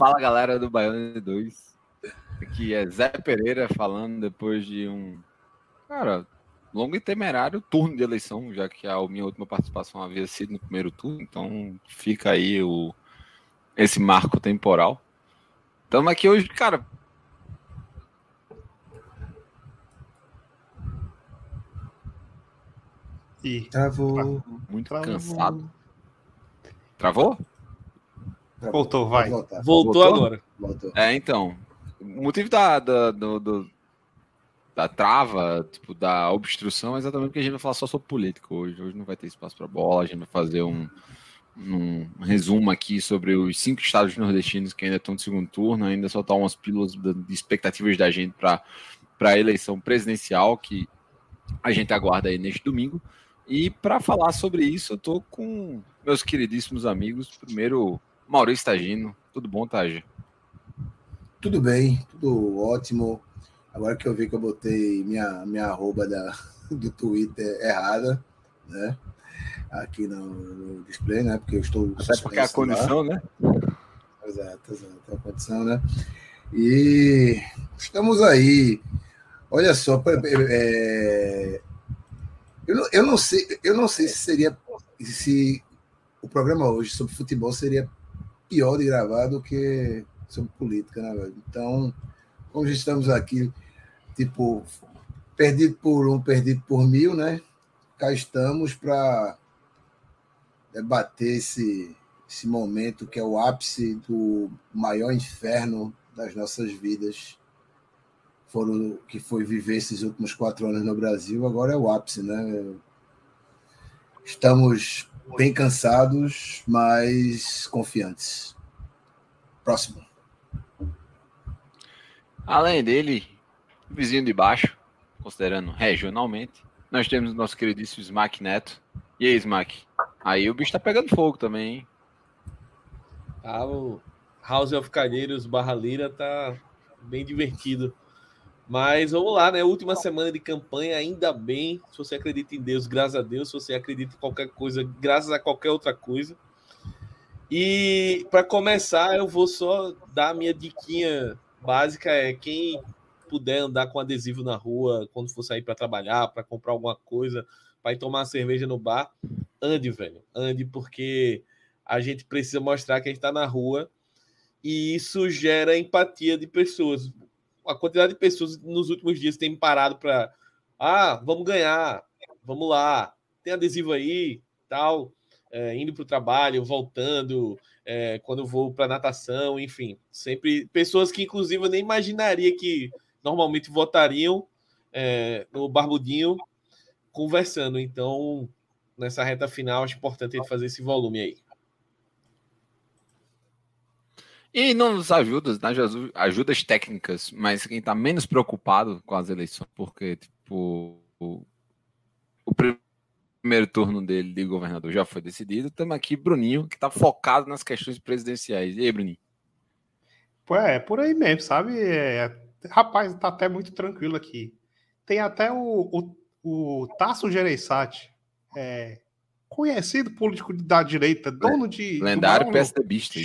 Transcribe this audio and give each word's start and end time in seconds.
Fala 0.00 0.18
galera 0.18 0.58
do 0.58 0.70
Baiano 0.70 1.12
de 1.12 1.20
2. 1.20 1.76
Aqui 2.40 2.72
é 2.72 2.86
Zé 2.86 3.10
Pereira 3.10 3.68
falando 3.68 4.18
depois 4.18 4.64
de 4.64 4.88
um. 4.88 5.20
Cara, 5.86 6.26
longo 6.72 6.96
e 6.96 7.00
temerário 7.00 7.60
turno 7.60 7.98
de 7.98 8.02
eleição, 8.02 8.50
já 8.54 8.66
que 8.66 8.86
a 8.86 8.98
minha 9.06 9.26
última 9.26 9.44
participação 9.44 10.02
havia 10.02 10.26
sido 10.26 10.54
no 10.54 10.58
primeiro 10.58 10.90
turno, 10.90 11.20
então 11.20 11.78
fica 11.86 12.30
aí 12.30 12.62
o, 12.62 12.94
esse 13.76 14.00
marco 14.00 14.40
temporal. 14.40 15.02
Estamos 15.84 16.10
aqui 16.10 16.30
hoje, 16.30 16.48
cara. 16.48 16.82
Ih, 23.44 23.68
Travou. 23.70 24.42
Muito 24.70 24.88
Travou. 24.88 25.12
cansado. 25.12 25.70
Travou? 26.96 27.38
Voltou, 28.60 29.08
vai. 29.08 29.30
Voltou, 29.30 29.62
Voltou? 29.62 30.02
agora. 30.14 30.42
Voltou. 30.58 30.92
É, 30.94 31.14
então. 31.14 31.56
O 32.00 32.22
motivo 32.22 32.48
da, 32.48 32.78
da, 32.78 33.10
do- 33.10 33.38
do- 33.40 33.70
da 34.74 34.88
trava, 34.88 35.66
tipo, 35.70 35.92
da 35.92 36.30
obstrução 36.32 36.94
é 36.96 36.98
exatamente 36.98 37.28
porque 37.28 37.40
a 37.40 37.42
gente 37.42 37.50
vai 37.50 37.60
falar 37.60 37.74
só 37.74 37.86
sobre 37.86 38.06
política 38.08 38.46
hoje. 38.54 38.80
Hoje 38.80 38.96
não 38.96 39.04
vai 39.04 39.16
ter 39.16 39.26
espaço 39.26 39.56
para 39.56 39.66
bola, 39.66 40.02
a 40.02 40.06
gente 40.06 40.18
vai 40.18 40.28
fazer 40.28 40.62
um, 40.62 40.88
um 41.56 42.06
resumo 42.20 42.70
aqui 42.70 43.00
sobre 43.00 43.34
os 43.36 43.58
cinco 43.58 43.82
estados 43.82 44.16
nordestinos 44.16 44.72
que 44.72 44.84
ainda 44.84 44.96
estão 44.96 45.14
de 45.14 45.20
segundo 45.22 45.48
turno, 45.48 45.84
ainda 45.84 46.08
só 46.08 46.20
estão 46.20 46.40
umas 46.40 46.54
pílulas 46.54 46.92
de 46.92 47.14
expectativas 47.34 47.96
da 47.98 48.10
gente 48.10 48.32
para 48.38 48.62
a 49.20 49.38
eleição 49.38 49.78
presidencial 49.78 50.56
que 50.56 50.88
a 51.62 51.70
gente 51.72 51.92
aguarda 51.92 52.28
aí 52.30 52.38
neste 52.38 52.62
domingo. 52.64 53.00
E 53.46 53.68
para 53.68 54.00
falar 54.00 54.32
sobre 54.32 54.64
isso, 54.64 54.94
eu 54.94 54.98
tô 54.98 55.20
com 55.30 55.82
meus 56.06 56.22
queridíssimos 56.22 56.86
amigos. 56.86 57.28
Primeiro, 57.36 58.00
Maurício 58.30 58.64
Tagino. 58.64 59.16
Tudo 59.34 59.48
bom, 59.48 59.66
Taj? 59.66 60.04
Tudo 61.40 61.60
bem, 61.60 62.06
tudo 62.12 62.58
ótimo. 62.60 63.20
Agora 63.74 63.96
que 63.96 64.06
eu 64.06 64.14
vi 64.14 64.28
que 64.28 64.34
eu 64.36 64.38
botei 64.38 65.02
minha, 65.02 65.44
minha 65.44 65.66
arroba 65.66 66.06
da, 66.06 66.32
do 66.70 66.90
Twitter 66.90 67.58
errada, 67.60 68.24
né? 68.68 68.96
Aqui 69.70 70.06
no, 70.06 70.26
no 70.26 70.84
display, 70.84 71.24
né? 71.24 71.38
Porque 71.38 71.56
eu 71.56 71.60
estou. 71.60 71.92
Até 71.98 72.16
porque 72.22 72.38
a 72.38 72.46
suspenso 72.46 72.60
lá. 72.60 72.76
condição, 72.86 73.04
né? 73.04 73.22
Exato, 74.24 74.72
exato, 74.72 75.02
é 75.08 75.14
a 75.14 75.18
condição, 75.18 75.64
né? 75.64 75.82
E 76.52 77.42
estamos 77.76 78.22
aí. 78.22 78.80
Olha 79.50 79.74
só, 79.74 79.98
pa- 79.98 80.12
é, 80.24 81.60
eu, 82.66 82.76
não, 82.76 82.88
eu 82.92 83.02
não 83.04 83.16
sei, 83.16 83.58
eu 83.64 83.76
não 83.76 83.88
sei 83.88 84.06
se 84.06 84.18
seria 84.18 84.56
se 85.00 85.60
o 86.22 86.28
programa 86.28 86.68
hoje 86.70 86.90
sobre 86.90 87.14
futebol 87.14 87.52
seria 87.52 87.88
pior 88.50 88.76
de 88.76 88.84
gravar 88.84 89.28
do 89.28 89.40
que 89.40 90.04
sobre 90.28 90.50
política, 90.58 91.00
né, 91.00 91.14
velho? 91.14 91.34
Então, 91.48 91.94
como 92.52 92.66
já 92.66 92.72
estamos 92.72 93.08
aqui, 93.08 93.50
tipo, 94.16 94.64
perdido 95.36 95.76
por 95.76 96.08
um, 96.08 96.20
perdido 96.20 96.60
por 96.66 96.86
mil, 96.86 97.14
né? 97.14 97.40
Cá 97.96 98.12
estamos 98.12 98.74
para 98.74 99.38
debater 100.72 101.36
esse, 101.36 101.96
esse 102.28 102.46
momento 102.46 103.06
que 103.06 103.20
é 103.20 103.22
o 103.22 103.38
ápice 103.38 103.94
do 104.08 104.50
maior 104.74 105.12
inferno 105.12 105.94
das 106.14 106.34
nossas 106.34 106.72
vidas. 106.72 107.38
Foram 108.48 108.98
que 109.06 109.20
foi 109.20 109.44
viver 109.44 109.76
esses 109.76 110.02
últimos 110.02 110.34
quatro 110.34 110.66
anos 110.66 110.82
no 110.82 110.94
Brasil, 110.94 111.46
agora 111.46 111.72
é 111.72 111.76
o 111.76 111.88
ápice, 111.88 112.20
né? 112.22 112.74
Estamos 114.24 115.09
bem 115.36 115.52
cansados, 115.52 116.62
mas 116.66 117.66
confiantes. 117.66 118.56
Próximo. 119.64 120.04
Além 122.46 122.82
dele, 122.82 123.26
vizinho 123.88 124.24
de 124.24 124.32
baixo, 124.32 124.76
considerando 125.22 125.70
regionalmente, 125.70 126.64
nós 126.90 127.06
temos 127.06 127.32
o 127.32 127.34
nosso 127.34 127.56
queridíssimo 127.56 128.02
Smack 128.02 128.42
Neto. 128.42 128.82
E 129.18 129.26
aí, 129.26 129.34
Smack? 129.36 129.82
Aí 130.24 130.50
o 130.50 130.54
bicho 130.54 130.72
tá 130.72 130.80
pegando 130.80 131.08
fogo 131.08 131.36
também, 131.36 131.76
hein? 131.76 131.86
Tá, 133.42 133.64
o 133.64 134.00
House 134.42 134.72
of 134.72 134.90
Carneiros 134.90 135.46
barra 135.46 135.74
Lira 135.74 136.10
tá 136.10 136.56
bem 137.02 137.24
divertido. 137.24 137.94
Mas 138.70 139.10
vamos 139.10 139.34
lá, 139.34 139.50
né? 139.50 139.64
Última 139.64 139.96
semana 139.96 140.30
de 140.30 140.38
campanha, 140.38 140.96
ainda 140.96 141.32
bem. 141.32 141.80
Se 141.90 141.98
você 141.98 142.14
acredita 142.14 142.54
em 142.54 142.62
Deus, 142.62 142.86
graças 142.86 143.16
a 143.16 143.20
Deus. 143.20 143.48
Se 143.48 143.54
você 143.54 143.74
acredita 143.74 144.14
em 144.14 144.20
qualquer 144.20 144.48
coisa, 144.48 144.84
graças 145.00 145.32
a 145.32 145.40
qualquer 145.40 145.70
outra 145.70 145.92
coisa. 145.92 146.36
E 147.50 148.24
para 148.30 148.44
começar, 148.44 149.16
eu 149.16 149.26
vou 149.26 149.48
só 149.48 149.92
dar 150.14 150.28
a 150.28 150.34
minha 150.34 150.54
diquinha 150.54 151.36
básica: 151.60 152.12
é 152.12 152.32
quem 152.32 152.80
puder 153.28 153.58
andar 153.58 153.88
com 153.88 153.98
adesivo 153.98 154.44
na 154.44 154.54
rua 154.54 155.08
quando 155.12 155.34
for 155.34 155.42
sair 155.42 155.62
para 155.62 155.74
trabalhar, 155.74 156.28
para 156.28 156.44
comprar 156.44 156.70
alguma 156.70 156.94
coisa, 156.94 157.44
para 157.82 157.94
ir 157.94 157.96
tomar 157.96 158.20
uma 158.20 158.24
cerveja 158.24 158.68
no 158.68 158.78
bar, 158.78 159.10
ande, 159.60 159.90
velho. 159.90 160.22
Ande, 160.32 160.64
porque 160.64 161.42
a 161.84 162.00
gente 162.00 162.24
precisa 162.24 162.60
mostrar 162.60 163.00
que 163.00 163.08
a 163.08 163.10
gente 163.10 163.18
está 163.18 163.32
na 163.32 163.46
rua 163.46 163.90
e 164.62 164.94
isso 164.94 165.28
gera 165.28 165.76
empatia 165.76 166.38
de 166.38 166.46
pessoas. 166.46 167.10
A 167.70 167.74
quantidade 167.74 168.12
de 168.12 168.18
pessoas 168.18 168.60
nos 168.60 168.90
últimos 168.90 169.18
dias 169.18 169.36
tem 169.36 169.56
parado 169.56 169.96
para 169.96 170.32
ah, 170.78 171.20
vamos 171.24 171.44
ganhar, 171.44 172.02
vamos 172.42 172.68
lá, 172.68 173.14
tem 173.42 173.52
adesivo 173.52 173.92
aí, 173.92 174.40
tal, 174.68 175.12
é, 175.50 175.76
indo 175.76 175.92
para 175.92 176.02
o 176.02 176.06
trabalho, 176.06 176.64
voltando, 176.64 177.58
é, 177.84 178.18
quando 178.20 178.46
vou 178.46 178.72
para 178.72 178.88
natação, 178.88 179.60
enfim, 179.60 179.98
sempre 180.10 180.66
pessoas 180.72 181.12
que 181.12 181.22
inclusive 181.22 181.64
eu 181.64 181.68
nem 181.68 181.80
imaginaria 181.80 182.56
que 182.56 182.90
normalmente 183.22 183.70
votariam 183.70 184.46
é, 184.92 185.46
no 185.52 185.68
Barbudinho 185.68 186.36
conversando. 187.12 187.78
Então, 187.78 188.48
nessa 188.96 189.24
reta 189.24 189.48
final, 189.48 189.84
acho 189.84 189.96
importante 189.96 190.36
ele 190.36 190.46
fazer 190.46 190.66
esse 190.66 190.82
volume 190.82 191.20
aí. 191.20 191.36
E 194.52 194.74
não 194.74 194.94
nos 194.94 195.12
ajuda, 195.12 195.56
nas 195.62 195.78
aju- 195.78 196.10
ajudas 196.14 196.64
técnicas, 196.64 197.30
mas 197.30 197.66
quem 197.66 197.80
tá 197.80 197.94
menos 197.94 198.26
preocupado 198.26 199.00
com 199.06 199.14
as 199.14 199.28
eleições, 199.28 199.68
porque, 199.74 200.16
tipo, 200.16 200.98
o, 201.20 201.46
o 202.44 202.54
pri- 202.54 202.78
primeiro 203.40 203.66
turno 203.66 204.04
dele 204.04 204.32
de 204.34 204.44
governador 204.44 204.92
já 204.92 205.04
foi 205.04 205.22
decidido. 205.22 205.68
Estamos 205.68 205.94
aqui, 205.96 206.16
Bruninho, 206.16 206.66
que 206.66 206.78
tá 206.78 206.90
focado 206.90 207.48
nas 207.48 207.62
questões 207.62 207.98
presidenciais. 207.98 208.76
E 208.76 208.80
aí, 208.80 208.92
Bruninho? 208.92 209.18
Pô, 210.44 210.56
é 210.56 210.80
por 210.80 210.98
aí 210.98 211.14
mesmo, 211.14 211.40
sabe? 211.42 211.78
É, 211.80 212.36
rapaz, 212.68 213.14
tá 213.14 213.28
até 213.28 213.48
muito 213.48 213.72
tranquilo 213.72 214.16
aqui. 214.16 214.52
Tem 215.06 215.20
até 215.20 215.50
o, 215.52 216.14
o, 216.42 216.82
o 216.82 216.88
Tasso 216.98 217.30
Gereissati, 217.30 218.12
é, 218.56 219.00
conhecido 219.48 220.10
político 220.10 220.52
da 220.52 220.82
direita, 220.82 221.30
dono 221.30 221.68
de. 221.68 222.00
Lendário 222.02 222.50
PSDBista. 222.50 223.20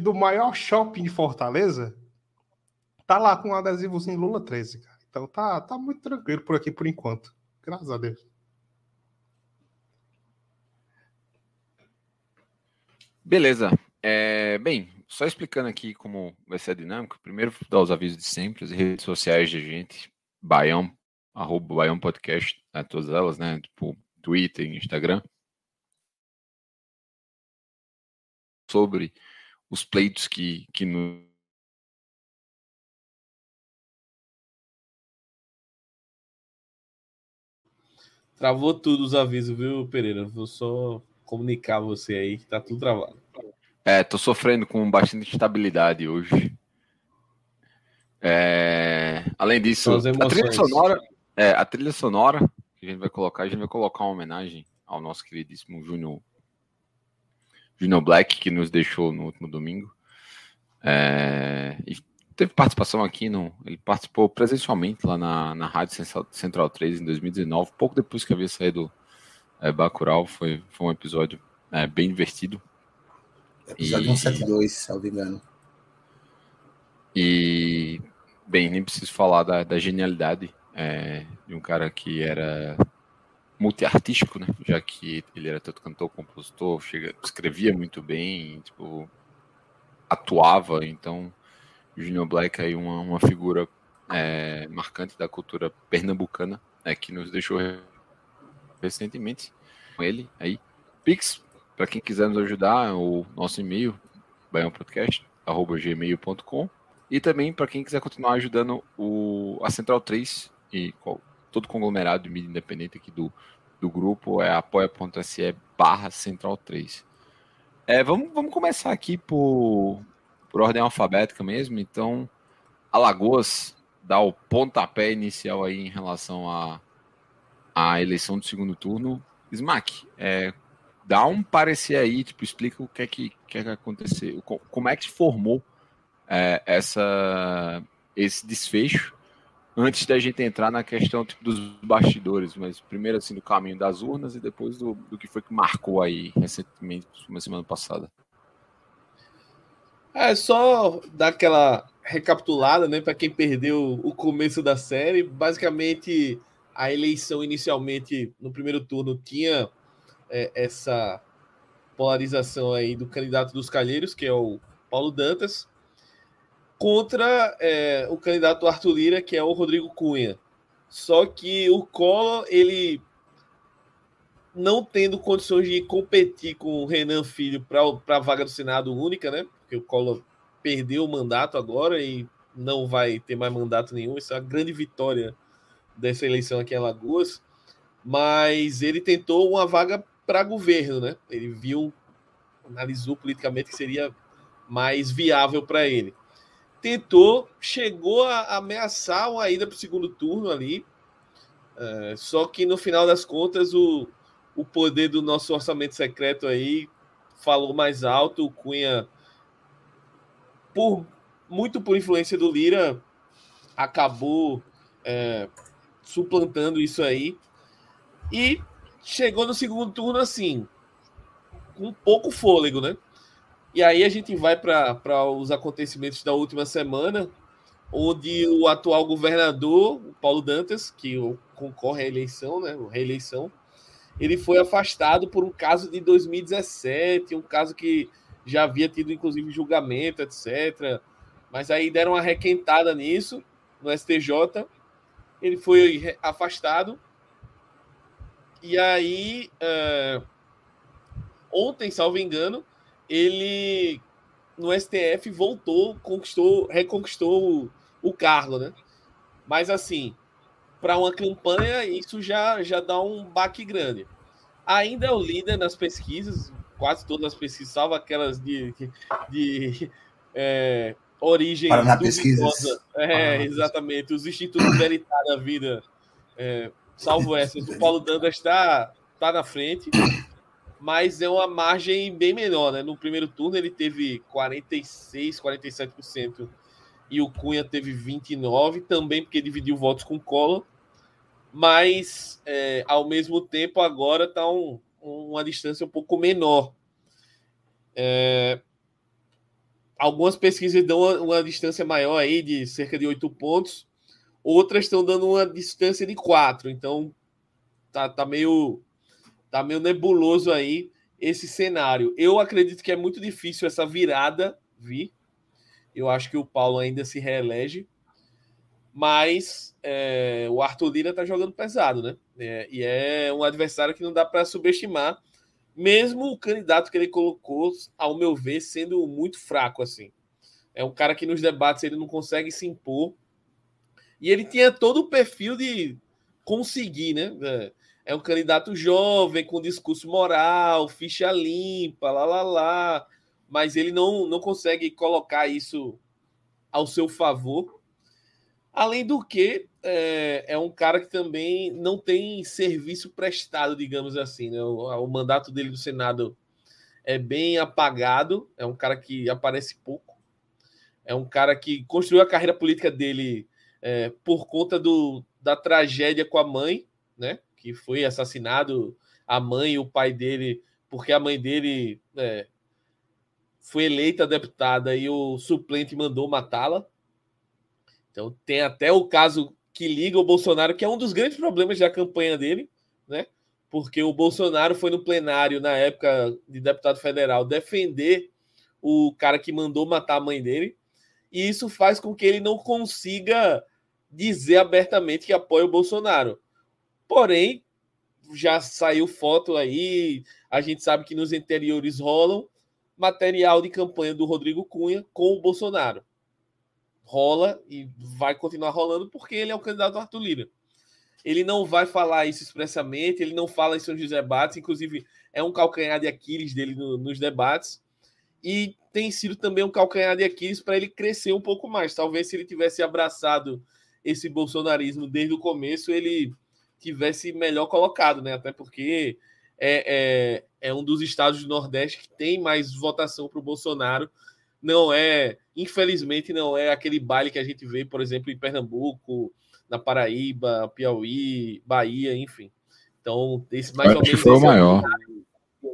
Do 0.00 0.14
maior 0.14 0.54
shopping 0.54 1.02
de 1.02 1.08
Fortaleza, 1.08 1.96
tá 3.06 3.18
lá 3.18 3.36
com 3.36 3.50
um 3.50 3.54
adesivozinho 3.54 4.20
Lula 4.20 4.40
13, 4.40 4.80
cara. 4.80 4.98
Então 5.08 5.26
tá, 5.26 5.60
tá 5.60 5.78
muito 5.78 6.00
tranquilo 6.00 6.42
por 6.42 6.56
aqui 6.56 6.70
por 6.70 6.86
enquanto. 6.86 7.34
Graças 7.62 7.90
a 7.90 7.96
Deus. 7.96 8.24
Beleza. 13.24 13.76
É, 14.00 14.56
bem, 14.58 14.88
só 15.08 15.26
explicando 15.26 15.68
aqui 15.68 15.94
como 15.94 16.36
vai 16.46 16.58
ser 16.58 16.72
a 16.72 16.74
dinâmica. 16.74 17.18
Primeiro, 17.22 17.52
dar 17.68 17.80
os 17.80 17.90
avisos 17.90 18.18
de 18.18 18.24
sempre, 18.24 18.64
as 18.64 18.70
redes 18.70 19.04
sociais 19.04 19.50
de 19.50 19.60
gente, 19.60 20.12
Baião, 20.40 20.96
arroba 21.34 21.74
Baião 21.74 21.98
Podcast, 21.98 22.62
né, 22.72 22.84
todas 22.84 23.08
elas, 23.08 23.38
né? 23.38 23.60
Tipo, 23.60 23.96
Twitter, 24.22 24.66
Instagram. 24.66 25.22
Sobre 28.70 29.12
os 29.70 29.84
pleitos 29.84 30.28
que, 30.28 30.66
que 30.72 30.84
no, 30.84 31.26
Travou 38.36 38.74
tudo 38.74 39.02
os 39.02 39.14
avisos, 39.14 39.56
viu, 39.56 39.88
Pereira? 39.88 40.26
Vou 40.26 40.46
só 40.46 41.00
comunicar 41.24 41.80
você 41.80 42.14
aí 42.14 42.38
que 42.38 42.44
tá 42.44 42.60
tudo 42.60 42.80
travado. 42.80 43.16
É, 43.82 44.04
tô 44.04 44.18
sofrendo 44.18 44.66
com 44.66 44.90
bastante 44.90 45.32
instabilidade 45.34 46.06
hoje. 46.06 46.54
É, 48.20 49.24
além 49.38 49.60
disso, 49.60 49.90
a 49.96 50.28
trilha 50.28 50.52
sonora, 50.52 51.00
é, 51.34 51.50
a 51.50 51.64
trilha 51.64 51.92
sonora 51.92 52.40
que 52.76 52.86
a 52.86 52.90
gente 52.90 52.98
vai 52.98 53.08
colocar, 53.08 53.44
a 53.44 53.48
gente 53.48 53.58
vai 53.58 53.68
colocar 53.68 54.04
uma 54.04 54.12
homenagem 54.12 54.66
ao 54.86 55.00
nosso 55.00 55.24
queridíssimo 55.24 55.82
Júnior 55.82 56.20
Junior 57.78 58.00
Black, 58.00 58.38
que 58.38 58.50
nos 58.50 58.70
deixou 58.70 59.12
no 59.12 59.24
último 59.24 59.48
domingo. 59.48 59.94
É, 60.82 61.76
e 61.86 61.96
teve 62.34 62.52
participação 62.52 63.02
aqui, 63.02 63.28
no, 63.28 63.52
ele 63.64 63.78
participou 63.78 64.28
presencialmente 64.28 65.06
lá 65.06 65.16
na, 65.16 65.54
na 65.54 65.66
Rádio 65.66 66.04
Central 66.30 66.70
3 66.70 67.00
em 67.00 67.04
2019, 67.04 67.72
pouco 67.76 67.94
depois 67.94 68.24
que 68.24 68.32
havia 68.32 68.48
saído 68.48 68.90
é, 69.60 69.72
Bacurau. 69.72 70.26
Foi, 70.26 70.62
foi 70.70 70.86
um 70.86 70.90
episódio 70.90 71.40
é, 71.72 71.86
bem 71.86 72.08
divertido. 72.08 72.60
Episódio 73.68 74.12
e, 74.12 74.16
172, 74.16 74.72
salvo 74.72 75.06
engano. 75.06 75.40
E, 77.14 78.00
bem, 78.46 78.68
nem 78.70 78.84
preciso 78.84 79.12
falar 79.12 79.42
da, 79.42 79.64
da 79.64 79.78
genialidade 79.78 80.54
é, 80.74 81.26
de 81.48 81.54
um 81.54 81.60
cara 81.60 81.90
que 81.90 82.22
era 82.22 82.76
multiartístico, 83.58 84.38
né? 84.38 84.46
Já 84.66 84.80
que 84.80 85.24
ele 85.34 85.48
era 85.48 85.60
tanto 85.60 85.80
cantor, 85.80 86.10
compositor, 86.10 86.80
chega, 86.80 87.14
escrevia 87.22 87.72
muito 87.72 88.02
bem, 88.02 88.60
tipo, 88.60 89.08
atuava, 90.08 90.84
então 90.84 91.32
Junior 91.96 92.26
Black 92.26 92.60
aí 92.60 92.74
uma, 92.74 93.00
uma 93.00 93.18
figura 93.18 93.66
é, 94.10 94.68
marcante 94.68 95.18
da 95.18 95.26
cultura 95.28 95.72
pernambucana, 95.88 96.60
é, 96.84 96.94
que 96.94 97.12
nos 97.12 97.30
deixou 97.30 97.58
recentemente 98.80 99.52
com 99.96 100.02
ele 100.02 100.28
aí. 100.38 100.60
Pix, 101.02 101.42
para 101.76 101.86
quem 101.86 102.00
quiser 102.00 102.28
nos 102.28 102.38
ajudar, 102.38 102.94
o 102.94 103.26
nosso 103.34 103.60
e-mail, 103.60 103.98
baiãopodcast.gmail.com 104.52 106.70
e 107.10 107.20
também 107.20 107.52
para 107.52 107.66
quem 107.66 107.84
quiser 107.84 108.00
continuar 108.00 108.32
ajudando 108.32 108.82
o, 108.96 109.60
a 109.62 109.70
Central 109.70 110.00
3 110.00 110.50
e 110.72 110.92
qual, 111.00 111.20
todo 111.56 111.68
conglomerado 111.68 112.24
de 112.24 112.28
mídia 112.28 112.50
independente 112.50 112.98
aqui 112.98 113.10
do, 113.10 113.32
do 113.80 113.88
grupo 113.88 114.42
é 114.42 114.54
apoia.se 114.54 115.56
barra 115.76 116.10
central 116.10 116.54
3. 116.58 117.02
É, 117.86 118.04
vamos, 118.04 118.30
vamos 118.34 118.52
começar 118.52 118.92
aqui 118.92 119.16
por, 119.16 120.02
por 120.50 120.60
ordem 120.60 120.82
alfabética 120.82 121.42
mesmo. 121.42 121.78
Então, 121.78 122.28
Alagoas 122.92 123.74
dá 124.02 124.20
o 124.20 124.34
pontapé 124.34 125.12
inicial 125.12 125.64
aí 125.64 125.86
em 125.86 125.88
relação 125.88 126.46
à 126.50 126.78
a, 127.74 127.94
a, 127.94 128.02
eleição 128.02 128.38
do 128.38 128.44
segundo 128.44 128.76
turno. 128.76 129.24
Smack, 129.50 130.06
é, 130.18 130.52
dá 131.06 131.24
um 131.24 131.42
parecer 131.42 131.96
aí, 131.96 132.22
tipo, 132.22 132.44
explica 132.44 132.82
o 132.82 132.88
que 132.88 133.00
é 133.00 133.06
que, 133.06 133.32
que, 133.48 133.56
é 133.56 133.62
que 133.62 133.70
aconteceu, 133.70 134.42
como 134.42 134.90
é 134.90 134.96
que 134.96 135.04
se 135.04 135.10
formou 135.10 135.64
é, 136.28 136.62
essa, 136.66 137.82
esse 138.14 138.46
desfecho 138.46 139.15
antes 139.76 140.06
da 140.06 140.18
gente 140.18 140.42
entrar 140.42 140.70
na 140.70 140.82
questão 140.82 141.24
tipo, 141.24 141.44
dos 141.44 141.58
bastidores, 141.82 142.56
mas 142.56 142.80
primeiro 142.80 143.18
assim 143.18 143.34
do 143.34 143.42
caminho 143.42 143.78
das 143.78 144.00
urnas 144.00 144.34
e 144.34 144.40
depois 144.40 144.78
do, 144.78 144.94
do 145.10 145.18
que 145.18 145.26
foi 145.26 145.42
que 145.42 145.52
marcou 145.52 146.00
aí 146.00 146.32
recentemente, 146.34 147.06
uma 147.28 147.40
semana 147.40 147.62
passada. 147.62 148.10
É 150.14 150.34
só 150.34 151.02
dar 151.12 151.28
aquela 151.28 151.86
recapitulada, 152.02 152.88
né, 152.88 153.02
para 153.02 153.14
quem 153.14 153.28
perdeu 153.28 154.00
o 154.02 154.14
começo 154.14 154.62
da 154.62 154.74
série. 154.74 155.22
Basicamente, 155.22 156.40
a 156.74 156.90
eleição 156.90 157.44
inicialmente 157.44 158.32
no 158.40 158.50
primeiro 158.50 158.80
turno 158.80 159.20
tinha 159.22 159.68
é, 160.30 160.50
essa 160.54 161.20
polarização 161.98 162.72
aí 162.72 162.96
do 162.96 163.06
candidato 163.06 163.52
dos 163.52 163.68
Calheiros, 163.68 164.14
que 164.14 164.24
é 164.24 164.32
o 164.32 164.58
Paulo 164.90 165.10
Dantas, 165.10 165.68
contra 166.78 167.56
é, 167.60 168.06
o 168.10 168.16
candidato 168.16 168.66
Arthur 168.66 168.94
Lira, 168.94 169.22
que 169.22 169.36
é 169.36 169.42
o 169.42 169.52
Rodrigo 169.52 169.88
Cunha. 169.94 170.38
Só 170.88 171.26
que 171.26 171.68
o 171.70 171.84
Collor, 171.84 172.44
ele 172.48 173.00
não 174.54 174.84
tendo 174.84 175.18
condições 175.18 175.68
de 175.68 175.82
competir 175.82 176.54
com 176.54 176.82
o 176.82 176.86
Renan 176.86 177.24
Filho 177.24 177.60
para 177.60 178.16
a 178.16 178.20
vaga 178.20 178.44
do 178.44 178.50
Senado 178.50 178.94
única, 178.94 179.30
né? 179.30 179.46
Porque 179.60 179.76
o 179.76 179.82
Collor 179.82 180.22
perdeu 180.62 181.04
o 181.04 181.08
mandato 181.08 181.58
agora 181.58 182.02
e 182.02 182.26
não 182.54 182.86
vai 182.86 183.20
ter 183.20 183.36
mais 183.36 183.52
mandato 183.52 183.94
nenhum. 183.94 184.16
Isso 184.16 184.32
é 184.32 184.36
a 184.36 184.40
grande 184.40 184.72
vitória 184.72 185.34
dessa 185.96 186.24
eleição 186.24 186.60
aqui 186.60 186.74
em 186.74 186.78
Alagoas. 186.78 187.42
Mas 188.04 188.82
ele 188.82 189.00
tentou 189.00 189.50
uma 189.50 189.66
vaga 189.66 190.04
para 190.26 190.44
governo, 190.44 191.00
né? 191.00 191.16
Ele 191.28 191.48
viu, 191.48 191.92
analisou 192.68 193.16
politicamente 193.16 193.70
que 193.70 193.76
seria 193.76 194.14
mais 194.68 195.10
viável 195.10 195.62
para 195.62 195.86
ele 195.88 196.14
tentou, 196.80 197.48
chegou 197.60 198.24
a 198.24 198.56
ameaçar 198.56 199.30
uma 199.30 199.48
ida 199.50 199.66
para 199.66 199.74
o 199.74 199.78
segundo 199.78 200.08
turno 200.08 200.50
ali. 200.50 200.84
É, 201.76 202.14
só 202.16 202.46
que 202.46 202.64
no 202.64 202.76
final 202.76 203.06
das 203.06 203.24
contas, 203.24 203.74
o, 203.74 204.08
o 204.54 204.64
poder 204.64 205.08
do 205.08 205.20
nosso 205.20 205.52
orçamento 205.52 205.94
secreto 205.94 206.46
aí 206.46 206.88
falou 207.42 207.74
mais 207.74 208.04
alto. 208.04 208.46
O 208.46 208.50
Cunha, 208.50 209.08
por, 210.74 211.06
muito 211.48 211.80
por 211.80 211.96
influência 211.96 212.38
do 212.38 212.50
Lira, 212.50 213.02
acabou 213.76 214.62
é, 215.04 215.48
suplantando 216.02 216.80
isso 216.80 217.02
aí. 217.02 217.36
E 218.32 218.60
chegou 219.02 219.46
no 219.46 219.54
segundo 219.54 219.92
turno 219.92 220.18
assim, 220.18 220.66
com 221.74 221.92
pouco 221.92 222.30
fôlego, 222.30 222.80
né? 222.80 222.96
E 223.76 223.82
aí 223.82 224.04
a 224.04 224.08
gente 224.08 224.34
vai 224.34 224.56
para 224.56 225.26
os 225.30 225.50
acontecimentos 225.50 226.24
da 226.24 226.32
última 226.32 226.64
semana, 226.64 227.28
onde 227.92 228.48
o 228.48 228.66
atual 228.68 229.04
governador, 229.04 230.00
Paulo 230.18 230.40
Dantas, 230.40 230.90
que 230.90 231.18
concorre 231.54 232.04
à 232.04 232.06
eleição, 232.06 232.58
né, 232.58 232.74
reeleição, 232.90 233.52
ele 234.18 234.38
foi 234.38 234.56
afastado 234.56 235.28
por 235.28 235.44
um 235.44 235.50
caso 235.50 235.90
de 235.90 236.00
2017, 236.00 237.34
um 237.34 237.42
caso 237.42 237.74
que 237.74 238.08
já 238.46 238.62
havia 238.62 238.88
tido 238.88 239.12
inclusive 239.12 239.50
julgamento, 239.50 240.22
etc. 240.22 240.98
Mas 241.52 241.70
aí 241.70 241.90
deram 241.90 242.12
uma 242.12 242.22
requentada 242.22 242.94
nisso 242.94 243.44
no 243.82 243.90
STJ. 243.94 244.64
Ele 245.42 245.58
foi 245.58 246.16
afastado. 246.22 246.98
E 248.62 248.78
aí, 248.78 249.50
uh, 249.62 250.26
ontem, 251.52 251.90
salvo 251.90 252.16
engano, 252.16 252.64
ele 253.08 254.00
no 254.56 254.72
STF 254.72 255.30
voltou, 255.30 255.96
conquistou, 256.02 256.66
reconquistou 256.68 257.64
o, 257.64 257.70
o 258.02 258.12
cargo, 258.12 258.58
né? 258.58 258.72
Mas 259.46 259.70
assim, 259.70 260.14
para 260.80 260.98
uma 260.98 261.12
campanha 261.12 261.84
isso 261.84 262.20
já 262.20 262.62
já 262.62 262.80
dá 262.80 263.00
um 263.00 263.24
baque 263.24 263.64
grande. 263.64 264.06
Ainda 264.66 265.06
é 265.06 265.12
o 265.12 265.20
líder 265.20 265.56
nas 265.56 265.76
pesquisas, 265.76 266.52
quase 266.76 267.06
todas 267.06 267.32
as 267.32 267.34
pesquisas, 267.34 267.72
salvo 267.72 267.94
aquelas 267.94 268.40
de, 268.40 268.74
de 269.28 269.90
é, 270.34 270.96
origem 271.20 271.68
Paraná 271.68 271.96
Pesquisas. 271.96 272.80
É, 272.96 273.42
exatamente. 273.42 274.12
Os 274.12 274.26
institutos 274.26 274.76
Veritar 274.76 275.22
da 275.28 275.36
vida, 275.36 275.82
é, 276.36 276.70
salvo 276.96 277.36
essas, 277.36 277.68
o 277.68 277.78
Paulo 277.78 278.00
Dantas 278.00 278.34
está 278.34 278.92
tá 279.20 279.32
na 279.32 279.44
frente 279.44 279.90
mas 280.78 281.20
é 281.22 281.28
uma 281.28 281.46
margem 281.46 282.14
bem 282.16 282.32
menor, 282.32 282.72
né? 282.72 282.82
No 282.82 282.96
primeiro 282.96 283.28
turno 283.28 283.56
ele 283.56 283.70
teve 283.70 284.20
46, 284.30 285.40
47% 285.40 286.48
e 287.10 287.20
o 287.20 287.30
Cunha 287.30 287.64
teve 287.64 287.92
29, 287.92 288.80
também 288.82 289.22
porque 289.22 289.40
dividiu 289.40 289.76
votos 289.76 290.04
com 290.04 290.18
Collor, 290.18 290.64
mas 291.52 292.42
é, 292.44 292.84
ao 292.86 293.08
mesmo 293.08 293.40
tempo 293.40 293.80
agora 293.80 294.24
está 294.24 294.48
um, 294.50 294.80
uma 295.00 295.44
distância 295.44 295.86
um 295.86 295.88
pouco 295.88 296.18
menor. 296.18 296.72
É, 297.94 298.60
algumas 299.98 300.36
pesquisas 300.36 300.84
dão 300.84 301.00
uma, 301.00 301.20
uma, 301.20 301.44
distância 301.44 301.84
maior 301.84 302.18
aí 302.18 302.42
de 302.42 302.66
cerca 302.66 302.98
de 302.98 303.06
8 303.06 303.30
pontos, 303.30 303.86
outras 304.44 304.84
estão 304.84 305.04
dando 305.04 305.28
uma 305.28 305.46
distância 305.46 306.06
de 306.06 306.14
4, 306.14 306.68
então 306.68 307.14
tá, 307.90 308.08
tá 308.08 308.26
meio 308.26 308.82
Tá 309.50 309.62
meio 309.62 309.80
nebuloso 309.80 310.52
aí 310.52 310.90
esse 311.18 311.48
cenário. 311.48 312.14
Eu 312.16 312.38
acredito 312.38 312.82
que 312.82 312.92
é 312.92 312.96
muito 312.96 313.20
difícil 313.20 313.66
essa 313.66 313.86
virada 313.86 314.58
vir. 314.78 315.12
Eu 315.94 316.08
acho 316.08 316.30
que 316.30 316.36
o 316.36 316.44
Paulo 316.44 316.78
ainda 316.78 317.04
se 317.04 317.18
reelege. 317.18 317.88
Mas 318.92 319.76
é, 319.82 320.46
o 320.50 320.62
Arthur 320.62 320.90
Lira 320.90 321.12
tá 321.12 321.24
jogando 321.24 321.52
pesado, 321.52 322.02
né? 322.02 322.16
É, 322.38 322.66
e 322.70 322.82
é 322.82 323.32
um 323.32 323.42
adversário 323.42 323.94
que 323.94 324.02
não 324.02 324.12
dá 324.12 324.24
para 324.24 324.44
subestimar, 324.44 325.22
mesmo 325.76 326.24
o 326.24 326.38
candidato 326.38 326.90
que 326.90 326.96
ele 326.96 327.08
colocou, 327.08 327.72
ao 327.98 328.16
meu 328.16 328.34
ver, 328.34 328.60
sendo 328.60 329.06
muito 329.06 329.38
fraco 329.38 329.82
assim. 329.82 330.10
É 330.74 330.82
um 330.82 330.92
cara 330.92 331.14
que 331.14 331.26
nos 331.26 331.42
debates 331.42 331.84
ele 331.84 331.96
não 331.96 332.06
consegue 332.06 332.50
se 332.50 332.66
impor. 332.66 333.14
E 334.18 334.30
ele 334.30 334.44
tinha 334.44 334.72
todo 334.72 335.00
o 335.00 335.10
perfil 335.10 335.56
de 335.56 335.98
conseguir, 336.42 337.12
né? 337.12 337.72
É, 338.06 338.14
um 338.14 338.20
candidato 338.20 338.76
jovem, 338.76 339.44
com 339.44 339.60
discurso 339.60 340.08
moral, 340.08 340.88
ficha 340.88 341.32
limpa, 341.32 342.10
lá, 342.12 342.24
lá, 342.24 342.42
lá, 342.42 343.06
mas 343.48 343.74
ele 343.74 343.90
não, 343.90 344.28
não 344.28 344.38
consegue 344.38 344.90
colocar 344.92 345.48
isso 345.48 345.98
ao 346.70 346.86
seu 346.86 347.08
favor. 347.08 347.80
Além 348.72 349.04
do 349.04 349.20
que, 349.24 349.68
é, 349.82 350.44
é 350.46 350.56
um 350.56 350.70
cara 350.70 351.00
que 351.00 351.08
também 351.08 351.72
não 351.72 351.98
tem 351.98 352.44
serviço 352.44 353.10
prestado, 353.10 353.74
digamos 353.74 354.16
assim. 354.16 354.50
Né? 354.50 354.62
O, 354.62 354.86
o 355.02 355.06
mandato 355.08 355.50
dele 355.50 355.70
do 355.70 355.76
Senado 355.76 356.36
é 357.04 357.18
bem 357.18 357.58
apagado, 357.58 358.48
é 358.56 358.64
um 358.64 358.76
cara 358.76 358.96
que 358.96 359.28
aparece 359.28 359.76
pouco, 359.76 360.14
é 361.04 361.14
um 361.14 361.24
cara 361.24 361.56
que 361.56 361.84
construiu 361.86 362.22
a 362.22 362.28
carreira 362.28 362.54
política 362.54 362.90
dele 362.90 363.48
é, 363.80 364.12
por 364.22 364.46
conta 364.46 364.78
do, 364.78 365.24
da 365.40 365.56
tragédia 365.56 366.24
com 366.24 366.38
a 366.38 366.46
mãe, 366.46 366.86
né? 367.16 367.38
Que 367.66 367.74
foi 367.74 368.04
assassinado 368.04 368.96
a 369.26 369.40
mãe 369.40 369.72
e 369.72 369.78
o 369.80 369.84
pai 369.84 370.12
dele, 370.12 370.62
porque 370.88 371.10
a 371.10 371.18
mãe 371.18 371.36
dele 371.36 372.00
é, 372.16 372.46
foi 373.60 373.86
eleita 373.86 374.24
deputada 374.24 374.94
e 374.94 375.08
o 375.08 375.36
suplente 375.36 375.96
mandou 375.96 376.28
matá-la. 376.28 376.86
Então 378.12 378.36
tem 378.46 378.60
até 378.60 378.92
o 378.92 379.08
caso 379.08 379.52
que 379.72 379.88
liga 379.88 380.16
o 380.16 380.22
Bolsonaro, 380.22 380.76
que 380.76 380.84
é 380.84 380.88
um 380.88 380.96
dos 380.96 381.12
grandes 381.12 381.38
problemas 381.38 381.76
da 381.76 381.90
campanha 381.90 382.38
dele, 382.38 382.70
né? 383.08 383.26
Porque 383.68 384.00
o 384.00 384.12
Bolsonaro 384.12 384.76
foi 384.76 384.92
no 384.92 385.02
plenário 385.02 385.60
na 385.60 385.72
época 385.72 386.38
de 386.46 386.60
deputado 386.60 387.00
federal 387.00 387.44
defender 387.44 388.30
o 388.80 389.12
cara 389.18 389.40
que 389.40 389.50
mandou 389.50 389.84
matar 389.86 390.18
a 390.18 390.24
mãe 390.24 390.40
dele, 390.40 390.76
e 391.32 391.48
isso 391.48 391.68
faz 391.68 391.98
com 391.98 392.14
que 392.14 392.24
ele 392.24 392.38
não 392.38 392.58
consiga 392.58 393.60
dizer 394.08 394.58
abertamente 394.58 395.26
que 395.26 395.32
apoia 395.32 395.64
o 395.64 395.70
Bolsonaro. 395.70 396.40
Porém, 397.08 397.64
já 398.34 398.60
saiu 398.60 399.06
foto 399.06 399.56
aí, 399.56 400.24
a 400.50 400.60
gente 400.60 400.82
sabe 400.82 401.04
que 401.04 401.14
nos 401.14 401.32
interiores 401.32 402.00
rolam 402.00 402.48
material 402.96 403.60
de 403.60 403.68
campanha 403.68 404.14
do 404.14 404.24
Rodrigo 404.24 404.64
Cunha 404.64 405.04
com 405.12 405.36
o 405.36 405.40
Bolsonaro 405.40 406.02
rola 407.06 407.62
e 407.70 407.88
vai 407.96 408.34
continuar 408.34 408.70
rolando 408.70 409.08
porque 409.08 409.36
ele 409.36 409.52
é 409.52 409.54
o 409.54 409.60
candidato 409.60 409.96
Arthur 409.96 410.18
Lira. 410.18 410.48
Ele 411.24 411.44
não 411.44 411.64
vai 411.64 411.86
falar 411.86 412.26
isso 412.26 412.42
expressamente, 412.42 413.22
ele 413.22 413.32
não 413.32 413.46
fala 413.46 413.76
isso 413.76 413.94
nos 413.94 414.10
debates, 414.10 414.56
inclusive 414.56 415.06
é 415.32 415.42
um 415.42 415.52
calcanhar 415.52 416.00
de 416.00 416.08
Aquiles 416.08 416.52
dele 416.52 416.74
no, 416.74 416.98
nos 416.98 417.18
debates 417.18 417.82
e 418.42 418.76
tem 418.92 419.10
sido 419.10 419.36
também 419.36 419.64
um 419.64 419.70
calcanhar 419.70 420.16
de 420.16 420.24
Aquiles 420.24 420.60
para 420.60 420.76
ele 420.76 420.88
crescer 420.88 421.32
um 421.32 421.40
pouco 421.40 421.68
mais. 421.68 421.94
Talvez 421.94 422.28
se 422.28 422.36
ele 422.36 422.44
tivesse 422.44 422.82
abraçado 422.82 423.62
esse 424.04 424.28
bolsonarismo 424.28 425.08
desde 425.08 425.34
o 425.34 425.38
começo, 425.38 425.92
ele 425.92 426.32
tivesse 426.78 427.32
melhor 427.32 427.66
colocado, 427.66 428.22
né? 428.22 428.34
Até 428.34 428.52
porque 428.52 429.18
é, 429.58 430.44
é, 430.60 430.68
é 430.68 430.74
um 430.74 430.84
dos 430.84 431.00
estados 431.02 431.42
do 431.42 431.48
Nordeste 431.48 431.98
que 431.98 432.08
tem 432.08 432.40
mais 432.40 432.74
votação 432.74 433.28
para 433.28 433.38
o 433.38 433.42
Bolsonaro 433.42 434.10
não 434.62 434.92
é, 434.92 435.38
infelizmente, 435.54 436.32
não 436.32 436.56
é 436.56 436.70
aquele 436.70 436.98
baile 436.98 437.30
que 437.30 437.38
a 437.38 437.44
gente 437.44 437.64
vê, 437.66 437.84
por 437.84 438.00
exemplo, 438.00 438.32
em 438.32 438.38
Pernambuco, 438.38 439.32
na 439.68 439.78
Paraíba, 439.78 440.68
Piauí, 440.74 441.62
Bahia, 441.64 442.16
enfim. 442.16 442.50
Então, 443.00 443.46
esse 443.52 443.74
mais 443.76 443.90
Acho 443.90 443.98
ou 443.98 444.04
menos. 444.04 444.18
Que 444.18 444.22
foi 444.22 444.32
o 444.32 444.36
é 444.36 444.40
maior. 444.40 444.82
É 444.82 445.68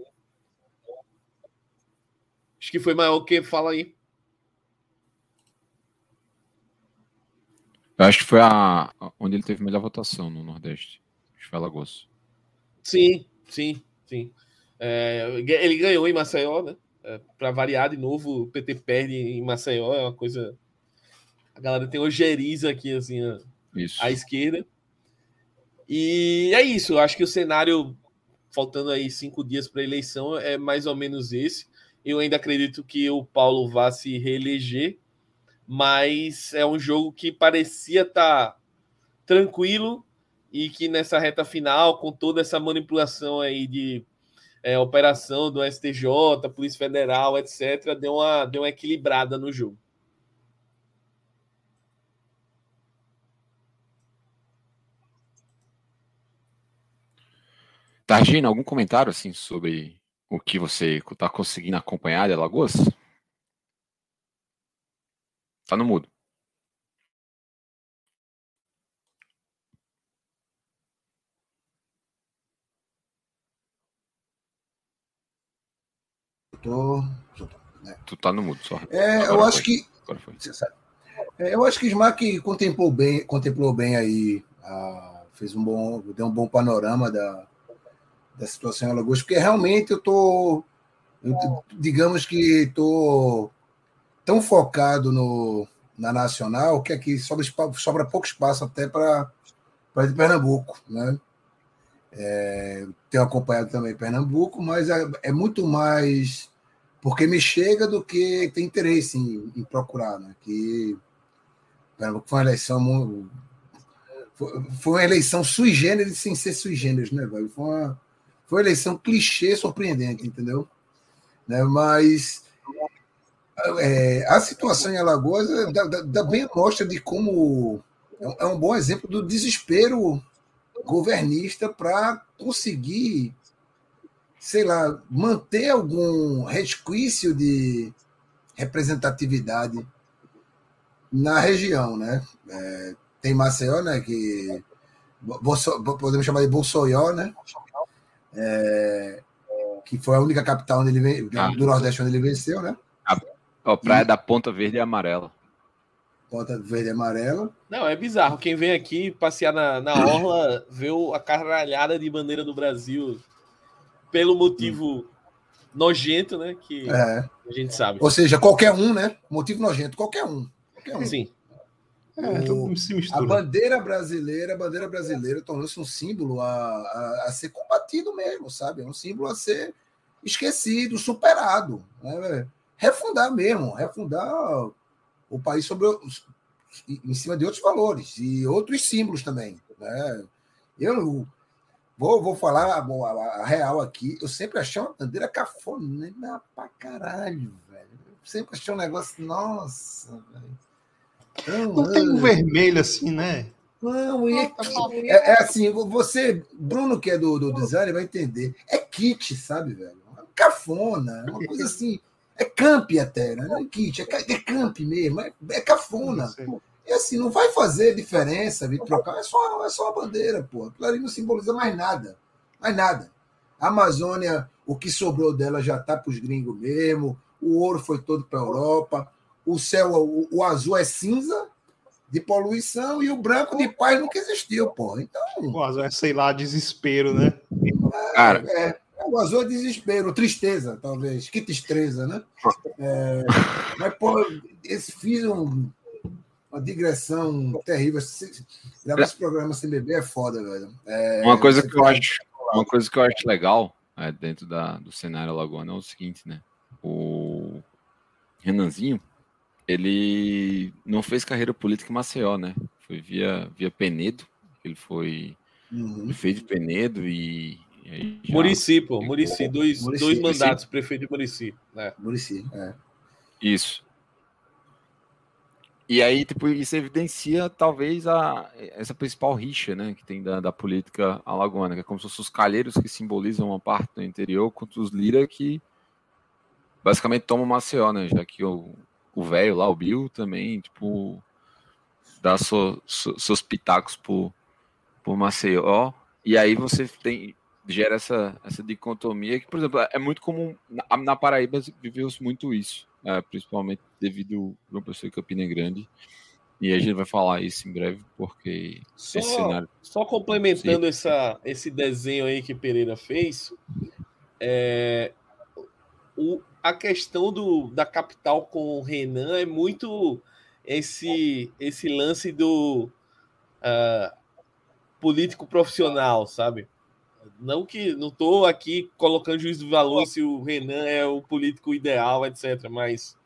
Acho 2.61 2.71
que 2.71 2.79
foi 2.79 2.95
maior 2.95 3.21
que 3.21 3.43
fala 3.43 3.71
aí. 3.71 3.95
Eu 8.03 8.09
acho 8.09 8.19
que 8.19 8.25
foi 8.25 8.41
a 8.41 8.93
onde 9.21 9.37
ele 9.37 9.45
teve 9.45 9.63
melhor 9.63 9.81
votação 9.81 10.29
no 10.29 10.43
Nordeste. 10.43 11.01
Acho 11.37 11.45
que 11.45 11.51
foi 11.51 11.59
Alagoas. 11.59 12.09
Sim, 12.83 13.25
sim, 13.49 13.81
sim. 14.07 14.33
É, 14.81 15.37
ele 15.37 15.79
ganhou 15.79 16.09
em 16.09 16.13
Maceió, 16.13 16.63
né? 16.63 16.77
É, 17.05 17.21
para 17.39 17.53
variar 17.53 17.91
de 17.91 17.97
novo, 17.97 18.43
o 18.43 18.47
PT 18.49 18.75
perde 18.77 19.15
em 19.15 19.41
Maceió, 19.41 19.95
é 19.95 20.03
uma 20.03 20.13
coisa. 20.13 20.59
A 21.55 21.61
galera 21.61 21.87
tem 21.87 22.01
ojeriza 22.01 22.71
aqui, 22.71 22.93
assim, 22.93 23.21
à 24.01 24.11
esquerda. 24.11 24.67
E 25.89 26.51
é 26.55 26.63
isso, 26.63 26.95
eu 26.95 26.99
acho 26.99 27.17
que 27.17 27.23
o 27.23 27.29
cenário, 27.29 27.97
faltando 28.51 28.91
aí 28.91 29.13
cinco 29.13 29.45
dias 29.45 29.69
para 29.69 29.81
a 29.81 29.85
eleição, 29.85 30.37
é 30.37 30.59
mais 30.59 30.87
ou 30.87 30.97
menos 30.97 31.33
esse. 31.33 31.67
Eu 32.05 32.19
ainda 32.19 32.35
acredito 32.35 32.83
que 32.83 33.09
o 33.11 33.25
Paulo 33.25 33.69
vá 33.69 33.93
se 33.93 34.19
reeleger, 34.19 34.99
mas 35.67 36.53
é 36.55 36.65
um 36.67 36.79
jogo 36.79 37.13
que 37.13 37.33
parecia 37.33 38.03
estar 38.03 38.53
tá 38.53 38.57
tranquilo 39.27 40.05
e 40.53 40.69
que 40.69 40.89
nessa 40.89 41.19
reta 41.19 41.45
final, 41.45 41.99
com 41.99 42.13
toda 42.13 42.41
essa 42.41 42.61
manipulação 42.61 43.41
aí 43.41 43.67
de 43.67 44.05
é, 44.63 44.79
operação 44.79 45.51
do 45.51 45.65
STJ, 45.65 46.49
Polícia 46.55 46.79
Federal, 46.79 47.39
etc., 47.39 47.99
deu 47.99 48.15
uma, 48.15 48.45
deu 48.45 48.63
uma 48.63 48.69
equilibrada 48.69 49.39
no 49.39 49.51
jogo. 49.51 49.79
Targina, 58.07 58.49
algum 58.49 58.63
comentário 58.63 59.09
assim 59.09 59.33
sobre 59.33 59.97
o 60.29 60.39
que 60.39 60.59
você 60.59 61.03
está 61.11 61.31
conseguindo 61.31 61.77
acompanhar 61.77 62.29
de 62.29 62.35
Alagoas? 62.35 62.75
Tá 65.73 65.77
no 65.79 65.87
mudo. 65.87 66.07
tô. 76.63 77.01
Né? 77.83 77.97
Tu 78.05 78.17
tá 78.19 78.31
no 78.35 78.43
mudo 78.43 78.61
só. 78.63 78.79
É, 78.91 79.29
eu 79.29 79.43
acho 79.43 79.65
foi. 79.65 79.79
que. 79.79 79.87
É, 81.39 81.55
eu 81.55 81.65
acho 81.65 81.81
que 81.81 81.87
Smack 81.87 82.39
contemplou 82.41 82.93
bem, 82.93 83.25
contemplou 83.25 83.73
bem 83.73 83.97
aí, 83.97 84.45
a, 84.63 85.23
fez 85.33 85.57
um 85.57 85.65
bom, 85.65 86.03
deu 86.15 86.27
um 86.27 86.31
bom 86.31 86.47
panorama 86.47 87.11
da, 87.11 87.47
da 88.35 88.47
situação 88.47 88.89
em 88.89 88.91
Alagoas, 88.91 89.23
porque 89.23 89.39
realmente 89.39 89.93
eu 89.93 90.01
tô, 90.03 90.63
eu, 91.25 91.65
digamos 91.73 92.27
que 92.27 92.71
tô 92.75 93.51
tão 94.25 94.41
focado 94.43 95.13
no, 95.13 95.67
na 95.99 96.13
nacional 96.13 96.83
que 96.83 96.93
aqui 96.93 97.19
sobra, 97.19 97.45
sobra 97.75 98.05
pouco 98.05 98.27
espaço 98.27 98.65
até 98.65 98.89
para 98.89 99.31
Pernambuco, 99.95 100.81
né? 100.89 101.19
É, 102.15 102.87
tenho 103.11 103.23
acompanhado 103.23 103.71
também 103.71 103.95
Pernambuco, 103.95 104.63
mas 104.63 104.91
é, 104.91 105.11
é 105.23 105.33
muito 105.33 105.67
mais 105.67 106.51
porque 107.01 107.27
me 107.27 107.41
chega 107.41 107.87
do 107.87 108.03
que 108.03 108.51
tem 108.55 108.65
interesse 108.65 109.19
em, 109.19 109.53
em 109.57 109.65
procurar, 109.65 110.19
né? 110.19 110.37
Que 110.43 110.97
foi 112.27 112.39
uma 112.39 112.43
eleição 112.43 113.29
foi 114.81 114.93
uma 114.93 115.05
eleição 115.05 115.45
sui 115.45 115.73
generis 115.73 116.19
sem 116.19 116.35
ser 116.35 116.53
sui 116.53 116.75
generis, 116.75 117.11
né, 117.13 117.27
velho? 117.27 117.49
Foi 117.49 117.65
uma, 117.65 118.01
foi 118.47 118.59
uma 118.59 118.65
eleição 118.65 118.97
clichê 118.97 119.57
surpreendente, 119.57 120.27
entendeu? 120.27 120.69
Né? 121.47 121.63
Mas 121.65 122.45
é, 123.79 124.27
a 124.29 124.41
situação 124.41 124.93
em 124.93 124.97
Alagoas 124.97 125.49
dá, 125.73 125.85
dá, 125.85 126.01
dá 126.03 126.23
bem 126.25 126.49
mostra 126.55 126.87
de 126.87 127.01
como 127.01 127.81
é 128.39 128.47
um 128.47 128.59
bom 128.59 128.75
exemplo 128.75 129.09
do 129.09 129.23
desespero 129.23 130.23
governista 130.85 131.69
para 131.69 132.25
conseguir 132.39 133.35
sei 134.43 134.65
lá, 134.65 135.01
manter 135.09 135.71
algum 135.71 136.43
resquício 136.43 137.33
de 137.33 137.93
representatividade 138.57 139.87
na 141.13 141.39
região, 141.39 141.97
né? 141.97 142.21
É, 142.51 142.95
tem 143.21 143.35
Maceió, 143.35 143.83
né? 143.83 144.01
Que 144.01 144.61
Bolso, 145.21 145.81
podemos 145.85 146.27
chamar 146.27 146.41
de 146.41 146.49
Bolsoió, 146.49 147.13
né? 147.13 147.33
É, 148.35 149.23
que 149.85 149.97
foi 149.97 150.17
a 150.17 150.21
única 150.21 150.43
capital 150.43 150.81
onde 150.81 150.99
ele 150.99 151.31
ah, 151.39 151.51
do 151.51 151.65
Nordeste 151.65 152.03
onde 152.03 152.11
ele 152.11 152.29
venceu, 152.29 152.61
né? 152.61 152.77
A, 153.65 153.73
a 153.73 153.77
praia 153.77 154.03
e, 154.03 154.05
da 154.05 154.17
Ponta 154.17 154.53
Verde 154.53 154.77
e 154.77 154.81
Amarela. 154.81 155.33
Ponta 156.31 156.59
Verde 156.59 156.89
e 156.89 156.91
Amarela. 156.91 157.51
Não, 157.69 157.87
é 157.87 157.95
bizarro. 157.97 158.39
Quem 158.39 158.57
vem 158.57 158.73
aqui 158.73 159.11
passear 159.11 159.53
na, 159.53 159.81
na 159.81 159.95
orla 159.95 160.67
vê 160.71 160.89
a 161.15 161.19
caralhada 161.19 161.99
de 161.99 162.09
bandeira 162.09 162.45
do 162.45 162.55
Brasil 162.55 163.21
pelo 164.11 164.35
motivo 164.35 165.07
nojento, 165.75 166.39
né? 166.39 166.57
Que 166.61 166.89
é. 166.89 167.19
a 167.49 167.53
gente 167.53 167.75
sabe. 167.75 167.99
Ou 168.01 168.11
seja, 168.11 168.39
qualquer 168.39 168.73
um, 168.73 168.93
né? 168.93 169.17
Motivo 169.29 169.63
nojento, 169.63 169.97
qualquer 169.97 170.25
um. 170.25 170.49
Qualquer 170.75 170.97
um. 170.97 171.07
Sim. 171.07 171.29
É, 172.15 172.53
o, 172.53 172.71
a 173.15 173.23
bandeira 173.25 173.81
brasileira, 173.81 174.53
a 174.53 174.57
bandeira 174.57 174.87
brasileira 174.87 175.41
tornou-se 175.41 175.81
um 175.81 175.85
símbolo 175.85 176.43
a, 176.43 176.47
a, 176.47 177.25
a, 177.27 177.33
ser 177.33 177.49
combatido 177.49 178.15
mesmo, 178.15 178.51
sabe? 178.51 178.83
É 178.83 178.85
um 178.85 178.93
símbolo 178.93 179.31
a 179.31 179.35
ser 179.35 179.75
esquecido, 180.23 180.99
superado. 180.99 181.83
Né? 182.03 182.47
Refundar 182.77 183.33
mesmo, 183.33 183.75
refundar 183.75 184.71
o 185.31 185.39
país 185.43 185.65
sobre 185.65 185.89
em 186.89 187.15
cima 187.15 187.37
de 187.37 187.45
outros 187.45 187.63
valores 187.63 188.17
e 188.19 188.47
outros 188.47 188.89
símbolos 188.89 189.23
também. 189.23 189.61
Né? 189.79 190.25
Eu 190.79 191.27
vou, 191.99 192.23
vou 192.23 192.35
falar 192.35 192.67
a, 192.67 192.79
a, 192.79 193.43
a, 193.43 193.47
real 193.47 193.81
aqui. 193.81 194.19
Eu 194.21 194.29
sempre 194.29 194.59
achei 194.59 194.81
uma 194.81 194.95
bandeira 194.99 195.29
cafona 195.29 196.43
pra 196.55 196.69
caralho, 196.79 197.53
velho. 197.71 197.89
Eu 198.05 198.17
sempre 198.25 198.57
achei 198.57 198.73
um 198.73 198.77
negócio, 198.77 199.25
nossa, 199.25 200.13
velho. 200.33 201.73
Não 201.73 201.91
tem 201.91 202.09
um 202.09 202.21
vermelho 202.21 202.81
assim, 202.81 203.11
né? 203.11 203.47
Não, 203.81 204.29
é, 204.29 204.53
é, 204.93 205.31
é, 205.31 205.43
assim, 205.43 205.69
você, 205.71 206.45
Bruno, 206.53 207.01
que 207.01 207.11
é 207.11 207.19
do, 207.19 207.37
do 207.39 207.53
design, 207.53 207.93
vai 207.93 208.05
entender. 208.05 208.55
É 208.69 208.79
kit, 208.79 209.35
sabe, 209.35 209.75
velho? 209.75 210.01
Cafona, 210.37 211.25
uma 211.29 211.45
coisa 211.45 211.65
assim. 211.65 212.01
É 212.37 212.45
camp 212.45 212.91
até, 213.01 213.37
né? 213.37 213.47
Não 213.47 213.59
é 213.59 213.65
kit, 213.65 214.03
é, 214.03 214.33
é 214.33 214.39
camp 214.39 214.79
mesmo, 214.81 215.21
é, 215.21 215.33
é 215.51 215.61
cafona. 215.61 216.33
E 216.87 216.93
assim, 216.93 217.17
não 217.17 217.31
vai 217.31 217.51
fazer 217.53 217.95
diferença 217.95 218.67
vir 218.67 218.81
trocar, 218.81 219.19
é 219.19 219.23
só, 219.23 219.65
é 219.65 219.69
só 219.69 219.89
a 219.89 219.93
bandeira, 219.93 220.49
pô. 220.51 220.67
Aquilo 220.67 220.87
ali 220.87 220.99
não 220.99 221.09
simboliza 221.09 221.53
mais 221.53 221.77
nada. 221.77 222.17
Mais 222.61 222.75
nada. 222.75 223.11
A 223.61 223.69
Amazônia, 223.69 224.51
o 224.67 224.77
que 224.77 224.91
sobrou 224.91 225.33
dela 225.35 225.63
já 225.63 225.79
tá 225.79 225.97
para 225.97 226.11
os 226.11 226.19
gringos 226.19 226.59
mesmo, 226.59 227.19
o 227.41 227.59
ouro 227.59 227.79
foi 227.79 228.01
todo 228.01 228.25
para 228.25 228.41
a 228.41 228.43
Europa, 228.43 229.13
o 229.47 229.59
céu, 229.59 229.93
o, 229.93 230.29
o 230.33 230.45
azul 230.45 230.77
é 230.77 230.85
cinza, 230.85 231.49
de 232.13 232.21
poluição 232.21 233.03
e 233.03 233.11
o 233.11 233.17
branco 233.17 233.57
de 233.57 233.67
paz 233.69 233.99
nunca 233.99 234.19
existiu, 234.19 234.69
pô. 234.71 235.01
Então. 235.01 235.23
O 235.39 235.63
azul 235.63 235.83
é, 235.83 235.91
sei 235.91 236.13
lá, 236.13 236.31
desespero, 236.31 237.15
né? 237.15 237.33
É, 237.95 238.13
Cara. 238.13 238.45
É, 238.47 238.63
é, 238.69 238.81
o 239.07 239.19
azul 239.19 239.43
é 239.43 239.45
desespero, 239.47 240.13
tristeza, 240.13 240.79
talvez. 240.81 241.29
Que 241.29 241.41
tristeza, 241.41 242.07
né? 242.07 242.23
É, 242.79 243.25
mas, 243.79 243.95
pô, 243.95 244.25
esse, 244.65 244.93
fiz 244.93 245.25
um, 245.25 245.69
uma 246.51 246.61
digressão 246.61 247.61
terrível. 247.65 248.01
Gravar 248.85 249.03
esse 249.03 249.17
programa 249.17 249.55
sem 249.55 249.71
beber 249.71 249.99
é 249.99 250.03
foda, 250.03 250.43
velho. 250.43 250.73
É, 250.87 251.23
uma 251.25 251.39
coisa 251.39 251.67
que 251.67 251.77
eu 251.77 251.85
acho. 251.85 252.19
Uma 252.53 252.65
coisa 252.65 252.91
que 252.91 252.99
eu 252.99 253.03
acho 253.03 253.27
legal 253.27 253.75
é, 253.97 254.13
dentro 254.13 254.47
da, 254.47 254.79
do 254.79 254.93
cenário 254.93 255.35
Lagoana 255.35 255.73
é 255.73 255.77
o 255.77 255.83
seguinte, 255.83 256.29
né? 256.29 256.43
O 256.83 257.63
Renanzinho, 258.41 259.01
ele 259.67 260.73
não 260.85 261.03
fez 261.03 261.25
carreira 261.25 261.55
política 261.55 261.91
em 261.91 261.95
Maceió, 261.95 262.37
né? 262.37 262.55
Foi 262.87 263.01
via, 263.01 263.51
via 263.57 263.71
Penedo, 263.71 264.27
ele 264.65 264.75
foi 264.75 265.37
uhum. 265.71 266.07
prefeito 266.07 266.41
de 266.41 266.45
Penedo 266.45 267.07
e. 267.07 267.59
Murici, 268.29 268.81
pô, 268.81 269.03
Murici, 269.03 269.49
dois, 269.49 269.83
Murici, 269.83 270.05
dois 270.05 270.19
mandatos, 270.21 270.65
Murici. 270.65 270.69
prefeito 270.69 271.01
de 271.03 271.11
Murici. 271.11 271.55
Né? 271.75 271.93
Murici, 271.99 272.47
é. 272.53 272.75
Isso. 273.41 273.85
E 275.89 276.01
aí, 276.01 276.25
tipo, 276.25 276.49
isso 276.49 276.75
evidencia 276.77 277.51
talvez 277.51 278.07
a, 278.07 278.51
essa 278.57 278.95
principal 278.95 279.35
rixa, 279.35 279.75
né, 279.75 279.95
que 279.95 280.07
tem 280.07 280.23
da, 280.23 280.41
da 280.41 280.53
política 280.53 281.21
alagoana, 281.27 281.75
que 281.75 281.81
é 281.81 281.85
como 281.85 281.99
se 281.99 282.05
fossem 282.05 282.23
os 282.23 282.31
calheiros 282.31 282.75
que 282.75 282.89
simbolizam 282.89 283.49
uma 283.49 283.61
parte 283.61 283.91
do 283.97 284.03
interior 284.03 284.51
contra 284.53 284.81
os 284.81 284.91
lira 284.91 285.27
que 285.27 285.61
basicamente 286.83 287.23
tomam 287.23 287.45
Maceió, 287.45 287.93
né, 287.93 288.09
já 288.09 288.25
que 288.25 288.43
o, 288.45 288.75
o 289.15 289.23
velho 289.23 289.57
lá, 289.57 289.69
o 289.69 289.77
Bill, 289.77 290.09
também, 290.09 290.61
tipo, 290.61 291.23
dá 292.23 292.39
so, 292.39 292.81
so, 292.87 293.19
seus 293.19 293.43
pitacos 293.43 293.97
por, 293.97 294.33
por 295.03 295.17
Maceió. 295.17 295.93
E 296.25 296.39
aí 296.39 296.55
você 296.55 296.89
tem 296.89 297.35
gera 297.67 297.97
essa, 297.97 298.39
essa 298.45 298.63
dicotomia 298.63 299.39
que, 299.39 299.47
por 299.47 299.59
exemplo, 299.59 299.81
é 299.81 299.99
muito 299.99 300.21
comum. 300.21 300.57
Na, 300.69 300.97
na 300.97 301.17
Paraíba 301.17 301.61
viveu-se 301.81 302.23
muito 302.23 302.53
isso, 302.53 302.89
é, 303.05 303.21
principalmente 303.21 303.83
devido 304.01 304.57
ao 304.73 304.83
professor 304.83 305.11
Campina 305.11 305.47
Grande. 305.47 305.89
E 306.61 306.73
a 306.73 306.79
gente 306.79 306.93
vai 306.93 307.05
falar 307.05 307.43
isso 307.43 307.69
em 307.69 307.73
breve, 307.73 308.05
porque 308.17 308.81
só, 308.95 309.19
esse 309.19 309.35
cenário. 309.35 309.69
Só 309.83 310.05
complementando 310.05 310.87
essa, 310.87 311.41
esse 311.45 311.71
desenho 311.71 312.25
aí 312.25 312.41
que 312.41 312.55
Pereira 312.55 312.97
fez, 312.97 313.53
é, 314.39 315.13
o, 316.17 316.41
a 316.63 316.73
questão 316.73 317.33
do, 317.33 317.69
da 317.69 317.85
capital 317.85 318.47
com 318.47 318.79
o 318.79 318.83
Renan 318.83 319.39
é 319.39 319.45
muito 319.45 320.23
esse, 320.65 321.53
esse 321.59 321.89
lance 321.89 322.31
do 322.31 322.89
uh, 323.59 324.17
político 325.01 325.47
profissional, 325.47 326.27
sabe? 326.29 326.69
Não 327.43 327.67
que 327.67 327.93
não 327.97 328.07
estou 328.07 328.47
aqui 328.47 328.89
colocando 328.97 329.41
juízo 329.41 329.65
de 329.65 329.71
valor 329.71 330.07
se 330.07 330.23
o 330.23 330.41
Renan 330.41 330.87
é 330.87 331.05
o 331.05 331.21
político 331.21 331.75
ideal, 331.75 332.25
etc. 332.25 332.69
Mas 332.71 333.17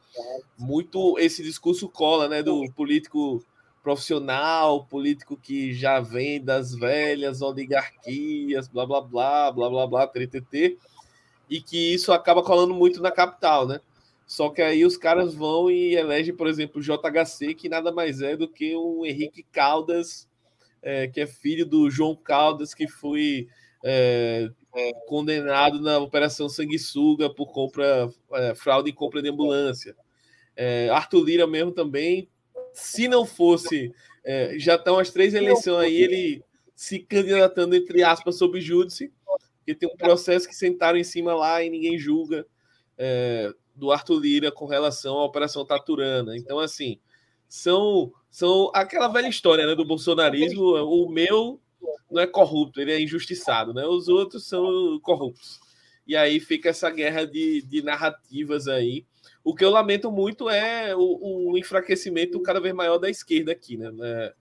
muito 0.59 1.19
esse 1.19 1.43
discurso 1.43 1.87
cola, 1.87 2.27
né? 2.27 2.43
Do 2.43 2.65
político 2.73 3.45
profissional, 3.83 4.85
político 4.87 5.37
que 5.37 5.75
já 5.75 6.01
vem 6.01 6.43
das 6.43 6.75
velhas 6.75 7.43
oligarquias, 7.43 8.67
blá 8.69 8.87
blá 8.87 9.03
blá, 9.03 9.53
blá 9.53 9.69
blá 9.69 9.87
blá, 9.87 10.07
TTT 10.07 10.79
e 11.49 11.61
que 11.61 11.95
isso 11.95 12.11
acaba 12.11 12.43
colando 12.43 12.75
muito 12.75 13.03
na 13.03 13.11
capital, 13.11 13.67
né? 13.69 13.81
Só 14.27 14.49
que 14.49 14.63
aí 14.63 14.85
os 14.85 14.97
caras 14.97 15.35
vão 15.35 15.71
e 15.71 15.95
elegem, 15.95 16.35
por 16.35 16.49
exemplo, 16.49 16.81
o 16.81 16.83
JHC, 16.83 17.55
que 17.55 17.69
nada 17.69 17.93
mais 17.93 18.23
é 18.23 18.35
do 18.35 18.49
que 18.49 18.75
o 18.75 19.05
Henrique 19.05 19.45
Caldas, 19.53 20.27
é, 20.83 21.07
que 21.07 21.21
é 21.21 21.27
filho 21.27 21.67
do 21.67 21.89
João 21.91 22.17
Caldas, 22.17 22.75
que 22.75 22.89
foi 22.89 23.47
é, 23.89 24.51
é, 24.75 24.93
condenado 25.07 25.81
na 25.81 25.97
Operação 25.99 26.49
Sanguessuga 26.49 27.31
por 27.31 27.53
compra, 27.53 28.11
é, 28.33 28.53
fraude 28.57 28.91
em 28.91 28.93
compra 28.93 29.23
de 29.23 29.29
ambulância. 29.29 29.97
É, 30.57 30.89
Arthur 30.89 31.25
Lira 31.25 31.47
mesmo 31.47 31.71
também, 31.71 32.29
se 32.73 33.07
não 33.07 33.25
fosse, 33.25 33.95
é, 34.25 34.59
já 34.59 34.75
estão 34.75 34.99
as 34.99 35.11
três 35.11 35.35
eleições 35.35 35.85
aí, 35.85 36.03
ele 36.03 36.45
se 36.75 36.99
candidatando, 36.99 37.77
entre 37.77 38.03
aspas, 38.03 38.37
sob 38.37 38.61
júdice, 38.61 39.13
porque 39.59 39.73
tem 39.73 39.89
um 39.89 39.97
processo 39.97 40.49
que 40.49 40.55
sentaram 40.55 40.99
em 40.99 41.05
cima 41.05 41.33
lá 41.33 41.63
e 41.63 41.71
ninguém 41.71 41.97
julga 41.97 42.45
é, 42.99 43.53
do 43.73 43.93
Arthur 43.93 44.19
Lira 44.19 44.51
com 44.51 44.67
relação 44.67 45.17
à 45.17 45.25
Operação 45.25 45.65
Taturana. 45.65 46.37
Então, 46.37 46.59
assim, 46.59 46.99
são, 47.49 48.13
são 48.29 48.69
aquela 48.75 49.07
velha 49.07 49.29
história 49.29 49.65
né, 49.65 49.77
do 49.77 49.85
bolsonarismo. 49.85 50.75
O 50.75 51.09
meu 51.09 51.61
não 52.11 52.23
é 52.23 52.27
corrupto, 52.27 52.81
ele 52.81 52.93
é 52.93 53.01
injustiçado, 53.01 53.75
né? 53.75 53.85
Os 53.87 54.09
outros 54.09 54.49
são 54.49 54.99
corruptos. 55.01 55.61
E 56.07 56.17
aí 56.17 56.39
fica 56.39 56.69
essa 56.69 56.89
guerra 56.91 57.27
de, 57.27 57.63
de 57.63 57.83
narrativas 57.83 58.69
aí. 58.69 59.05
O 59.43 59.55
que 59.55 59.65
eu 59.65 59.71
lamento 59.71 60.11
muito 60.11 60.49
é 60.49 60.95
o, 60.95 61.51
o 61.51 61.59
enfraquecimento 61.59 62.41
cada 62.41 62.61
vez 62.61 62.75
maior 62.75 62.99
da 62.99 63.11
esquerda 63.11 63.53
aqui, 63.53 63.77
né? 63.77 63.91
É, 64.01 64.35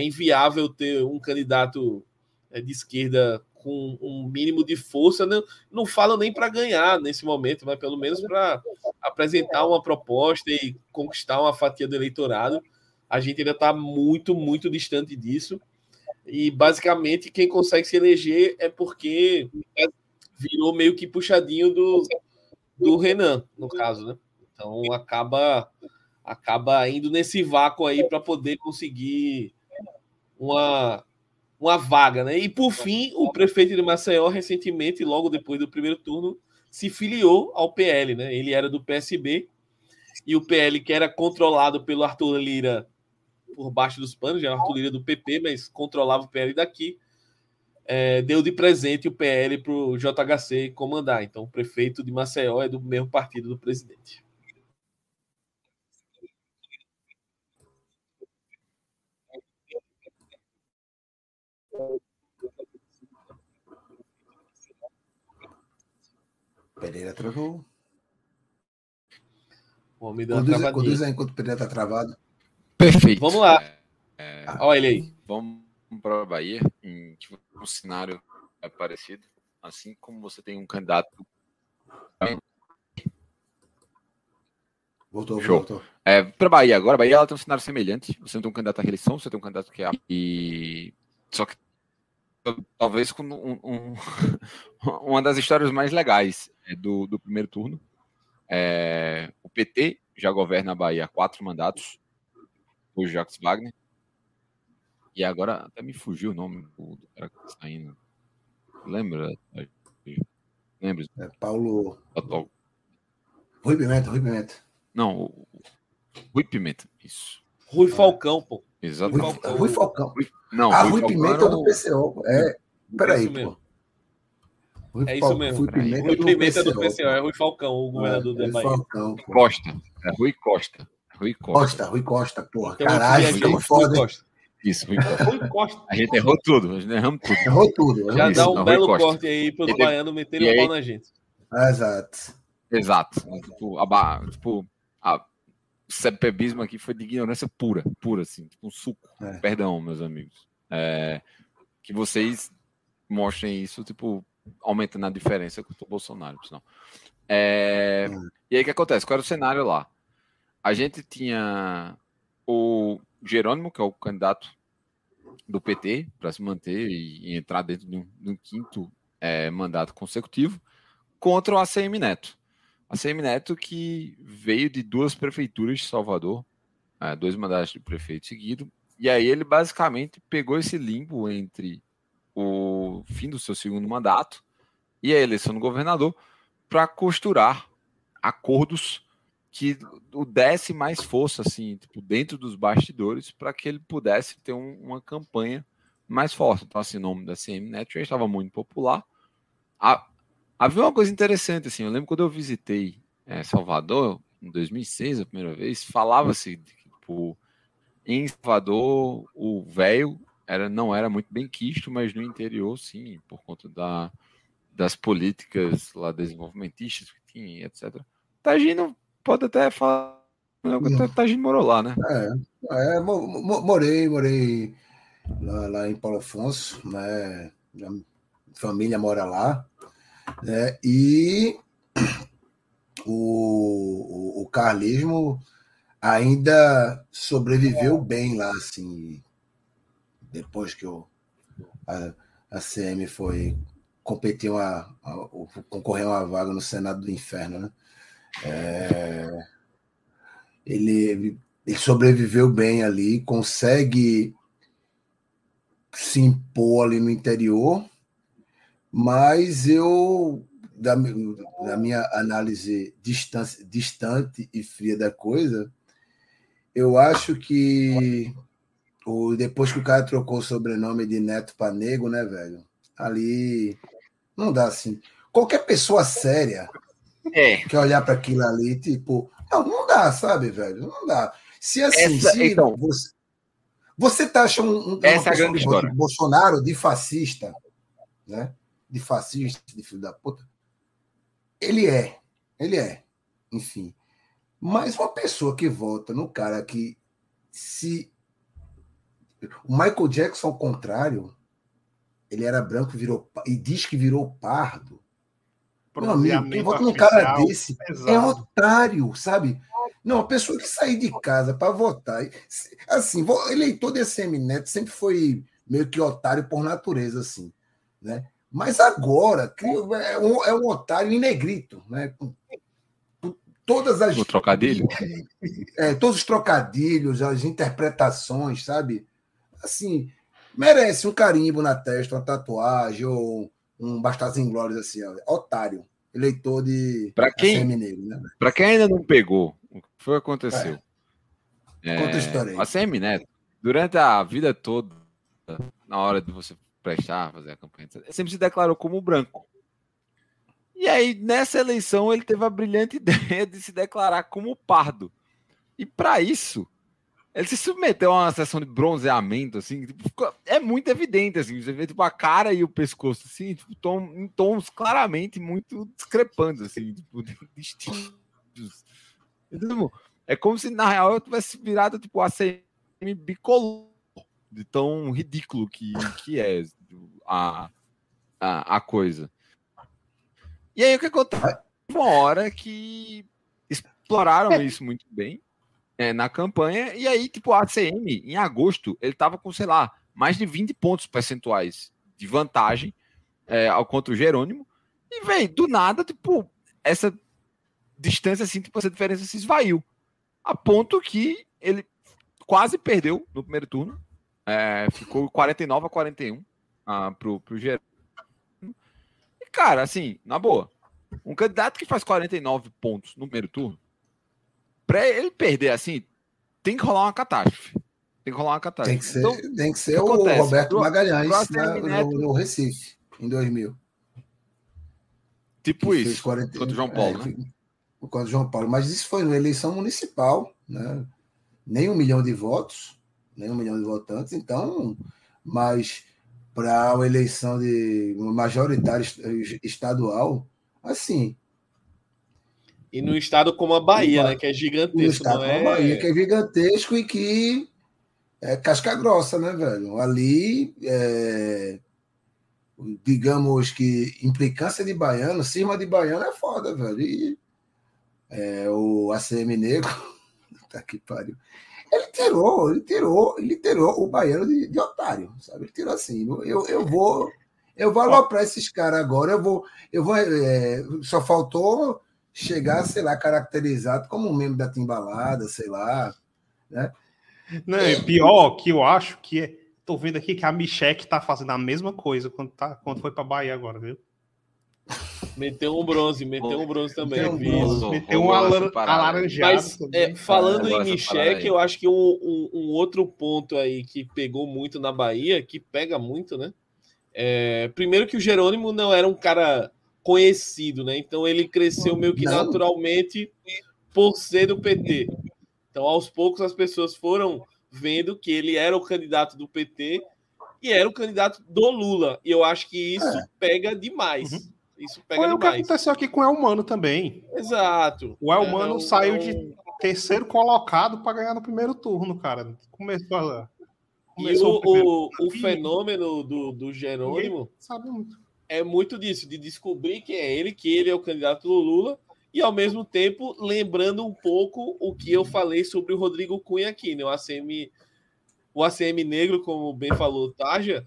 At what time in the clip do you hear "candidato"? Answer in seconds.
1.18-2.04, 80.66-81.26, 88.54-88.80, 89.42-89.72, 163.92-164.50, 411.34-411.78, 508.80-509.36, 510.92-511.42, 531.00-531.48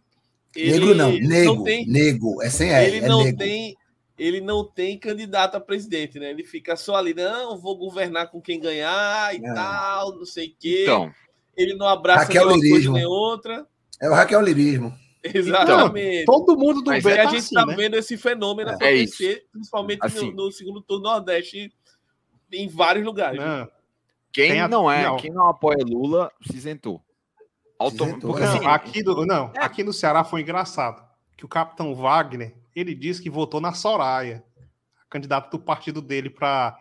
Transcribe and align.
negro 0.55 0.93
não, 0.93 1.11
nego, 1.11 1.55
não 1.55 1.63
tem, 1.63 1.87
nego, 1.87 2.41
é 2.41 2.49
sem 2.49 2.69
Ele 2.69 2.97
é 2.97 3.07
não 3.07 3.23
nego. 3.23 3.37
tem 3.37 3.75
ele 4.19 4.41
não 4.41 4.65
tem 4.65 4.97
candidato 4.99 5.55
a 5.55 5.61
presidente, 5.61 6.19
né? 6.19 6.29
Ele 6.29 6.43
fica 6.43 6.75
só 6.75 6.97
ali, 6.97 7.13
não, 7.13 7.57
vou 7.57 7.77
governar 7.77 8.29
com 8.29 8.41
quem 8.41 8.59
ganhar 8.59 9.33
e 9.33 9.37
é. 9.37 9.53
tal, 9.53 10.13
não 10.17 10.25
sei 10.25 10.49
o 10.49 10.55
quê. 10.59 10.83
Então, 10.83 11.11
ele 11.55 11.73
não 11.73 11.87
abraça 11.87 12.25
Raquel 12.25 12.47
nenhuma 12.47 12.69
coisa 12.69 12.91
nem 12.91 13.05
outra. 13.05 13.65
É 14.01 14.09
o 14.09 14.13
Raquel 14.13 14.41
Lirismo. 14.41 14.93
Exatamente. 15.23 16.23
Então, 16.23 16.45
todo 16.45 16.57
mundo 16.57 16.81
do 16.81 16.91
Mas 16.91 17.05
é, 17.05 17.15
tá 17.17 17.21
a 17.23 17.25
gente 17.31 17.43
está 17.43 17.65
né? 17.65 17.75
vendo 17.75 17.95
esse 17.95 18.17
fenômeno 18.17 18.69
é. 18.69 18.73
acontecer, 18.73 19.45
é 19.45 19.51
principalmente 19.51 19.99
assim. 20.01 20.31
no, 20.31 20.45
no, 20.45 20.51
segundo 20.51 20.81
turno 20.81 21.03
Nordeste, 21.03 21.73
em 22.51 22.67
vários 22.67 23.05
lugares. 23.05 23.39
Não. 23.39 23.69
Quem 24.31 24.61
a... 24.61 24.67
não 24.67 24.89
é, 24.89 25.03
não. 25.03 25.17
quem 25.17 25.31
não 25.31 25.47
apoia 25.47 25.83
Lula, 25.83 26.31
se 26.41 26.55
isentou. 26.55 27.03
Autom... 27.77 28.19
Porque, 28.19 28.43
não, 28.43 28.55
assim, 28.55 28.65
aqui, 28.65 29.03
do, 29.03 29.25
não, 29.25 29.51
é. 29.55 29.63
aqui 29.63 29.83
no 29.83 29.93
Ceará 29.93 30.23
foi 30.23 30.41
engraçado. 30.41 31.07
Que 31.35 31.45
o 31.45 31.49
capitão 31.49 31.95
Wagner, 31.95 32.55
ele 32.75 32.93
disse 32.93 33.21
que 33.21 33.29
votou 33.29 33.61
na 33.61 33.73
Soraya, 33.73 34.43
candidato 35.09 35.49
do 35.51 35.63
partido 35.63 36.01
dele 36.01 36.29
para 36.29 36.77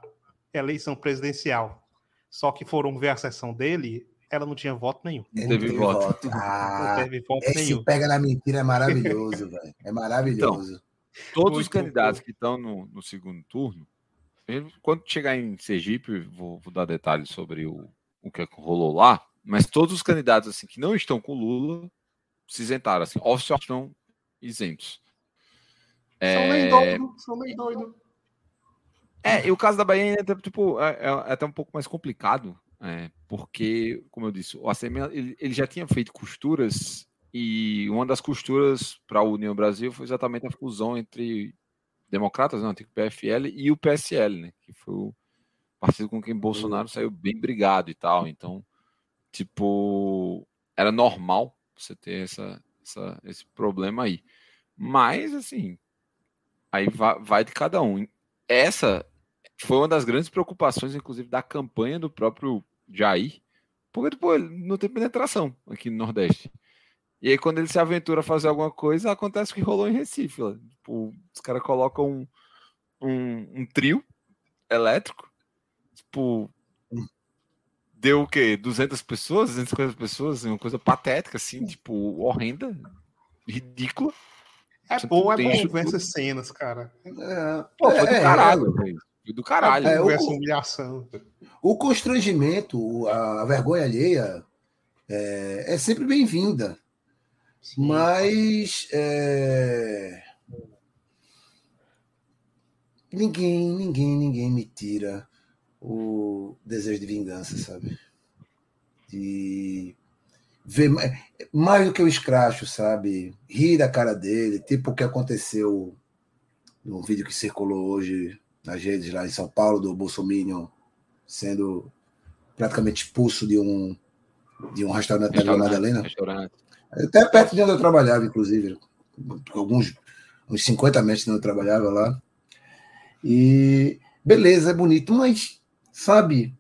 eleição 0.53 0.95
presidencial. 0.95 1.89
Só 2.31 2.53
que 2.53 2.65
foram 2.65 2.99
ver 2.99 3.09
a 3.09 3.17
sessão 3.17 3.53
dele, 3.53 4.07
ela 4.31 4.47
não 4.47 4.55
tinha 4.55 4.75
voto 4.75 5.01
nenhum. 5.05 5.25
Não 5.33 5.49
teve, 5.49 5.69
voto. 5.69 6.07
voto. 6.07 6.31
Ah, 6.33 6.97
não 6.97 7.05
teve 7.05 7.21
voto 7.21 7.45
esse 7.45 7.65
nenhum. 7.65 7.85
pega 7.85 8.07
na 8.07 8.19
mentira 8.19 8.59
é 8.59 8.63
maravilhoso, 8.63 9.49
velho. 9.51 9.75
É 9.85 9.93
maravilhoso. 9.93 10.75
Então, 10.75 11.35
todos 11.35 11.53
Muito 11.53 11.63
os 11.63 11.69
candidatos 11.69 12.21
bom. 12.21 12.25
que 12.25 12.31
estão 12.31 12.59
no, 12.59 12.87
no, 12.87 13.03
segundo 13.03 13.43
turno, 13.45 13.87
quando 14.83 15.03
chegar 15.07 15.37
em 15.37 15.57
Sergipe, 15.59 16.21
vou, 16.21 16.59
vou 16.59 16.73
dar 16.73 16.85
detalhes 16.85 17.31
sobre 17.31 17.67
o, 17.67 17.89
o 18.23 18.31
que 18.31 18.47
rolou 18.53 18.95
lá, 18.95 19.25
mas 19.43 19.67
todos 19.67 19.95
os 19.95 20.03
candidatos 20.03 20.49
assim 20.49 20.67
que 20.67 20.81
não 20.81 20.95
estão 20.95 21.21
com 21.21 21.35
Lula 21.35 21.91
se 22.47 22.63
isentaram, 22.63 23.03
assim, 23.03 23.19
oficialmente 23.23 23.65
estão 23.65 23.95
isentos. 24.41 25.01
São 26.21 26.43
é... 26.43 26.53
nem 26.53 26.71
doido, 26.71 27.15
são 27.19 27.39
nem 27.39 27.57
doido. 27.57 27.95
É, 29.23 29.47
e 29.47 29.51
o 29.51 29.57
caso 29.57 29.77
da 29.77 29.85
Bahia 29.85 30.17
é, 30.19 30.35
tipo, 30.37 30.81
é, 30.81 30.99
é 31.01 31.09
até 31.33 31.45
um 31.45 31.53
pouco 31.53 31.71
mais 31.75 31.87
complicado, 31.87 32.59
é, 32.81 33.11
porque, 33.27 34.05
como 34.11 34.27
eu 34.27 34.33
disse, 34.33 34.57
o 34.57 34.69
ACM 34.69 34.99
ele, 35.11 35.37
ele, 35.41 35.53
já 35.53 35.67
tinha 35.67 35.87
feito 35.87 36.13
costuras 36.13 37.09
e 37.35 37.89
uma 37.91 38.07
das 38.07 38.21
costuras 38.21 39.01
para 39.07 39.21
a 39.21 39.25
União 39.25 39.55
Brasil 39.55 39.93
foi 39.93 40.05
exatamente 40.05 40.47
a 40.47 40.51
fusão 40.51 40.97
entre 40.97 41.55
democratas, 42.09 42.63
não, 42.63 42.71
antigo 42.71 42.91
PFL 42.95 43.49
e 43.53 43.71
o 43.71 43.77
PSL, 43.77 44.41
né, 44.41 44.53
que 44.61 44.73
foi 44.73 44.95
o 44.95 45.15
partido 45.81 46.09
com 46.09 46.23
quem 46.23 46.37
Bolsonaro 46.37 46.89
saiu 46.89 47.11
bem 47.11 47.39
brigado 47.39 47.91
e 47.91 47.95
tal. 47.95 48.27
Então, 48.27 48.65
tipo, 49.31 50.47
era 50.77 50.93
normal 50.93 51.57
você 51.77 51.95
ter 51.95 52.25
essa, 52.25 52.63
essa 52.83 53.21
esse 53.25 53.45
problema 53.47 54.05
aí. 54.05 54.23
Mas, 54.77 55.35
assim, 55.35 55.79
aí 56.71 56.89
vai, 56.89 57.19
vai 57.21 57.45
de 57.45 57.53
cada 57.53 57.83
um. 57.83 58.07
Essa 58.49 59.05
foi 59.61 59.77
uma 59.77 59.89
das 59.89 60.05
grandes 60.05 60.29
preocupações, 60.29 60.95
inclusive, 60.95 61.29
da 61.29 61.43
campanha 61.43 61.99
do 61.99 62.11
próprio 62.11 62.65
Jair, 62.91 63.41
porque 63.93 64.17
pô, 64.17 64.35
ele 64.35 64.49
não 64.67 64.77
tem 64.77 64.89
penetração 64.89 65.55
aqui 65.67 65.91
no 65.91 65.97
Nordeste. 65.97 66.51
E 67.21 67.31
aí, 67.31 67.39
quando 67.39 67.59
ele 67.59 67.67
se 67.67 67.79
aventura 67.79 68.21
a 68.21 68.23
fazer 68.23 68.49
alguma 68.49 68.71
coisa, 68.71 69.11
acontece 69.11 69.51
o 69.51 69.55
que 69.55 69.61
rolou 69.61 69.89
em 69.89 69.93
Recife. 69.93 70.41
Tipo, 70.71 71.13
os 71.35 71.41
caras 71.41 71.63
colocam 71.63 72.09
um, 73.01 73.09
um, 73.09 73.61
um, 73.61 73.67
trio 73.67 74.05
elétrico, 74.71 75.29
tipo, 75.95 76.49
deu 77.93 78.23
o 78.23 78.27
quê? 78.27 78.57
200 78.57 79.03
pessoas, 79.03 79.51
250 79.51 79.95
pessoas, 79.95 80.45
uma 80.45 80.59
coisa 80.59 80.79
patética, 80.79 81.37
assim, 81.37 81.65
tipo, 81.67 82.21
horrenda, 82.23 82.79
ridícula. 83.49 84.13
É 84.89 85.05
bom, 85.07 85.33
é 85.33 85.37
bom 85.37 85.69
ver 85.69 85.87
essas 85.87 86.11
cenas, 86.13 86.51
cara. 86.53 86.93
É, 87.05 87.65
pô, 87.77 87.91
foi 87.91 88.07
do 88.07 88.15
é, 88.15 88.21
caralho, 88.21 88.75
é, 89.27 89.33
do 89.33 89.43
caralho. 89.43 89.87
É, 89.89 90.15
essa 90.15 90.25
humilhação. 90.25 91.09
O 91.71 91.77
constrangimento, 91.77 93.07
a 93.09 93.45
vergonha 93.45 93.85
alheia 93.85 94.43
é, 95.07 95.75
é 95.75 95.77
sempre 95.77 96.07
bem-vinda. 96.07 96.79
Mas 97.77 98.89
é... 98.91 100.23
ninguém, 103.13 103.71
ninguém, 103.71 104.17
ninguém 104.17 104.51
me 104.51 104.65
tira 104.65 105.29
o 105.79 106.57
desejo 106.65 107.01
de 107.01 107.05
vingança, 107.05 107.59
sabe? 107.59 107.99
De 109.07 109.95
ver 110.65 110.91
mais 111.53 111.87
do 111.87 111.93
que 111.93 112.03
o 112.03 112.09
escracho, 112.09 112.65
sabe? 112.65 113.35
Rir 113.47 113.77
da 113.77 113.91
cara 113.91 114.15
dele, 114.15 114.59
tipo 114.59 114.93
o 114.93 114.95
que 114.95 115.05
aconteceu 115.05 115.95
no 116.83 117.03
vídeo 117.03 117.27
que 117.27 117.35
circulou 117.35 117.91
hoje 117.91 118.41
nas 118.65 118.83
redes 118.83 119.13
lá 119.13 119.27
em 119.27 119.31
São 119.31 119.47
Paulo, 119.47 119.79
do 119.79 119.95
Bolsonaro 119.95 120.78
sendo 121.29 121.93
praticamente 122.57 123.05
expulso 123.05 123.47
de 123.47 123.59
um, 123.59 123.95
de 124.75 124.85
um 124.85 124.91
restaurante, 124.91 125.35
restaurante 125.35 125.35
da 125.35 125.43
Vila 125.43 125.59
Madalena. 125.59 126.03
Restaurante. 126.03 126.53
Até 126.91 127.25
perto 127.27 127.55
de 127.55 127.63
onde 127.63 127.73
eu 127.73 127.79
trabalhava, 127.79 128.25
inclusive. 128.25 128.79
Alguns 129.55 129.95
uns 130.51 130.65
50 130.65 131.03
metros 131.03 131.25
de 131.25 131.31
onde 131.31 131.39
eu 131.39 131.43
trabalhava 131.43 131.91
lá. 131.91 132.23
E 133.23 134.01
beleza, 134.25 134.71
é 134.71 134.75
bonito, 134.75 135.13
mas, 135.13 135.61
sabe, 135.93 136.55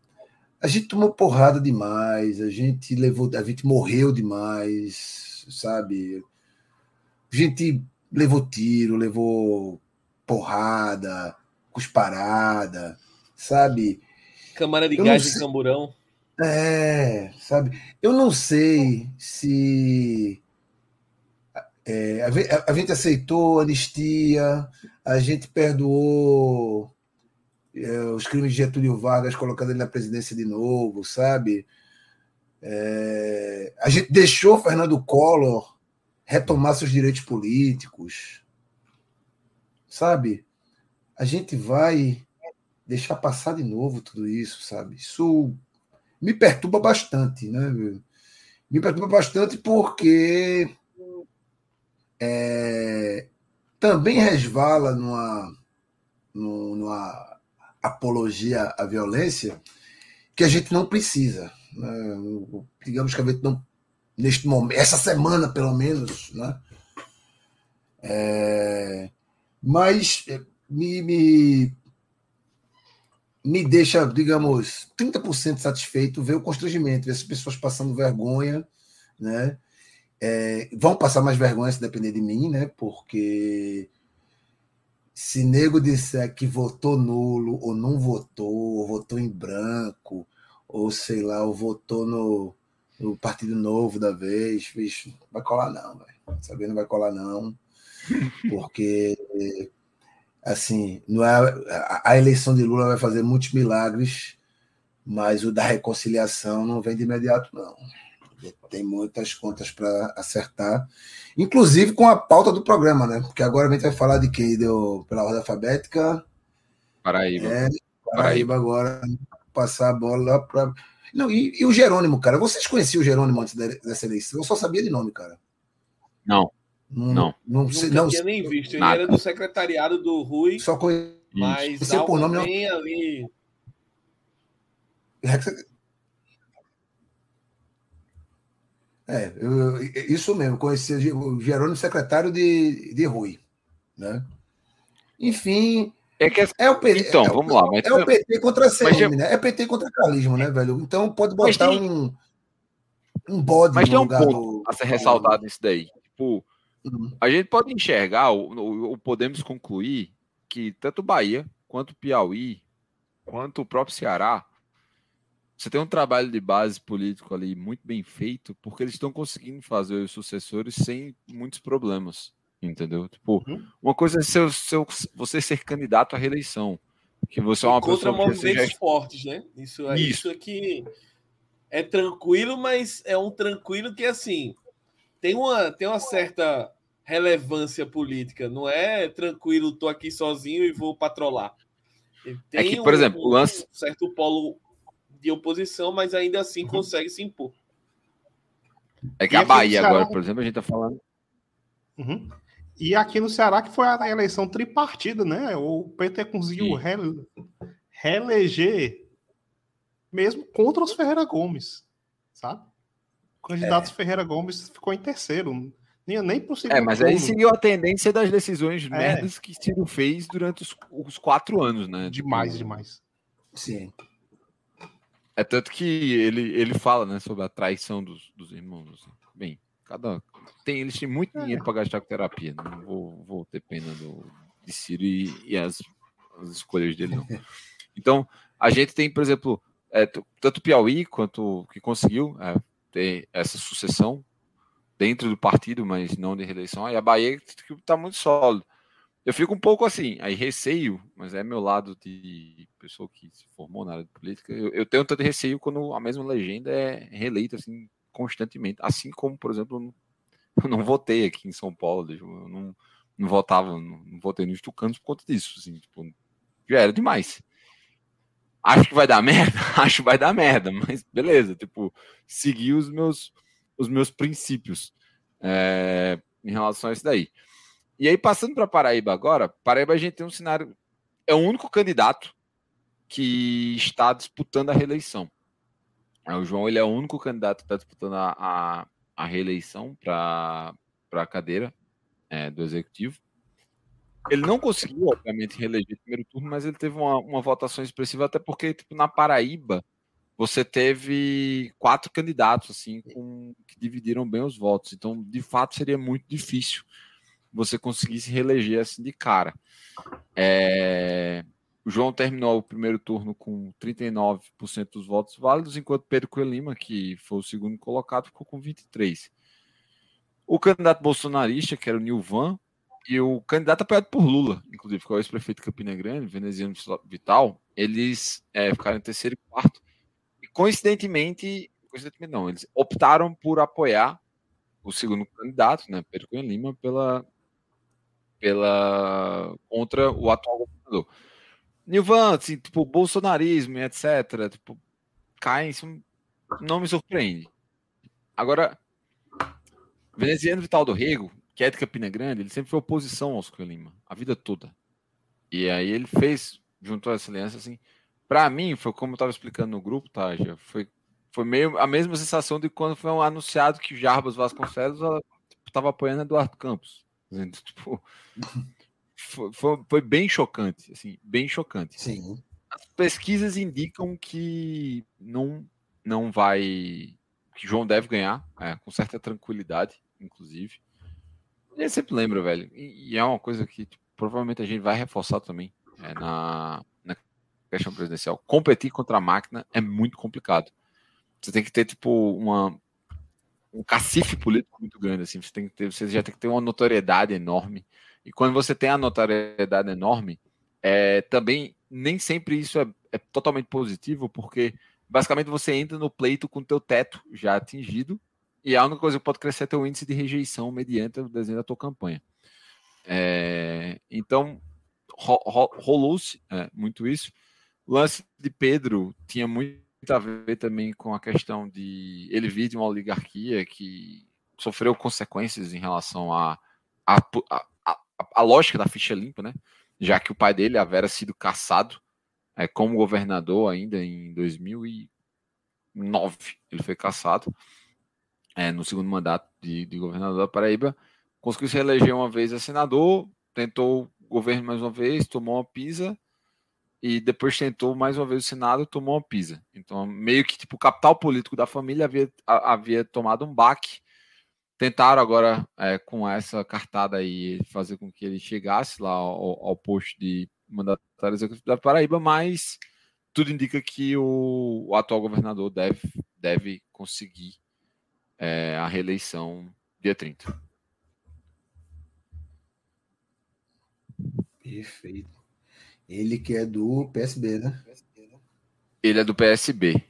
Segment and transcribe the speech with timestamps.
[0.60, 6.22] a gente tomou porrada demais, a gente levou, a gente morreu demais, sabe?
[7.32, 9.80] A gente levou tiro, levou
[10.26, 11.34] porrada,
[11.72, 12.98] cusparada,
[13.34, 14.00] sabe?
[14.58, 15.94] Câmara de eu gás de camburão.
[16.42, 17.80] É, sabe?
[18.02, 20.42] Eu não sei se
[21.86, 24.68] é, a, a, gente aceitou anistia,
[25.04, 26.92] a gente perdoou
[27.72, 31.64] é, os crimes de Getúlio Vargas, colocando ele na presidência de novo, sabe?
[32.60, 35.76] É, a gente deixou Fernando Collor
[36.24, 38.42] retomar seus direitos políticos,
[39.86, 40.44] sabe?
[41.16, 42.26] A gente vai
[42.88, 44.96] deixar passar de novo tudo isso, sabe?
[44.96, 45.54] Isso
[46.20, 47.68] me perturba bastante, né?
[48.70, 50.74] Me perturba bastante porque
[52.18, 53.28] é,
[53.78, 55.54] também resvala numa,
[56.34, 57.38] numa
[57.82, 59.60] apologia à violência
[60.34, 61.52] que a gente não precisa.
[61.74, 61.90] Né?
[62.84, 63.62] Digamos que a gente não,
[64.16, 66.58] neste momento, essa semana pelo menos, né?
[68.00, 69.10] É,
[69.62, 71.76] mas é, me, me,
[73.44, 78.66] me deixa, digamos, 30% satisfeito ver o constrangimento, ver as pessoas passando vergonha,
[79.18, 79.58] né?
[80.20, 82.66] É, vão passar mais vergonha se depender de mim, né?
[82.76, 83.88] Porque
[85.14, 90.26] se nego disser que votou nulo, ou não votou, ou votou em branco,
[90.68, 92.54] ou sei lá, ou votou no,
[93.00, 96.42] no Partido Novo da vez, bicho, vai colar não, velho.
[96.42, 97.56] Saber não vai colar não,
[98.50, 99.16] porque
[100.52, 104.36] assim, não é a, a eleição de Lula vai fazer muitos milagres,
[105.04, 107.76] mas o da reconciliação não vem de imediato não.
[108.70, 110.86] Tem muitas contas para acertar,
[111.36, 113.20] inclusive com a pauta do programa, né?
[113.20, 116.24] Porque agora a gente vai falar de quem deu pela ordem alfabética.
[117.02, 117.48] Paraíba.
[117.48, 117.68] É,
[118.04, 119.00] Paraíba, agora.
[119.52, 120.72] Passar a bola lá para.
[121.12, 122.38] Não, e, e, o Jerônimo, cara?
[122.38, 124.38] Vocês conheciam o Jerônimo antes dessa eleição?
[124.38, 125.38] Eu só sabia de nome, cara.
[126.24, 126.52] Não.
[126.90, 127.12] Não.
[127.12, 128.74] Não, não, não, não tinha nem visto.
[128.74, 129.02] Ele nada.
[129.02, 130.58] era do secretariado do Rui.
[130.58, 131.18] Só conhecia.
[131.34, 132.76] Mas por nome, não...
[132.76, 133.26] ali.
[139.10, 143.40] É, eu, isso mesmo, conheci o Jerônimo secretário de, de Rui.
[143.96, 144.22] Né?
[145.18, 145.90] Enfim.
[146.20, 147.62] É, que, é o PT, então, é, vamos lá.
[147.70, 149.32] Mas, é o PT contra a CM, né?
[149.32, 150.78] É PT contra carlismo, né, velho?
[150.82, 152.12] Então pode botar tem, um,
[153.30, 155.86] um bode Mas tem um ponto do, a ser ressaltado nisso daí.
[156.02, 156.44] Tipo,
[156.84, 157.16] uhum.
[157.20, 160.12] a gente pode enxergar, ou, ou podemos concluir,
[160.48, 162.62] que tanto Bahia, quanto Piauí,
[163.24, 164.44] quanto o próprio Ceará
[165.58, 169.60] você tem um trabalho de base político ali muito bem feito, porque eles estão conseguindo
[169.60, 173.08] fazer os sucessores sem muitos problemas, entendeu?
[173.08, 173.66] Tipo, uhum.
[173.82, 176.78] uma coisa é seu, seu, você ser candidato à reeleição,
[177.28, 178.78] que você é uma Contra pessoa movimentos já...
[178.78, 179.44] fortes, né?
[179.56, 180.10] Isso, é, isso.
[180.10, 180.84] isso aqui
[181.68, 184.54] é tranquilo, mas é um tranquilo que assim
[185.20, 186.72] tem uma tem uma certa
[187.08, 188.50] relevância política.
[188.50, 191.54] Não é tranquilo, tô aqui sozinho e vou patrolar.
[192.52, 193.62] é que, por um, exemplo, o lance...
[193.62, 194.60] um certo polo
[195.18, 196.68] de oposição, mas ainda assim uhum.
[196.68, 197.52] consegue se impor.
[199.18, 199.88] É que e a Bahia Ceará...
[199.88, 201.00] agora, por exemplo, a gente está falando.
[201.96, 202.28] Uhum.
[202.78, 205.56] E aqui no Ceará, que foi a eleição tripartida, né?
[205.56, 206.94] O PT conseguiu re...
[207.88, 209.08] reeleger
[210.12, 211.86] mesmo contra os Ferreira Gomes,
[212.34, 212.67] sabe?
[213.42, 213.92] O candidato é.
[213.92, 215.72] Ferreira Gomes ficou em terceiro.
[216.06, 216.76] Nem, nem possível.
[216.76, 218.88] É, mas aí seguiu a tendência das decisões é.
[218.88, 222.08] merdas que Ciro fez durante os, os quatro anos, né?
[222.10, 222.64] Demais, tipo...
[222.64, 223.02] demais.
[223.52, 223.92] Sim.
[225.36, 228.88] É tanto que ele, ele fala né, sobre a traição dos, dos irmãos.
[228.94, 229.10] Assim.
[229.34, 230.22] Bem, cada
[230.64, 231.42] tem eles têm muito é.
[231.42, 232.54] dinheiro para gastar com terapia.
[232.54, 234.26] Não vou, vou ter pena do,
[234.64, 235.78] de Ciro e, e as,
[236.40, 237.26] as, escolhas dele, não.
[237.96, 238.28] Então,
[238.60, 239.60] a gente tem, por exemplo,
[239.90, 240.06] é,
[240.40, 242.54] tanto Piauí quanto que conseguiu é,
[242.98, 244.24] ter essa sucessão
[244.98, 246.90] dentro do partido, mas não de reeleição.
[246.90, 247.38] E a Bahia
[247.70, 248.66] está muito sólido.
[249.24, 253.46] Eu fico um pouco assim, aí receio, mas é meu lado de pessoa que se
[253.54, 254.52] formou na área de política.
[254.52, 259.38] Eu, eu tenho tanto receio quando a mesma legenda é reeleita assim constantemente, assim como,
[259.38, 259.94] por exemplo,
[260.64, 262.74] eu não votei aqui em São Paulo, eu não,
[263.16, 266.04] não votava, não, não votei nos Tucanos por conta disso, assim, tipo,
[266.68, 267.40] já era demais.
[268.68, 271.92] Acho que vai dar merda, acho que vai dar merda, mas beleza, tipo,
[272.26, 273.32] seguir os meus
[273.78, 274.92] os meus princípios
[275.40, 277.30] é, em relação a isso daí.
[277.98, 280.76] E aí, passando para Paraíba agora, Paraíba a gente tem um cenário.
[281.26, 282.34] É o único candidato
[283.08, 285.30] que está disputando a reeleição.
[286.26, 289.96] É, o João ele é o único candidato que está disputando a, a, a reeleição
[290.02, 290.74] para
[291.12, 291.72] a cadeira
[292.28, 293.18] é, do executivo.
[294.30, 298.26] Ele não conseguiu, obviamente, reeleger no primeiro turno, mas ele teve uma, uma votação expressiva,
[298.26, 299.84] até porque tipo, na Paraíba
[300.36, 304.92] você teve quatro candidatos assim com, que dividiram bem os votos.
[304.92, 306.84] Então, de fato, seria muito difícil
[307.52, 309.52] você conseguir se reeleger assim de cara.
[310.36, 311.44] É...
[311.84, 314.40] O João terminou o primeiro turno com 39%
[314.92, 319.30] dos votos válidos, enquanto Pedro Coelho Lima, que foi o segundo colocado, ficou com 23%.
[320.46, 322.58] O candidato bolsonarista, que era o Nilvan,
[323.08, 326.74] e o candidato apoiado por Lula, inclusive, que é o ex-prefeito de Campina Grande, veneziano
[327.04, 329.80] Vital, eles é, ficaram em terceiro e quarto.
[330.42, 334.20] E coincidentemente, coincidentemente não, eles optaram por apoiar
[334.82, 337.26] o segundo candidato, né, Pedro Cunha Lima, pela,
[338.38, 341.08] pela contra o atual governador.
[341.86, 344.78] Nilvan, assim, tipo, bolsonarismo etc, tipo,
[345.40, 346.02] caem, isso
[346.60, 347.48] não me surpreende.
[348.36, 348.78] Agora,
[350.16, 353.66] veneziano Vital do Rego, que é de Campina Grande, ele sempre foi oposição ao Oscar
[353.66, 354.72] Lima, a vida toda.
[355.50, 357.80] E aí ele fez, junto a essa aliança, assim,
[358.28, 360.86] para mim, foi como eu estava explicando no grupo, tá, já, foi,
[361.32, 365.00] foi meio a mesma sensação de quando foi anunciado que o Jarbas Vasconcelos
[365.66, 367.04] estava apoiando Eduardo Campos.
[367.64, 368.00] Tipo,
[369.16, 372.00] foi, foi, foi, bem chocante, assim, bem chocante.
[372.00, 372.40] Sim.
[372.70, 375.68] As pesquisas indicam que não,
[376.04, 376.60] não vai,
[377.56, 380.78] que João deve ganhar, é, com certa tranquilidade, inclusive.
[381.78, 382.68] Eu sempre lembro, velho.
[382.74, 385.72] E, e é uma coisa que tipo, provavelmente a gente vai reforçar também
[386.02, 387.16] é, na, na
[387.70, 388.42] questão presidencial.
[388.46, 390.72] Competir contra a máquina é muito complicado.
[391.40, 392.76] Você tem que ter, tipo, uma,
[393.72, 395.40] um cacife político muito grande, assim.
[395.40, 397.86] Você, tem que ter, você já tem que ter uma notoriedade enorme.
[398.24, 400.38] E quando você tem a notoriedade enorme,
[400.82, 404.74] é, também nem sempre isso é, é totalmente positivo, porque
[405.08, 408.20] basicamente você entra no pleito com teu teto já atingido
[408.68, 411.56] e a única coisa que pode crescer é teu índice de rejeição mediante o desenho
[411.56, 412.22] da tua campanha.
[413.02, 414.60] É, então,
[415.10, 417.32] ro, ro, rolou-se é, muito isso.
[417.86, 422.68] O lance de Pedro tinha muito a ver também com a questão de ele vir
[422.68, 424.28] de uma oligarquia que
[424.60, 426.58] sofreu consequências em relação à
[427.06, 427.16] a,
[427.50, 427.98] a, a,
[428.34, 429.54] a, lógica da ficha limpa, né?
[429.98, 431.98] Já que o pai dele havia sido caçado
[432.54, 435.08] é, como governador ainda em 2009.
[436.70, 437.50] Ele foi caçado
[438.58, 440.96] é, no segundo mandato de, de, governador da Paraíba,
[441.40, 445.64] conseguiu se reeleger uma vez a senador, tentou o governo mais uma vez, tomou uma
[445.64, 446.18] pisa,
[447.00, 449.62] e depois tentou mais uma vez o Senado, tomou uma pisa.
[449.72, 454.00] Então, meio que tipo, o capital político da família havia, havia tomado um baque.
[454.76, 459.76] Tentaram agora, é, com essa cartada aí, fazer com que ele chegasse lá ao, ao
[459.76, 462.76] posto de mandatário executivo da Paraíba, mas
[463.32, 466.00] tudo indica que o, o atual governador deve,
[466.36, 467.52] deve conseguir
[468.38, 469.68] é, a reeleição
[470.00, 470.60] dia 30.
[474.62, 475.38] Perfeito.
[476.08, 477.84] Ele que é do PSB, né?
[479.02, 480.02] Ele é do PSB.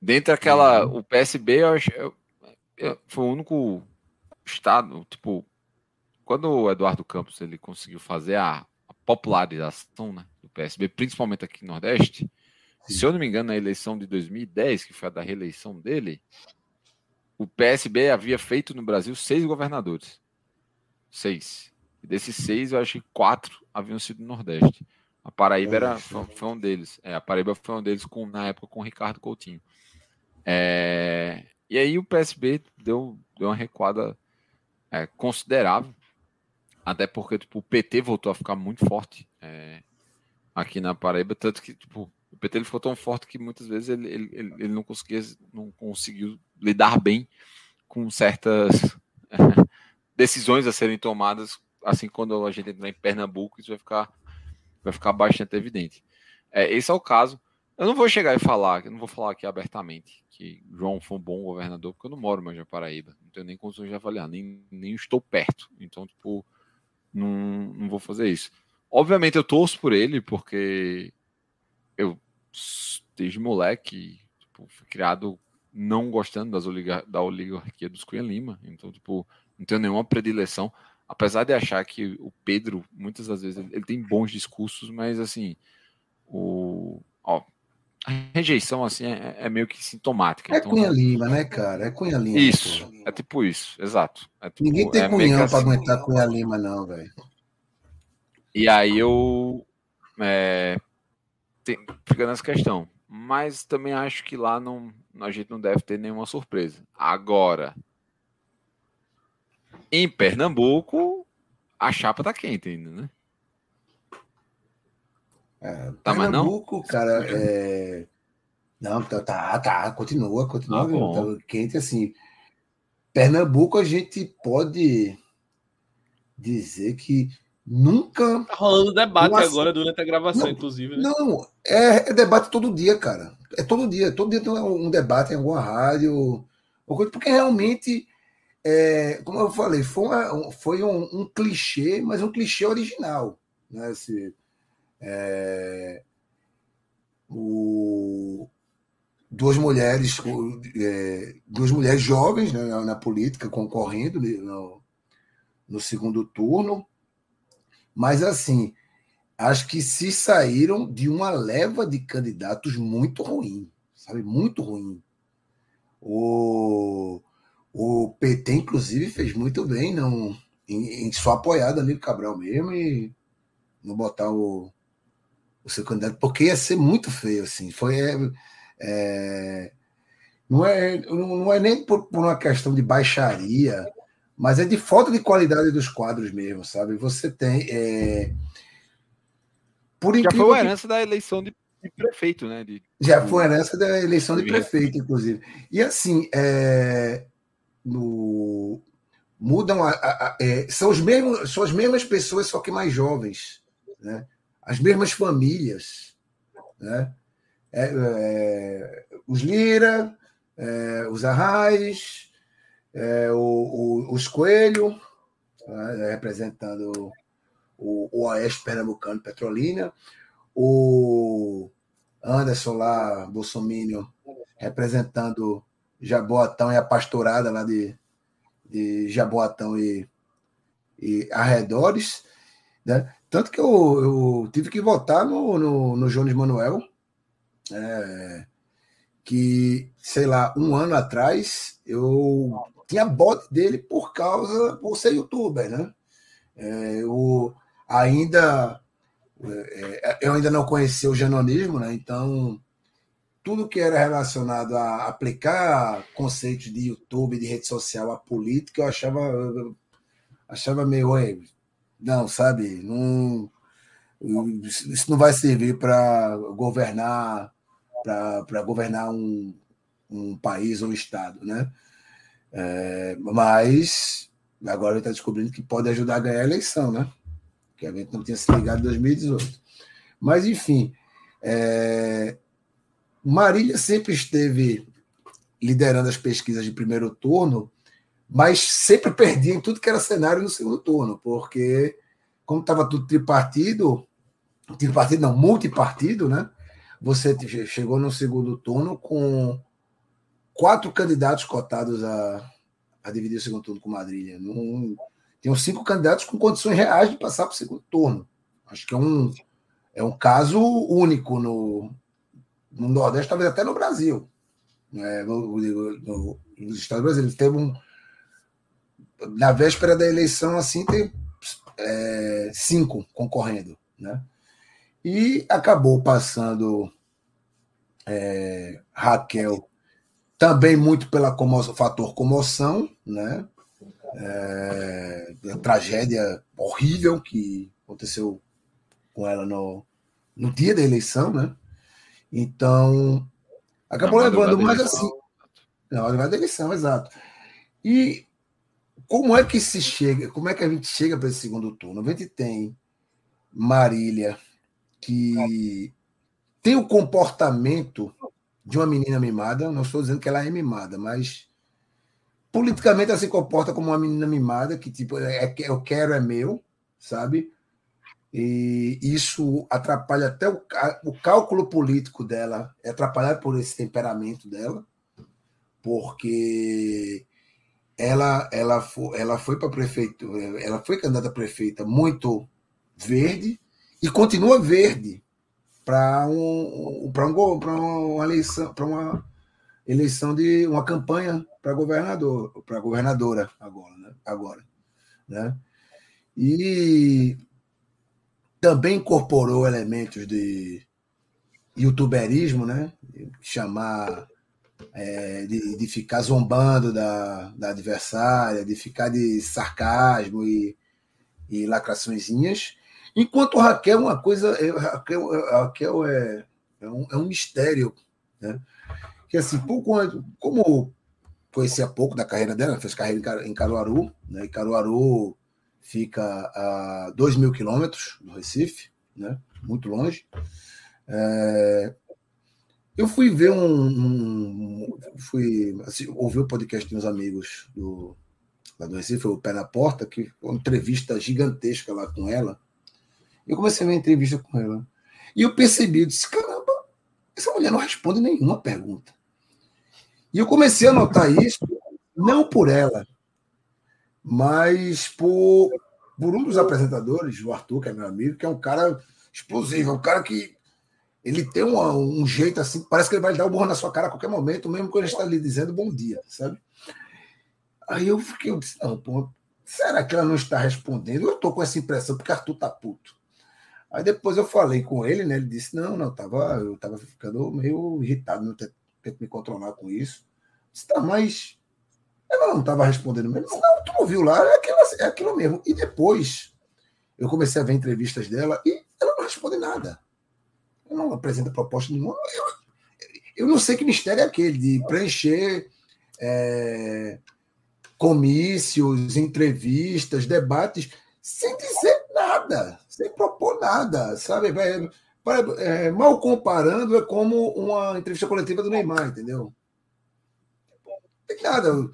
[0.00, 0.86] Dentre aquela.
[0.86, 0.98] Uhum.
[0.98, 1.90] O PSB, eu acho.
[1.92, 2.14] Eu,
[2.76, 3.82] eu, foi o único
[4.44, 5.44] estado, tipo.
[6.24, 11.64] Quando o Eduardo Campos ele conseguiu fazer a, a popularização né, do PSB, principalmente aqui
[11.64, 12.28] no Nordeste,
[12.84, 12.94] Sim.
[12.94, 16.20] se eu não me engano, na eleição de 2010, que foi a da reeleição dele,
[17.38, 20.20] o PSB havia feito no Brasil seis governadores.
[21.10, 21.72] Seis.
[22.02, 24.86] E desses seis, eu acho que quatro haviam sido no Nordeste.
[25.22, 27.00] A Paraíba era, foi, um deles.
[27.02, 29.60] É, a Paraíba foi um deles com, na época com o Ricardo Coutinho.
[30.44, 34.16] É, e aí o PSB deu, deu uma recuada
[34.90, 35.92] é, considerável.
[36.84, 39.82] Até porque tipo, o PT voltou a ficar muito forte é,
[40.54, 41.34] aqui na Paraíba.
[41.34, 42.08] Tanto que tipo,
[42.48, 45.20] PT ele ficou tão forte que muitas vezes ele, ele, ele não conseguia,
[45.52, 47.28] não conseguiu lidar bem
[47.88, 48.96] com certas
[50.16, 54.12] decisões a serem tomadas, assim quando a gente entrar em Pernambuco, isso vai ficar,
[54.82, 56.02] vai ficar bastante evidente.
[56.50, 57.40] É, esse é o caso.
[57.76, 61.18] Eu não vou chegar e falar, eu não vou falar aqui abertamente que João foi
[61.18, 63.94] um bom governador, porque eu não moro mais na Paraíba, não tenho nem condições de
[63.94, 65.68] avaliar, nem, nem estou perto.
[65.80, 66.44] Então, tipo,
[67.12, 67.28] não,
[67.74, 68.50] não vou fazer isso.
[68.90, 71.12] Obviamente eu torço por ele, porque
[73.16, 75.38] desde moleque, tipo, fui criado
[75.72, 78.58] não gostando das oligar da oligarquia dos Cunha Lima.
[78.64, 79.26] Então, tipo,
[79.58, 80.72] não tenho nenhuma predileção.
[81.08, 85.54] Apesar de achar que o Pedro, muitas das vezes, ele, tem bons discursos, mas assim,
[86.26, 87.42] o, ó,
[88.04, 90.52] a rejeição assim é, é, meio que sintomática.
[90.54, 91.86] É então, Cunha Lima, né, cara?
[91.86, 92.38] É Cunha Lima.
[92.38, 94.28] Isso, é tipo isso, exato.
[94.40, 95.56] É tipo, Ninguém tem é cunhão assim.
[95.56, 97.12] aguentar Cunha Lima, não, velho.
[98.54, 99.64] E aí eu
[100.18, 100.78] é,
[101.66, 102.88] tem, fica nessa questão.
[103.08, 106.80] Mas também acho que lá não, a gente não deve ter nenhuma surpresa.
[106.94, 107.74] Agora,
[109.90, 111.26] em Pernambuco,
[111.78, 113.10] a chapa tá quente ainda, né?
[115.60, 116.88] É, tá, Pernambuco, mas não?
[116.88, 118.06] cara, é...
[118.80, 122.14] não, tá, tá, tá, continua, continua ah, tá quente assim.
[123.12, 125.18] Pernambuco a gente pode
[126.38, 127.28] dizer que
[127.66, 128.44] nunca.
[128.44, 129.42] Tá rolando debate uma...
[129.42, 130.96] agora durante a gravação, não, inclusive.
[130.96, 131.02] Né?
[131.02, 133.36] Não, é, é, debate todo dia, cara.
[133.58, 134.12] É todo dia.
[134.12, 136.44] Todo dia tem um debate em alguma rádio.
[136.86, 138.06] Porque realmente,
[138.62, 143.38] é, como eu falei, foi, uma, foi um, um, clichê, mas um clichê original.
[143.68, 143.90] Né?
[143.90, 144.32] Esse,
[145.00, 146.02] é,
[147.28, 148.48] o,
[149.30, 150.18] duas mulheres,
[150.76, 154.80] é, duas mulheres jovens né, na, na política concorrendo no,
[155.68, 156.86] no segundo turno,
[157.96, 158.74] mas assim,
[159.38, 165.02] acho que se saíram de uma leva de candidatos muito ruim, sabe, muito ruim.
[166.00, 167.22] O,
[167.72, 170.36] o PT, inclusive, fez muito bem não,
[170.68, 173.12] em, em só apoiar Danilo Cabral mesmo e
[173.82, 174.70] não botar o,
[175.64, 177.70] o seu candidato, porque ia ser muito feio, assim.
[177.70, 177.98] Foi.
[177.98, 178.16] É,
[178.78, 179.72] é,
[180.48, 183.86] não, é, não é nem por, por, uma questão de baixaria,
[184.36, 186.96] mas é de falta de qualidade dos quadros mesmo, sabe?
[186.96, 187.66] Você tem.
[187.70, 188.34] É,
[189.98, 190.88] por Já foi uma herança que...
[190.88, 191.54] da eleição de,
[191.96, 192.64] prefeito, né?
[192.64, 195.40] De, Já foi herança da eleição de prefeito, inclusive.
[195.70, 197.24] E assim, é,
[197.84, 198.80] no,
[199.38, 202.92] mudam a, a, a, é, são, os mesmos, são as mesmas pessoas, só que mais
[202.92, 203.64] jovens.
[204.00, 204.26] Né?
[204.66, 206.16] as mesmas famílias.
[206.78, 207.12] Né?
[207.72, 210.14] É, é, os Lira,
[210.56, 212.25] é, os Arrais,
[212.96, 214.98] é, o, o, os Coelho,
[215.68, 216.10] né?
[216.12, 217.12] representando
[217.76, 219.92] o, o Oeste Pernambucano Petrolina,
[220.54, 221.70] o
[222.24, 224.10] Anderson lá, Bolsonaro,
[224.56, 225.62] representando
[226.00, 227.94] Jaboatão e a pastorada lá de,
[228.64, 230.08] de Jaboatão e,
[230.98, 232.24] e arredores.
[232.82, 233.14] Né?
[233.28, 233.66] Tanto que eu,
[234.46, 236.80] eu tive que votar no, no, no Jones Manuel,
[237.70, 238.46] é,
[239.22, 242.54] que, sei lá, um ano atrás eu
[242.86, 245.92] tinha bot dele por causa, por ser youtuber, né?
[246.56, 247.54] É, eu
[247.88, 248.80] ainda
[249.42, 251.92] é, eu ainda não conhecia o janonismo, né?
[251.92, 252.60] Então,
[253.42, 258.88] tudo que era relacionado a aplicar conceitos de YouTube, de rede social à política, eu
[258.88, 259.76] achava, eu
[260.48, 261.08] achava meio,
[262.00, 262.82] não, sabe?
[262.82, 263.50] Não,
[264.20, 267.52] isso não vai servir para governar
[268.02, 269.52] para governar um,
[270.08, 271.70] um país ou um estado, né?
[272.58, 274.30] É, mas
[274.66, 277.06] agora ele está descobrindo que pode ajudar a ganhar a eleição, né?
[277.76, 279.60] Que a gente não tinha se ligado em 2018.
[280.18, 280.94] Mas, enfim,
[281.42, 282.38] é,
[283.22, 284.88] Marília sempre esteve
[285.60, 287.70] liderando as pesquisas de primeiro turno
[288.28, 291.96] mas sempre perdia em tudo que era cenário no segundo turno, porque
[292.44, 294.06] como estava tudo tripartido,
[294.78, 296.48] tripartido não, multipartido, né?
[297.00, 297.36] Você
[297.66, 299.60] chegou no segundo turno com
[300.56, 302.50] quatro candidatos cotados a,
[303.04, 304.38] a dividir o segundo turno com Madrilha.
[304.38, 304.96] Num,
[305.40, 308.26] tem cinco candidatos com condições reais de passar para o segundo turno.
[308.66, 309.32] Acho que é um,
[309.94, 311.90] é um caso único no,
[312.72, 314.28] no Nordeste, talvez até no Brasil.
[314.94, 317.36] É, no, no, nos Estados Brasileiros.
[317.36, 317.74] Teve um,
[319.36, 321.12] na véspera da eleição, assim, tem
[321.78, 324.22] é, cinco concorrendo, né?
[325.04, 326.92] E acabou passando
[328.06, 329.68] é, Raquel
[330.38, 333.46] também muito pela comoção, fator comoção, né?
[334.18, 338.40] É, a tragédia horrível que aconteceu
[339.12, 339.84] com ela no,
[340.34, 341.54] no dia da eleição, né?
[342.32, 343.26] Então,
[343.88, 345.08] acabou levando mais assim.
[345.90, 347.16] Na hora da eleição, exato.
[347.84, 348.26] E
[349.06, 350.30] como é que se chega?
[350.30, 352.00] Como é que a gente chega para esse segundo turno?
[352.00, 352.76] A gente tem
[353.52, 354.38] Marília,
[355.00, 355.92] que
[356.62, 358.12] tem o comportamento
[358.66, 359.70] de uma menina mimada.
[359.70, 361.48] Não estou dizendo que ela é mimada, mas
[362.50, 366.20] politicamente ela se comporta como uma menina mimada, que tipo, é, é eu quero é
[366.20, 366.64] meu,
[366.98, 367.52] sabe?
[368.32, 370.60] E isso atrapalha até o,
[371.04, 374.84] o cálculo político dela, é atrapalhado por esse temperamento dela,
[375.82, 377.24] porque
[377.96, 382.46] ela, ela, foi, ela foi para prefeito, ela foi candidata a prefeita muito
[382.96, 383.60] verde
[384.02, 385.22] e continua verde,
[385.86, 389.24] para um, um, uma eleição, para uma
[389.86, 394.12] eleição de uma campanha para governador, para governadora agora, né?
[394.26, 394.64] agora,
[395.28, 395.56] né?
[396.36, 397.38] E
[398.60, 400.84] também incorporou elementos de
[401.78, 402.92] youtuberismo, né?
[403.40, 404.26] Chamar
[404.92, 410.76] é, de, de ficar zombando da, da adversária, de ficar de sarcasmo e,
[411.48, 412.76] e lacraçõezinhas.
[413.16, 416.44] Enquanto Raquel, uma coisa, Raquel, Raquel é,
[416.82, 417.94] é, um, é um mistério,
[418.38, 418.60] né?
[419.26, 419.82] Que assim, por,
[420.38, 420.94] como
[421.50, 424.44] conhecia pouco da carreira dela, fez carreira em Caruaru, né?
[424.44, 425.34] E Caruaru
[425.80, 426.22] fica
[426.54, 429.40] a 2 mil quilômetros do Recife, né?
[429.62, 430.26] Muito longe.
[431.08, 431.94] É,
[432.96, 438.14] eu fui ver um, um fui assim, ouvir o podcast de uns amigos do
[438.78, 442.60] lá do Recife, o Pé na Porta, que uma entrevista gigantesca lá com ela.
[443.46, 444.86] Eu comecei a ver a entrevista com ela.
[445.34, 446.72] E eu percebi, eu disse, caramba,
[447.36, 449.14] essa mulher não responde nenhuma pergunta.
[450.32, 451.58] E eu comecei a notar isso,
[452.16, 453.06] não por ela,
[454.22, 455.70] mas por,
[456.18, 459.00] por um dos apresentadores, o Arthur, que é meu amigo, que é um cara
[459.32, 460.56] explosivo, um cara que
[461.24, 463.74] ele tem um, um jeito assim, parece que ele vai dar o um burro na
[463.74, 466.60] sua cara a qualquer momento, mesmo quando ele está lhe dizendo bom dia, sabe?
[467.88, 469.28] Aí eu fiquei, eu disse, não, pô,
[469.64, 471.22] será que ela não está respondendo?
[471.22, 473.15] Eu estou com essa impressão, porque Arthur tá puto.
[473.92, 475.36] Aí depois eu falei com ele, né?
[475.36, 478.72] Ele disse: não, não, tava, eu estava ficando meio irritado, não ter,
[479.02, 480.26] ter me controlar com isso.
[480.72, 481.58] Disse, tá, mas
[482.30, 483.48] ela não estava respondendo mesmo.
[483.50, 485.62] Não, tu não viu lá, é aquilo, é aquilo mesmo.
[485.64, 486.54] E depois
[487.18, 489.98] eu comecei a ver entrevistas dela e ela não responde nada.
[490.88, 492.16] Ela não apresenta proposta nenhuma.
[492.34, 492.44] Eu,
[493.36, 495.70] eu não sei que mistério é aquele de preencher
[496.20, 497.18] é,
[497.96, 500.90] comícios, entrevistas, debates,
[501.22, 504.48] sem dizer nada, sem propor nada, sabe?
[504.58, 504.88] É,
[505.58, 509.52] é, mal comparando, é como uma entrevista coletiva do Neymar, entendeu?
[510.86, 511.90] Não tem nada.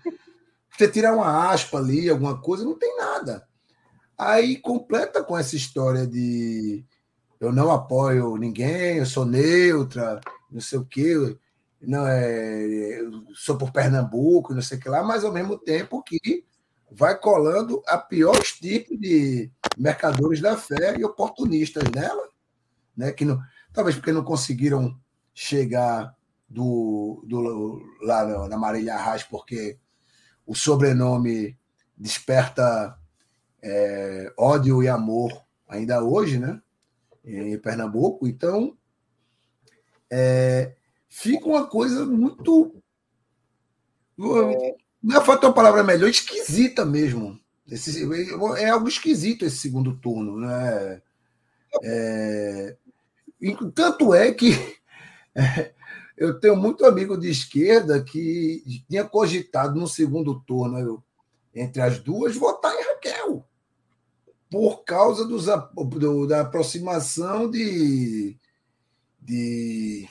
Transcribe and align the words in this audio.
Você 0.70 0.86
tirar 0.88 1.12
uma 1.12 1.50
aspa 1.50 1.78
ali, 1.78 2.08
alguma 2.08 2.40
coisa, 2.40 2.64
não 2.64 2.78
tem 2.78 2.96
nada. 2.96 3.44
Aí 4.16 4.56
completa 4.58 5.24
com 5.24 5.36
essa 5.36 5.56
história 5.56 6.06
de 6.06 6.84
eu 7.40 7.50
não 7.50 7.72
apoio 7.72 8.36
ninguém, 8.36 8.98
eu 8.98 9.06
sou 9.06 9.24
neutra, 9.24 10.20
não 10.48 10.60
sei 10.60 10.78
o 10.78 10.84
quê, 10.84 11.36
não 11.80 12.06
é, 12.06 13.00
sou 13.34 13.58
por 13.58 13.72
Pernambuco, 13.72 14.54
não 14.54 14.62
sei 14.62 14.78
o 14.78 14.80
que 14.80 14.88
lá, 14.88 15.02
mas 15.02 15.24
ao 15.24 15.32
mesmo 15.32 15.58
tempo 15.58 16.00
que 16.00 16.44
vai 16.94 17.18
colando 17.18 17.82
a 17.86 17.98
pior 17.98 18.40
tipo 18.42 18.96
de 18.96 19.50
mercadores 19.76 20.40
da 20.40 20.56
fé 20.56 20.98
e 20.98 21.04
oportunistas 21.04 21.84
nela, 21.90 22.28
né? 22.96 23.12
Que 23.12 23.24
não, 23.24 23.40
talvez 23.72 23.96
porque 23.96 24.12
não 24.12 24.24
conseguiram 24.24 24.98
chegar 25.34 26.14
do, 26.48 27.24
do 27.26 27.82
lá 28.02 28.46
na 28.48 28.58
Marília 28.58 28.94
Arras, 28.94 29.22
porque 29.22 29.78
o 30.46 30.54
sobrenome 30.54 31.58
desperta 31.96 32.98
é, 33.62 34.32
ódio 34.36 34.82
e 34.82 34.88
amor 34.88 35.32
ainda 35.68 36.04
hoje, 36.04 36.38
né? 36.38 36.60
Em 37.24 37.56
Pernambuco. 37.58 38.26
Então, 38.26 38.76
é, 40.10 40.74
fica 41.08 41.46
uma 41.46 41.66
coisa 41.66 42.04
muito. 42.04 42.82
Não 45.02 45.20
é 45.20 45.24
falta 45.24 45.46
uma 45.46 45.54
palavra 45.54 45.82
melhor, 45.82 46.08
esquisita 46.08 46.84
mesmo. 46.84 47.38
Esse, 47.68 48.06
é 48.58 48.68
algo 48.68 48.88
esquisito 48.88 49.44
esse 49.44 49.56
segundo 49.56 49.96
turno. 49.96 50.38
Né? 50.38 51.02
É, 51.82 52.76
tanto 53.74 54.14
é 54.14 54.32
que 54.32 54.52
é, 55.34 55.72
eu 56.16 56.38
tenho 56.38 56.56
muito 56.56 56.84
amigo 56.84 57.16
de 57.16 57.28
esquerda 57.30 58.02
que 58.02 58.62
tinha 58.88 59.04
cogitado 59.04 59.78
no 59.78 59.88
segundo 59.88 60.40
turno, 60.40 60.78
eu, 60.78 61.02
entre 61.54 61.82
as 61.82 61.98
duas, 61.98 62.36
votar 62.36 62.72
em 62.74 62.84
Raquel. 62.84 63.44
Por 64.50 64.84
causa 64.84 65.24
dos, 65.24 65.46
do, 65.46 66.26
da 66.26 66.42
aproximação 66.42 67.50
de, 67.50 68.36
de, 69.20 70.06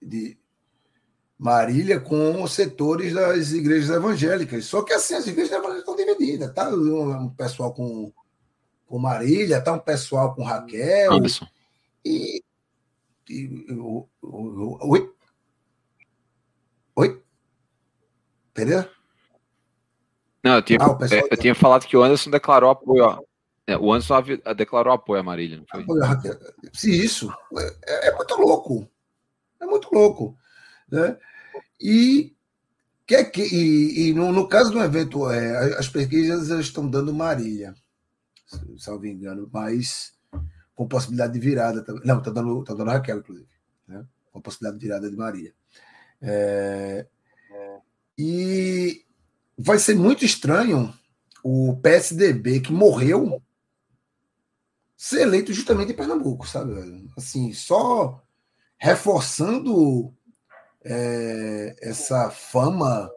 de 0.00 0.36
Marília 1.42 1.98
com 1.98 2.40
os 2.40 2.52
setores 2.52 3.12
das 3.12 3.50
igrejas 3.50 3.90
evangélicas. 3.90 4.64
Só 4.64 4.80
que 4.82 4.92
assim, 4.92 5.14
as 5.14 5.26
igrejas 5.26 5.50
evangélicas 5.50 5.80
estão 5.80 5.96
divididas. 5.96 6.54
Tá 6.54 6.68
um 6.68 7.30
pessoal 7.30 7.74
com, 7.74 8.12
com 8.86 8.96
Marília, 8.96 9.60
tá 9.60 9.72
um 9.72 9.78
pessoal 9.80 10.36
com 10.36 10.44
Raquel. 10.44 11.24
Isso. 11.24 11.44
E 12.04 12.44
Oi? 14.22 15.14
Oi? 16.94 17.22
Entendeu? 18.52 18.88
Não, 20.44 20.54
eu 20.54 20.62
tinha, 20.62 20.78
ah, 20.80 20.98
eu, 21.10 21.28
eu 21.28 21.36
tinha 21.36 21.56
falado 21.56 21.86
que 21.86 21.96
o 21.96 22.04
Anderson 22.04 22.30
declarou 22.30 22.70
apoio. 22.70 23.04
Ó. 23.04 23.20
É, 23.66 23.76
o 23.76 23.92
Anderson 23.92 24.22
declarou 24.56 24.92
apoio 24.92 25.20
a 25.20 25.24
Marília. 25.24 25.56
Não 25.56 25.66
foi? 25.66 25.84
Se 26.72 26.88
isso, 27.04 27.34
é, 27.84 28.10
é, 28.10 28.14
muito 28.14 28.36
louco. 28.36 28.88
É 29.60 29.66
muito 29.66 29.92
louco. 29.92 30.36
Né? 30.88 31.18
E, 31.82 32.36
que, 33.06 33.24
que, 33.24 33.42
e, 33.42 34.08
e 34.08 34.14
no, 34.14 34.32
no, 34.32 34.46
caso 34.46 34.70
do 34.70 34.80
evento, 34.80 35.28
é, 35.28 35.76
as 35.76 35.88
pesquisas 35.88 36.48
estão 36.60 36.88
dando 36.88 37.12
Marília, 37.12 37.74
salvo 38.78 39.06
engano, 39.06 39.50
mas 39.52 40.14
com 40.74 40.86
possibilidade 40.86 41.32
de 41.32 41.40
virada. 41.40 41.84
Não, 42.04 42.18
está 42.18 42.30
dando, 42.30 42.62
tá 42.62 42.72
dando 42.72 42.90
Raquel, 42.90 43.18
inclusive. 43.18 43.48
Né? 43.88 44.06
Com 44.30 44.40
possibilidade 44.40 44.78
de 44.78 44.86
virada 44.86 45.10
de 45.10 45.16
Maria. 45.16 45.52
É, 46.20 47.06
e 48.16 49.04
vai 49.58 49.78
ser 49.78 49.96
muito 49.96 50.24
estranho 50.24 50.94
o 51.42 51.76
PSDB 51.82 52.60
que 52.60 52.72
morreu 52.72 53.42
ser 54.96 55.22
eleito 55.22 55.52
justamente 55.52 55.90
em 55.90 55.96
Pernambuco, 55.96 56.46
sabe? 56.46 57.10
Assim, 57.16 57.52
só 57.52 58.22
reforçando 58.78 60.14
é, 60.84 61.76
essa 61.80 62.30
fama 62.30 63.10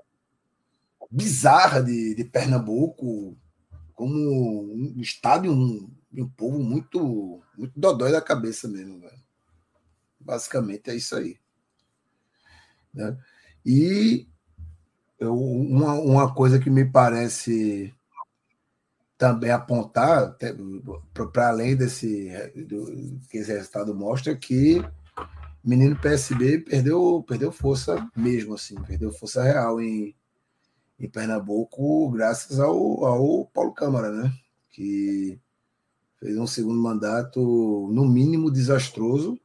bizarra 1.09 1.81
de, 1.81 2.15
de 2.15 2.23
Pernambuco 2.23 3.37
como 3.93 4.13
um 4.73 4.99
estado 4.99 5.51
um, 5.51 5.89
e 6.11 6.21
um 6.21 6.29
povo 6.29 6.59
muito, 6.59 7.41
muito 7.57 7.79
dodói 7.79 8.11
da 8.11 8.21
cabeça 8.21 8.67
mesmo. 8.67 9.01
Basicamente 10.19 10.89
é 10.89 10.95
isso 10.95 11.15
aí. 11.15 11.37
Né? 12.93 13.17
E 13.65 14.27
eu, 15.19 15.35
uma, 15.35 15.93
uma 15.93 16.33
coisa 16.33 16.59
que 16.59 16.69
me 16.69 16.85
parece 16.85 17.93
também 19.17 19.51
apontar, 19.51 20.37
para 21.33 21.49
além 21.49 21.75
desse 21.75 22.29
do, 22.67 23.19
que 23.29 23.37
esse 23.37 23.51
resultado 23.51 23.95
mostra, 23.95 24.35
que 24.35 24.79
o 24.79 24.91
menino 25.65 25.99
PSB 25.99 26.59
perdeu, 26.59 27.23
perdeu 27.27 27.51
força 27.51 28.09
mesmo, 28.15 28.53
assim, 28.53 28.75
perdeu 28.83 29.11
força 29.11 29.43
real 29.43 29.81
em, 29.81 30.15
em 30.99 31.09
Pernambuco, 31.09 32.11
graças 32.11 32.59
ao, 32.59 33.03
ao 33.03 33.45
Paulo 33.47 33.73
Câmara, 33.73 34.11
né? 34.11 34.31
Que 34.69 35.39
fez 36.19 36.37
um 36.37 36.45
segundo 36.45 36.81
mandato, 36.81 37.39
no 37.91 38.07
mínimo, 38.07 38.51
desastroso, 38.51 39.39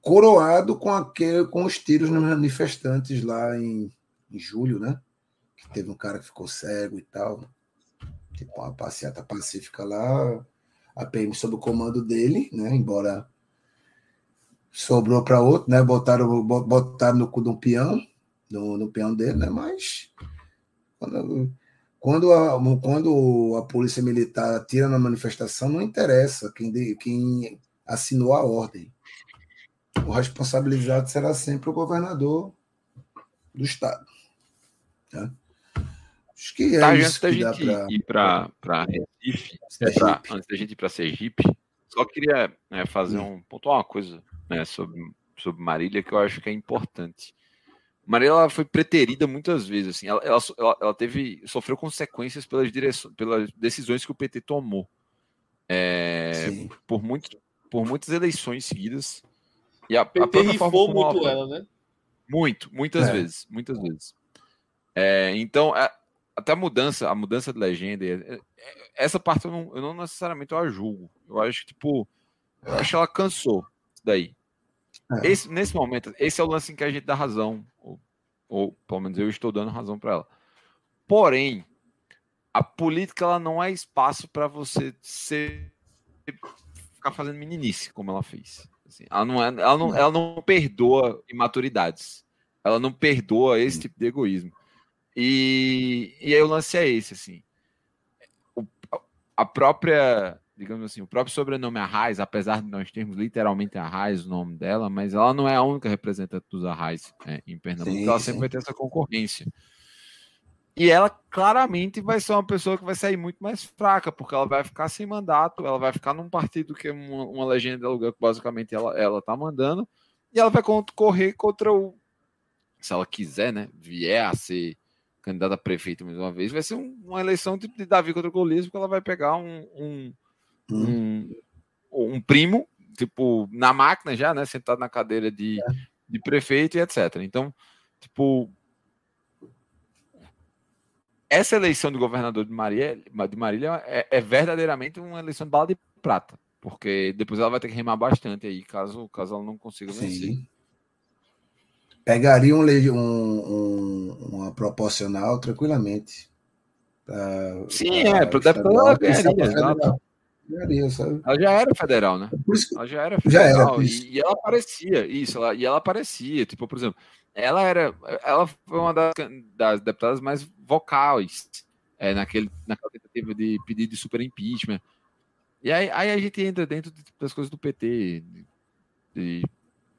coroado 0.00 0.78
com 0.78 0.92
aquele, 0.92 1.44
com 1.46 1.64
os 1.64 1.78
tiros 1.78 2.08
nos 2.08 2.22
manifestantes 2.22 3.24
lá 3.24 3.58
em, 3.58 3.92
em 4.30 4.38
julho, 4.38 4.78
né? 4.78 5.00
Que 5.56 5.68
teve 5.70 5.90
um 5.90 5.96
cara 5.96 6.20
que 6.20 6.26
ficou 6.26 6.46
cego 6.46 6.98
e 6.98 7.02
tal. 7.02 7.44
Tipo, 8.34 8.60
uma 8.60 8.72
passeata 8.72 9.24
pacífica 9.24 9.82
lá, 9.82 10.46
a 10.94 11.04
PM 11.04 11.34
sob 11.34 11.56
o 11.56 11.58
comando 11.58 12.04
dele, 12.04 12.48
né? 12.52 12.74
Embora 12.74 13.28
sobrou 14.76 15.24
para 15.24 15.40
outro, 15.40 15.70
né? 15.70 15.82
Botaram, 15.82 16.42
botaram 16.42 17.16
no 17.16 17.30
cu 17.30 17.42
de 17.42 17.48
um 17.48 17.56
peão, 17.56 17.98
no, 18.50 18.76
no 18.76 18.92
peão 18.92 19.14
dele, 19.14 19.32
né? 19.32 19.48
Mas 19.48 20.12
quando, 20.98 21.50
quando, 21.98 22.30
a, 22.30 22.60
quando 22.82 23.56
a 23.56 23.62
polícia 23.64 24.02
militar 24.02 24.66
tira 24.66 24.86
na 24.86 24.98
manifestação, 24.98 25.70
não 25.70 25.80
interessa 25.80 26.52
quem, 26.54 26.70
quem 26.96 27.58
assinou 27.86 28.34
a 28.34 28.44
ordem. 28.44 28.92
O 30.06 30.12
responsabilizado 30.12 31.08
será 31.08 31.32
sempre 31.32 31.70
o 31.70 31.72
governador 31.72 32.52
do 33.54 33.64
estado. 33.64 34.04
Tá? 35.10 35.32
Acho 36.36 36.54
que 36.54 36.76
é 36.76 36.80
tá, 36.80 36.94
isso 36.94 37.06
antes 37.06 37.20
da 37.20 37.30
gente 37.30 37.64
ir 37.94 38.04
para 38.04 38.50
Recife, 38.84 39.58
é 39.80 39.90
pra, 39.90 40.22
antes 40.30 40.46
da 40.46 40.56
gente 40.56 40.72
ir 40.72 40.76
para 40.76 40.90
Sergipe, 40.90 41.42
só 41.88 42.04
queria 42.04 42.54
né, 42.70 42.84
fazer 42.84 43.18
um 43.18 43.40
pontuar 43.48 43.78
uma 43.78 43.84
coisa 43.84 44.22
né, 44.48 44.64
sobre, 44.64 45.00
sobre 45.36 45.62
Marília 45.62 46.02
que 46.02 46.12
eu 46.12 46.18
acho 46.18 46.40
que 46.40 46.48
é 46.48 46.52
importante. 46.52 47.34
Marília 48.06 48.30
ela 48.30 48.50
foi 48.50 48.64
preterida 48.64 49.26
muitas 49.26 49.66
vezes, 49.66 49.96
assim, 49.96 50.06
ela, 50.06 50.20
ela, 50.22 50.40
ela 50.80 50.94
teve 50.94 51.42
sofreu 51.44 51.76
consequências 51.76 52.46
pelas 52.46 52.70
direções, 52.70 53.14
pelas 53.14 53.50
decisões 53.52 54.04
que 54.04 54.12
o 54.12 54.14
PT 54.14 54.42
tomou 54.42 54.88
é, 55.68 56.68
por 56.86 57.02
muito, 57.02 57.36
por 57.70 57.84
muitas 57.84 58.08
eleições 58.10 58.64
seguidas. 58.64 59.22
E 59.88 59.96
a, 59.96 60.04
PT 60.04 60.38
a 60.38 60.42
rifou 60.42 60.92
muito 60.92 61.18
ela, 61.26 61.30
ela, 61.30 61.46
né? 61.46 61.66
Muito, 62.28 62.72
muitas 62.72 63.08
é. 63.08 63.12
vezes, 63.12 63.46
muitas 63.50 63.80
vezes. 63.80 64.14
É, 64.94 65.32
então, 65.36 65.74
a, 65.74 65.90
até 66.34 66.52
a 66.52 66.56
mudança, 66.56 67.08
a 67.08 67.14
mudança 67.14 67.52
de 67.52 67.58
legenda, 67.58 68.04
é, 68.04 68.34
é, 68.34 68.40
essa 68.96 69.20
parte 69.20 69.44
eu 69.44 69.50
não, 69.50 69.76
eu 69.76 69.82
não 69.82 69.94
necessariamente 69.94 70.52
eu 70.52 70.58
a 70.58 70.68
julgo. 70.68 71.10
Eu 71.28 71.40
acho 71.40 71.60
que, 71.60 71.66
tipo, 71.68 72.08
eu 72.64 72.74
acho 72.74 72.90
que 72.90 72.96
ela 72.96 73.06
cansou 73.06 73.64
daí. 74.04 74.34
É. 75.12 75.28
Esse, 75.28 75.48
nesse 75.48 75.74
momento, 75.74 76.12
esse 76.18 76.40
é 76.40 76.44
o 76.44 76.48
lance 76.48 76.72
em 76.72 76.76
que 76.76 76.84
a 76.84 76.90
gente 76.90 77.04
dá 77.04 77.14
razão, 77.14 77.64
ou, 77.78 78.00
ou 78.48 78.72
pelo 78.86 79.00
menos 79.00 79.18
eu 79.18 79.28
estou 79.28 79.52
dando 79.52 79.70
razão 79.70 79.98
para 79.98 80.12
ela. 80.12 80.28
Porém, 81.06 81.64
a 82.52 82.62
política 82.62 83.24
ela 83.24 83.38
não 83.38 83.62
é 83.62 83.70
espaço 83.70 84.28
para 84.28 84.48
você 84.48 84.94
ser, 85.00 85.72
ficar 86.94 87.12
fazendo 87.12 87.38
meninice, 87.38 87.92
como 87.92 88.10
ela 88.10 88.22
fez. 88.22 88.68
Assim, 88.86 89.04
ela, 89.10 89.24
não 89.24 89.44
é, 89.44 89.48
ela, 89.48 89.78
não, 89.78 89.94
ela 89.94 90.10
não 90.10 90.42
perdoa 90.42 91.22
imaturidades. 91.28 92.24
Ela 92.64 92.80
não 92.80 92.92
perdoa 92.92 93.60
esse 93.60 93.80
tipo 93.80 93.98
de 93.98 94.06
egoísmo. 94.06 94.52
E, 95.14 96.16
e 96.20 96.34
aí 96.34 96.42
o 96.42 96.46
lance 96.46 96.76
é 96.76 96.88
esse, 96.88 97.14
assim. 97.14 97.42
O, 98.56 98.64
a 99.36 99.44
própria 99.44 100.40
digamos 100.56 100.84
assim, 100.84 101.02
o 101.02 101.06
próprio 101.06 101.34
sobrenome 101.34 101.78
Arraes, 101.78 102.18
apesar 102.18 102.62
de 102.62 102.68
nós 102.68 102.90
termos 102.90 103.16
literalmente 103.16 103.76
Arraes 103.76 104.24
o 104.24 104.28
nome 104.28 104.56
dela, 104.56 104.88
mas 104.88 105.12
ela 105.12 105.34
não 105.34 105.48
é 105.48 105.54
a 105.54 105.62
única 105.62 105.88
representante 105.88 106.46
dos 106.50 106.64
Arraes 106.64 107.12
é, 107.26 107.42
em 107.46 107.58
Pernambuco, 107.58 107.96
sim, 107.96 108.08
ela 108.08 108.18
sim. 108.18 108.24
sempre 108.26 108.40
vai 108.40 108.48
ter 108.48 108.58
essa 108.58 108.72
concorrência. 108.72 109.46
E 110.78 110.90
ela 110.90 111.08
claramente 111.08 112.00
vai 112.00 112.20
ser 112.20 112.32
uma 112.32 112.46
pessoa 112.46 112.76
que 112.76 112.84
vai 112.84 112.94
sair 112.94 113.16
muito 113.16 113.38
mais 113.40 113.64
fraca, 113.64 114.12
porque 114.12 114.34
ela 114.34 114.46
vai 114.46 114.62
ficar 114.62 114.88
sem 114.88 115.06
mandato, 115.06 115.66
ela 115.66 115.78
vai 115.78 115.92
ficar 115.92 116.12
num 116.12 116.28
partido 116.28 116.74
que 116.74 116.88
é 116.88 116.92
uma, 116.92 117.24
uma 117.24 117.46
legenda 117.46 117.78
de 117.78 117.86
aluguel 117.86 118.12
que 118.12 118.20
basicamente 118.20 118.74
ela, 118.74 118.98
ela 118.98 119.22
tá 119.22 119.36
mandando, 119.36 119.88
e 120.32 120.38
ela 120.38 120.50
vai 120.50 120.62
correr 120.94 121.32
contra 121.32 121.72
o. 121.72 121.98
Se 122.78 122.92
ela 122.92 123.06
quiser, 123.06 123.52
né? 123.52 123.68
Vier 123.72 124.26
a 124.26 124.34
ser 124.34 124.76
candidata 125.22 125.54
a 125.54 125.58
prefeito 125.58 126.04
mais 126.04 126.18
uma 126.18 126.30
vez, 126.30 126.52
vai 126.52 126.62
ser 126.62 126.74
um, 126.74 126.94
uma 127.02 127.20
eleição 127.20 127.58
tipo 127.58 127.76
de 127.76 127.86
Davi 127.86 128.12
contra 128.12 128.28
o 128.28 128.32
Golias, 128.32 128.66
porque 128.66 128.76
ela 128.76 128.86
vai 128.86 129.00
pegar 129.00 129.36
um, 129.36 129.66
um 129.74 130.14
um, 130.70 131.30
um 131.92 132.20
primo, 132.20 132.68
tipo, 132.96 133.48
na 133.52 133.72
máquina 133.72 134.16
já, 134.16 134.34
né? 134.34 134.44
Sentado 134.44 134.78
na 134.78 134.88
cadeira 134.88 135.30
de, 135.30 135.60
é. 135.60 135.66
de 136.08 136.20
prefeito 136.20 136.76
e 136.76 136.80
etc. 136.80 137.16
Então, 137.16 137.54
tipo, 138.00 138.50
essa 141.28 141.56
eleição 141.56 141.90
de 141.90 141.98
governador 141.98 142.44
de 142.44 142.52
Marília, 142.52 142.96
de 142.96 143.36
Marília 143.36 143.82
é, 143.86 144.06
é, 144.10 144.20
verdadeiramente 144.20 145.00
uma 145.00 145.18
eleição 145.18 145.46
de 145.46 145.50
bala 145.50 145.66
de 145.66 145.76
prata, 146.00 146.38
porque 146.60 147.12
depois 147.16 147.40
ela 147.40 147.50
vai 147.50 147.60
ter 147.60 147.68
que 147.68 147.74
remar 147.74 147.96
bastante 147.96 148.46
aí, 148.46 148.62
caso, 148.62 149.08
caso 149.08 149.34
ela 149.34 149.44
não 149.44 149.58
consiga 149.58 149.92
vencer. 149.92 150.34
Sim. 150.34 150.46
Pegaria 152.04 152.54
um, 152.54 152.60
um, 152.94 154.12
uma 154.30 154.54
proporcional 154.54 155.40
tranquilamente. 155.40 156.30
Pra, 157.04 157.66
Sim, 157.68 158.04
pra, 158.04 158.18
é, 158.18 158.26
para 158.26 158.38
deputado 158.38 158.70
ela 158.70 158.96
ganharia, 158.96 159.96
ela 161.24 161.40
já 161.40 161.50
era 161.50 161.74
federal, 161.74 162.18
né? 162.18 162.30
ela 162.74 162.86
já 162.86 163.02
era 163.02 163.20
federal. 163.20 163.82
Já 163.82 163.82
era, 163.82 163.84
e, 163.84 164.14
e, 164.14 164.20
ela 164.20 164.32
aparecia, 164.32 165.06
isso, 165.06 165.38
ela, 165.38 165.54
e 165.54 165.64
ela 165.64 165.76
aparecia. 165.78 166.46
Tipo, 166.46 166.68
por 166.68 166.78
exemplo, 166.78 166.96
ela 167.34 167.62
era. 167.62 167.94
Ela 168.22 168.46
foi 168.46 168.78
uma 168.78 168.94
das, 168.94 169.14
das 169.54 169.80
deputadas 169.80 170.20
mais 170.20 170.48
vocais 170.64 171.48
é, 171.98 172.14
naquele, 172.14 172.50
naquela 172.66 172.90
tentativa 172.90 173.34
de 173.34 173.58
pedido 173.66 173.90
de 173.90 173.96
super 173.96 174.20
impeachment. 174.20 174.80
E 175.62 175.72
aí, 175.72 175.90
aí 175.90 176.10
a 176.10 176.18
gente 176.18 176.40
entra 176.42 176.66
dentro 176.66 176.92
das 177.18 177.32
coisas 177.32 177.50
do 177.50 177.58
PT, 177.58 178.20
de, 178.20 178.46
de, 179.14 179.42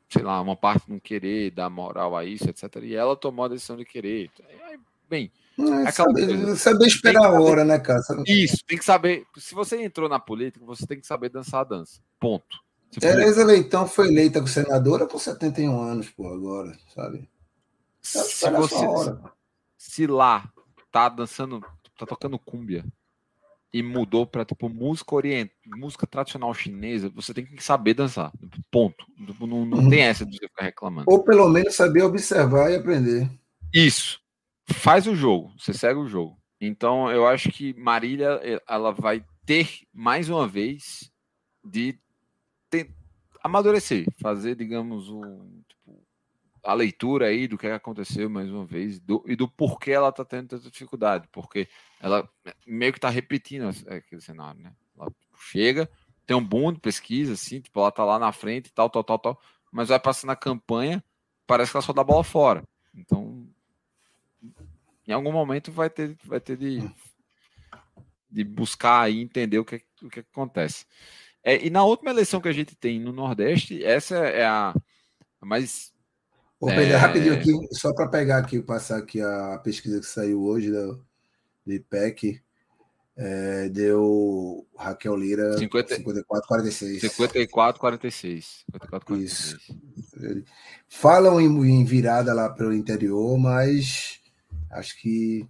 sei 0.10 0.22
lá, 0.22 0.40
uma 0.42 0.56
parte 0.56 0.90
não 0.90 1.00
querer 1.00 1.52
dar 1.52 1.70
moral 1.70 2.16
a 2.16 2.24
isso, 2.24 2.50
etc. 2.50 2.76
E 2.84 2.96
ela 2.96 3.16
tomou 3.16 3.46
a 3.46 3.50
decisão 3.50 3.76
de 3.76 3.84
querer. 3.84 4.32
Aí, 4.64 4.80
bem, 5.10 5.32
é, 5.60 5.92
saber, 5.92 6.56
saber 6.56 6.86
esperar 6.86 7.26
a 7.26 7.42
hora, 7.42 7.66
né, 7.66 7.80
cara? 7.80 8.00
Isso, 8.28 8.58
tem 8.68 8.78
que 8.78 8.86
saber. 8.86 9.26
Se 9.38 9.56
você 9.56 9.82
entrou 9.84 10.08
na 10.08 10.20
política, 10.20 10.64
você 10.64 10.86
tem 10.86 11.00
que 11.00 11.08
saber 11.08 11.30
dançar 11.30 11.62
a 11.62 11.64
dança. 11.64 12.00
Ponto. 12.20 12.58
Tereza 13.00 13.44
Leitão 13.44 13.88
foi 13.88 14.08
eleita 14.08 14.40
com 14.40 14.48
senadora 14.48 15.08
com 15.08 15.18
71 15.18 15.82
anos, 15.82 16.10
pô, 16.10 16.28
agora, 16.28 16.78
sabe? 16.94 17.28
Se 18.02 18.50
você. 18.52 18.86
Se 19.78 20.08
lá 20.08 20.48
tá 20.92 21.10
dançando, 21.10 21.60
tá 21.98 22.06
tocando 22.06 22.38
cúmbia 22.38 22.86
e 23.74 23.82
mudou 23.82 24.26
para 24.26 24.46
tipo 24.46 24.70
música 24.70 25.16
oriental, 25.16 25.56
música 25.66 26.08
tradicional 26.08 26.54
chinesa, 26.54 27.10
você 27.10 27.34
tem 27.34 27.46
que 27.46 27.64
saber 27.64 27.96
dançar. 27.96 28.32
Ponto. 28.72 29.06
Não, 29.40 29.66
não 29.66 29.80
uhum. 29.80 29.90
tem 29.90 30.02
essa 30.02 30.26
de 30.26 30.38
você 30.38 30.48
ficar 30.48 30.66
reclamando. 30.66 31.12
Ou 31.12 31.24
pelo 31.24 31.50
menos 31.50 31.76
saber 31.76 32.04
observar 32.04 32.72
e 32.72 32.76
aprender. 32.76 33.30
Isso 33.74 34.20
faz 34.74 35.08
o 35.08 35.16
jogo, 35.16 35.54
você 35.58 35.74
segue 35.74 36.00
o 36.00 36.08
jogo. 36.08 36.38
Então 36.60 37.12
eu 37.12 37.28
acho 37.28 37.52
que 37.52 37.74
Marília 37.74 38.40
ela 38.68 38.92
vai 38.92 39.24
ter 39.46 39.82
mais 39.94 40.30
uma 40.30 40.48
vez 40.48 41.12
de 41.64 42.00
ter, 42.70 42.92
amadurecer, 43.44 44.06
fazer, 44.20 44.56
digamos, 44.56 45.10
um, 45.10 45.62
tipo, 45.68 46.04
a 46.64 46.74
leitura 46.74 47.28
aí 47.28 47.48
do 47.48 47.58
que 47.58 47.68
aconteceu 47.68 48.30
mais 48.30 48.50
uma 48.50 48.66
vez 48.66 49.00
do, 49.00 49.24
e 49.28 49.36
do 49.36 49.48
porquê 49.48 49.92
ela 49.92 50.10
está 50.10 50.26
tendo 50.26 50.50
tanta 50.50 50.70
dificuldade, 50.70 51.28
porque 51.32 51.68
ela 52.00 52.28
meio 52.66 52.92
que 52.92 52.98
está 52.98 53.10
repetindo 53.10 53.70
aquele 53.88 54.22
cenário, 54.22 54.62
né? 54.62 54.74
Ela 54.98 55.12
chega, 55.40 55.90
tem 56.26 56.36
um 56.36 56.44
boom 56.44 56.74
de 56.74 56.80
pesquisa, 56.80 57.34
assim, 57.34 57.62
tipo, 57.62 57.80
ela 57.80 57.92
tá 57.92 58.04
lá 58.04 58.20
na 58.20 58.32
frente, 58.32 58.74
tal, 58.74 58.90
tal, 58.90 59.04
tal, 59.04 59.20
tal, 59.20 59.42
mas 59.72 59.90
vai 59.90 60.00
passando 60.00 60.32
a 60.32 60.36
campanha, 60.36 61.04
parece 61.46 61.72
que 61.72 61.78
ela 61.78 61.86
só 61.86 61.94
dá 61.94 62.04
bola 62.04 62.24
fora. 62.24 62.64
Então, 62.94 63.37
em 65.08 65.14
algum 65.14 65.32
momento 65.32 65.72
vai 65.72 65.90
ter, 65.90 66.18
vai 66.26 66.40
ter 66.40 66.58
de, 66.58 66.84
de 68.30 68.44
buscar 68.44 69.10
e 69.10 69.22
entender 69.22 69.58
o 69.58 69.66
que, 69.66 69.82
o 70.04 70.10
que 70.10 70.20
acontece. 70.20 70.86
É, 71.44 71.66
e 71.66 71.70
na 71.70 71.84
última 71.84 72.12
eleição 72.12 72.42
que 72.42 72.50
a 72.50 72.54
gente 72.54 72.76
tem 72.76 73.00
no 73.00 73.14
Nordeste, 73.14 73.82
essa 73.84 74.18
é 74.18 74.46
a, 74.46 74.76
a 75.42 75.46
mais. 75.46 75.94
Vou 76.60 76.70
pegar 76.70 76.96
é... 76.96 76.98
rapidinho 76.98 77.34
aqui, 77.34 77.52
só 77.72 77.94
para 77.94 78.10
pegar 78.10 78.40
aqui, 78.40 78.62
passar 78.62 78.98
aqui 78.98 79.22
a 79.22 79.58
pesquisa 79.64 80.00
que 80.00 80.06
saiu 80.06 80.44
hoje 80.44 80.72
do, 80.72 81.06
do 81.66 81.74
IPEC. 81.74 82.42
É, 83.20 83.70
deu 83.70 84.68
Raquel 84.78 85.16
Lira 85.16 85.58
50, 85.58 85.96
54, 85.96 86.48
46. 86.48 87.02
54, 87.02 87.80
46. 87.80 88.66
54, 88.72 89.08
46. 89.08 89.32
Isso. 89.32 90.44
Falam 90.88 91.42
em, 91.42 91.48
em 91.48 91.84
virada 91.84 92.32
lá 92.32 92.48
para 92.48 92.68
o 92.68 92.74
interior, 92.74 93.40
mas 93.40 94.17
Acho 94.72 95.00
que 95.02 95.48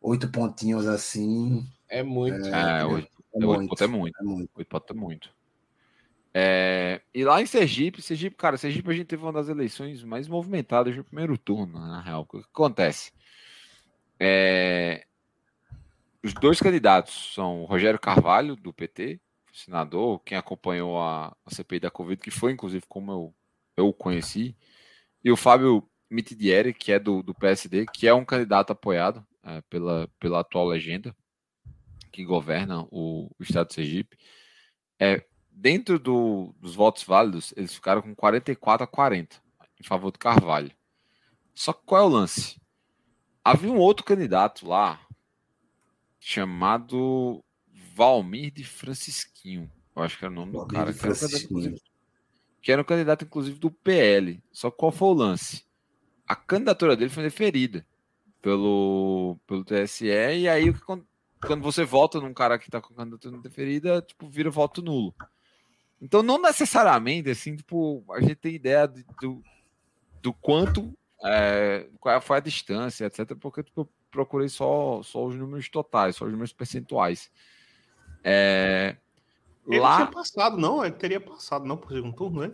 oito 0.00 0.30
pontinhos 0.30 0.86
assim. 0.86 1.66
É 1.88 2.02
muito. 2.02 2.46
É, 2.46 2.80
é, 2.80 2.84
oito, 2.84 3.08
é, 3.34 3.46
oito 3.46 3.68
pontos 3.68 3.80
é 3.80 3.86
muito. 3.86 4.20
É 4.20 4.24
muito. 4.24 4.50
Oito 4.56 4.68
pontos 4.68 4.96
é 4.96 4.98
muito. 4.98 5.30
É, 6.34 7.02
e 7.12 7.24
lá 7.24 7.42
em 7.42 7.46
Sergipe, 7.46 8.00
Sergipe, 8.00 8.36
cara, 8.36 8.56
Sergipe 8.56 8.90
a 8.90 8.94
gente 8.94 9.06
teve 9.06 9.22
uma 9.22 9.32
das 9.32 9.48
eleições 9.48 10.02
mais 10.02 10.26
movimentadas 10.26 10.96
no 10.96 11.04
primeiro 11.04 11.36
turno, 11.36 11.78
na 11.78 12.00
real. 12.00 12.22
O 12.22 12.26
que 12.26 12.38
acontece? 12.38 13.12
É, 14.18 15.04
os 16.24 16.32
dois 16.32 16.58
candidatos 16.60 17.34
são 17.34 17.62
o 17.62 17.64
Rogério 17.66 17.98
Carvalho, 17.98 18.56
do 18.56 18.72
PT, 18.72 19.20
senador, 19.52 20.20
quem 20.20 20.38
acompanhou 20.38 20.98
a, 20.98 21.36
a 21.44 21.50
CPI 21.54 21.80
da 21.80 21.90
Covid, 21.90 22.20
que 22.22 22.30
foi 22.30 22.52
inclusive 22.52 22.84
como 22.88 23.12
eu, 23.12 23.34
eu 23.76 23.88
o 23.88 23.92
conheci, 23.92 24.56
e 25.22 25.30
o 25.30 25.36
Fábio 25.36 25.86
Mitidieri, 26.12 26.74
que 26.74 26.92
é 26.92 26.98
do, 26.98 27.22
do 27.22 27.34
PSD, 27.34 27.86
que 27.86 28.06
é 28.06 28.14
um 28.14 28.24
candidato 28.24 28.72
apoiado 28.72 29.26
é, 29.42 29.60
pela, 29.62 30.08
pela 30.18 30.40
atual 30.40 30.66
legenda 30.66 31.14
que 32.12 32.24
governa 32.24 32.86
o, 32.90 33.30
o 33.38 33.42
estado 33.42 33.68
de 33.68 33.74
Sergipe. 33.74 34.18
É, 34.98 35.24
dentro 35.50 35.98
do, 35.98 36.54
dos 36.60 36.74
votos 36.74 37.02
válidos, 37.02 37.52
eles 37.56 37.74
ficaram 37.74 38.02
com 38.02 38.14
44 38.14 38.84
a 38.84 38.86
40 38.86 39.42
em 39.80 39.82
favor 39.82 40.12
do 40.12 40.18
Carvalho. 40.18 40.70
Só 41.54 41.72
que 41.72 41.82
qual 41.84 42.02
é 42.02 42.04
o 42.04 42.08
lance? 42.08 42.60
Havia 43.42 43.72
um 43.72 43.78
outro 43.78 44.04
candidato 44.04 44.68
lá 44.68 45.00
chamado 46.20 47.42
Valmir 47.94 48.52
de 48.52 48.62
Francisquinho. 48.62 49.70
Eu 49.96 50.02
acho 50.02 50.18
que 50.18 50.24
era 50.24 50.32
o 50.32 50.36
nome 50.36 50.52
Valmir 50.52 50.68
do 50.68 50.74
cara. 50.74 50.92
Que 50.92 51.06
era, 51.06 51.14
candidato, 51.14 51.82
que 52.60 52.72
era 52.72 52.82
um 52.82 52.84
candidato, 52.84 53.24
inclusive, 53.24 53.58
do 53.58 53.70
PL. 53.70 54.40
Só 54.52 54.70
que 54.70 54.76
qual 54.76 54.92
foi 54.92 55.08
o 55.08 55.14
lance? 55.14 55.64
A 56.32 56.36
candidatura 56.36 56.96
dele 56.96 57.10
foi 57.10 57.24
deferida 57.24 57.86
pelo, 58.40 59.38
pelo 59.46 59.62
TSE, 59.62 60.06
e 60.06 60.48
aí 60.48 60.72
quando 61.46 61.62
você 61.62 61.84
vota 61.84 62.18
num 62.18 62.32
cara 62.32 62.58
que 62.58 62.68
está 62.68 62.80
com 62.80 62.94
candidatura 62.94 63.36
deferida, 63.36 64.00
tipo, 64.00 64.30
vira 64.30 64.48
voto 64.48 64.80
nulo. 64.80 65.14
Então, 66.00 66.22
não 66.22 66.40
necessariamente, 66.40 67.28
assim, 67.28 67.54
tipo, 67.54 68.02
a 68.10 68.20
gente 68.22 68.36
tem 68.36 68.54
ideia 68.54 68.88
do, 68.88 69.44
do 70.22 70.32
quanto, 70.32 70.96
é, 71.22 71.86
qual 72.00 72.18
foi 72.22 72.38
a 72.38 72.40
distância, 72.40 73.04
etc., 73.04 73.36
porque 73.38 73.62
tipo, 73.62 73.82
eu 73.82 73.88
procurei 74.10 74.48
só, 74.48 75.02
só 75.02 75.26
os 75.26 75.36
números 75.36 75.68
totais, 75.68 76.16
só 76.16 76.24
os 76.24 76.30
números 76.30 76.54
percentuais. 76.54 77.30
É, 78.24 78.96
ele 79.68 79.80
lá... 79.80 79.96
tinha 79.96 80.06
passado, 80.06 80.56
não? 80.56 80.82
Ele 80.82 80.94
teria 80.94 81.20
passado, 81.20 81.66
não, 81.66 81.76
por 81.76 81.92
segundo 81.92 82.16
turno, 82.16 82.40
né? 82.40 82.52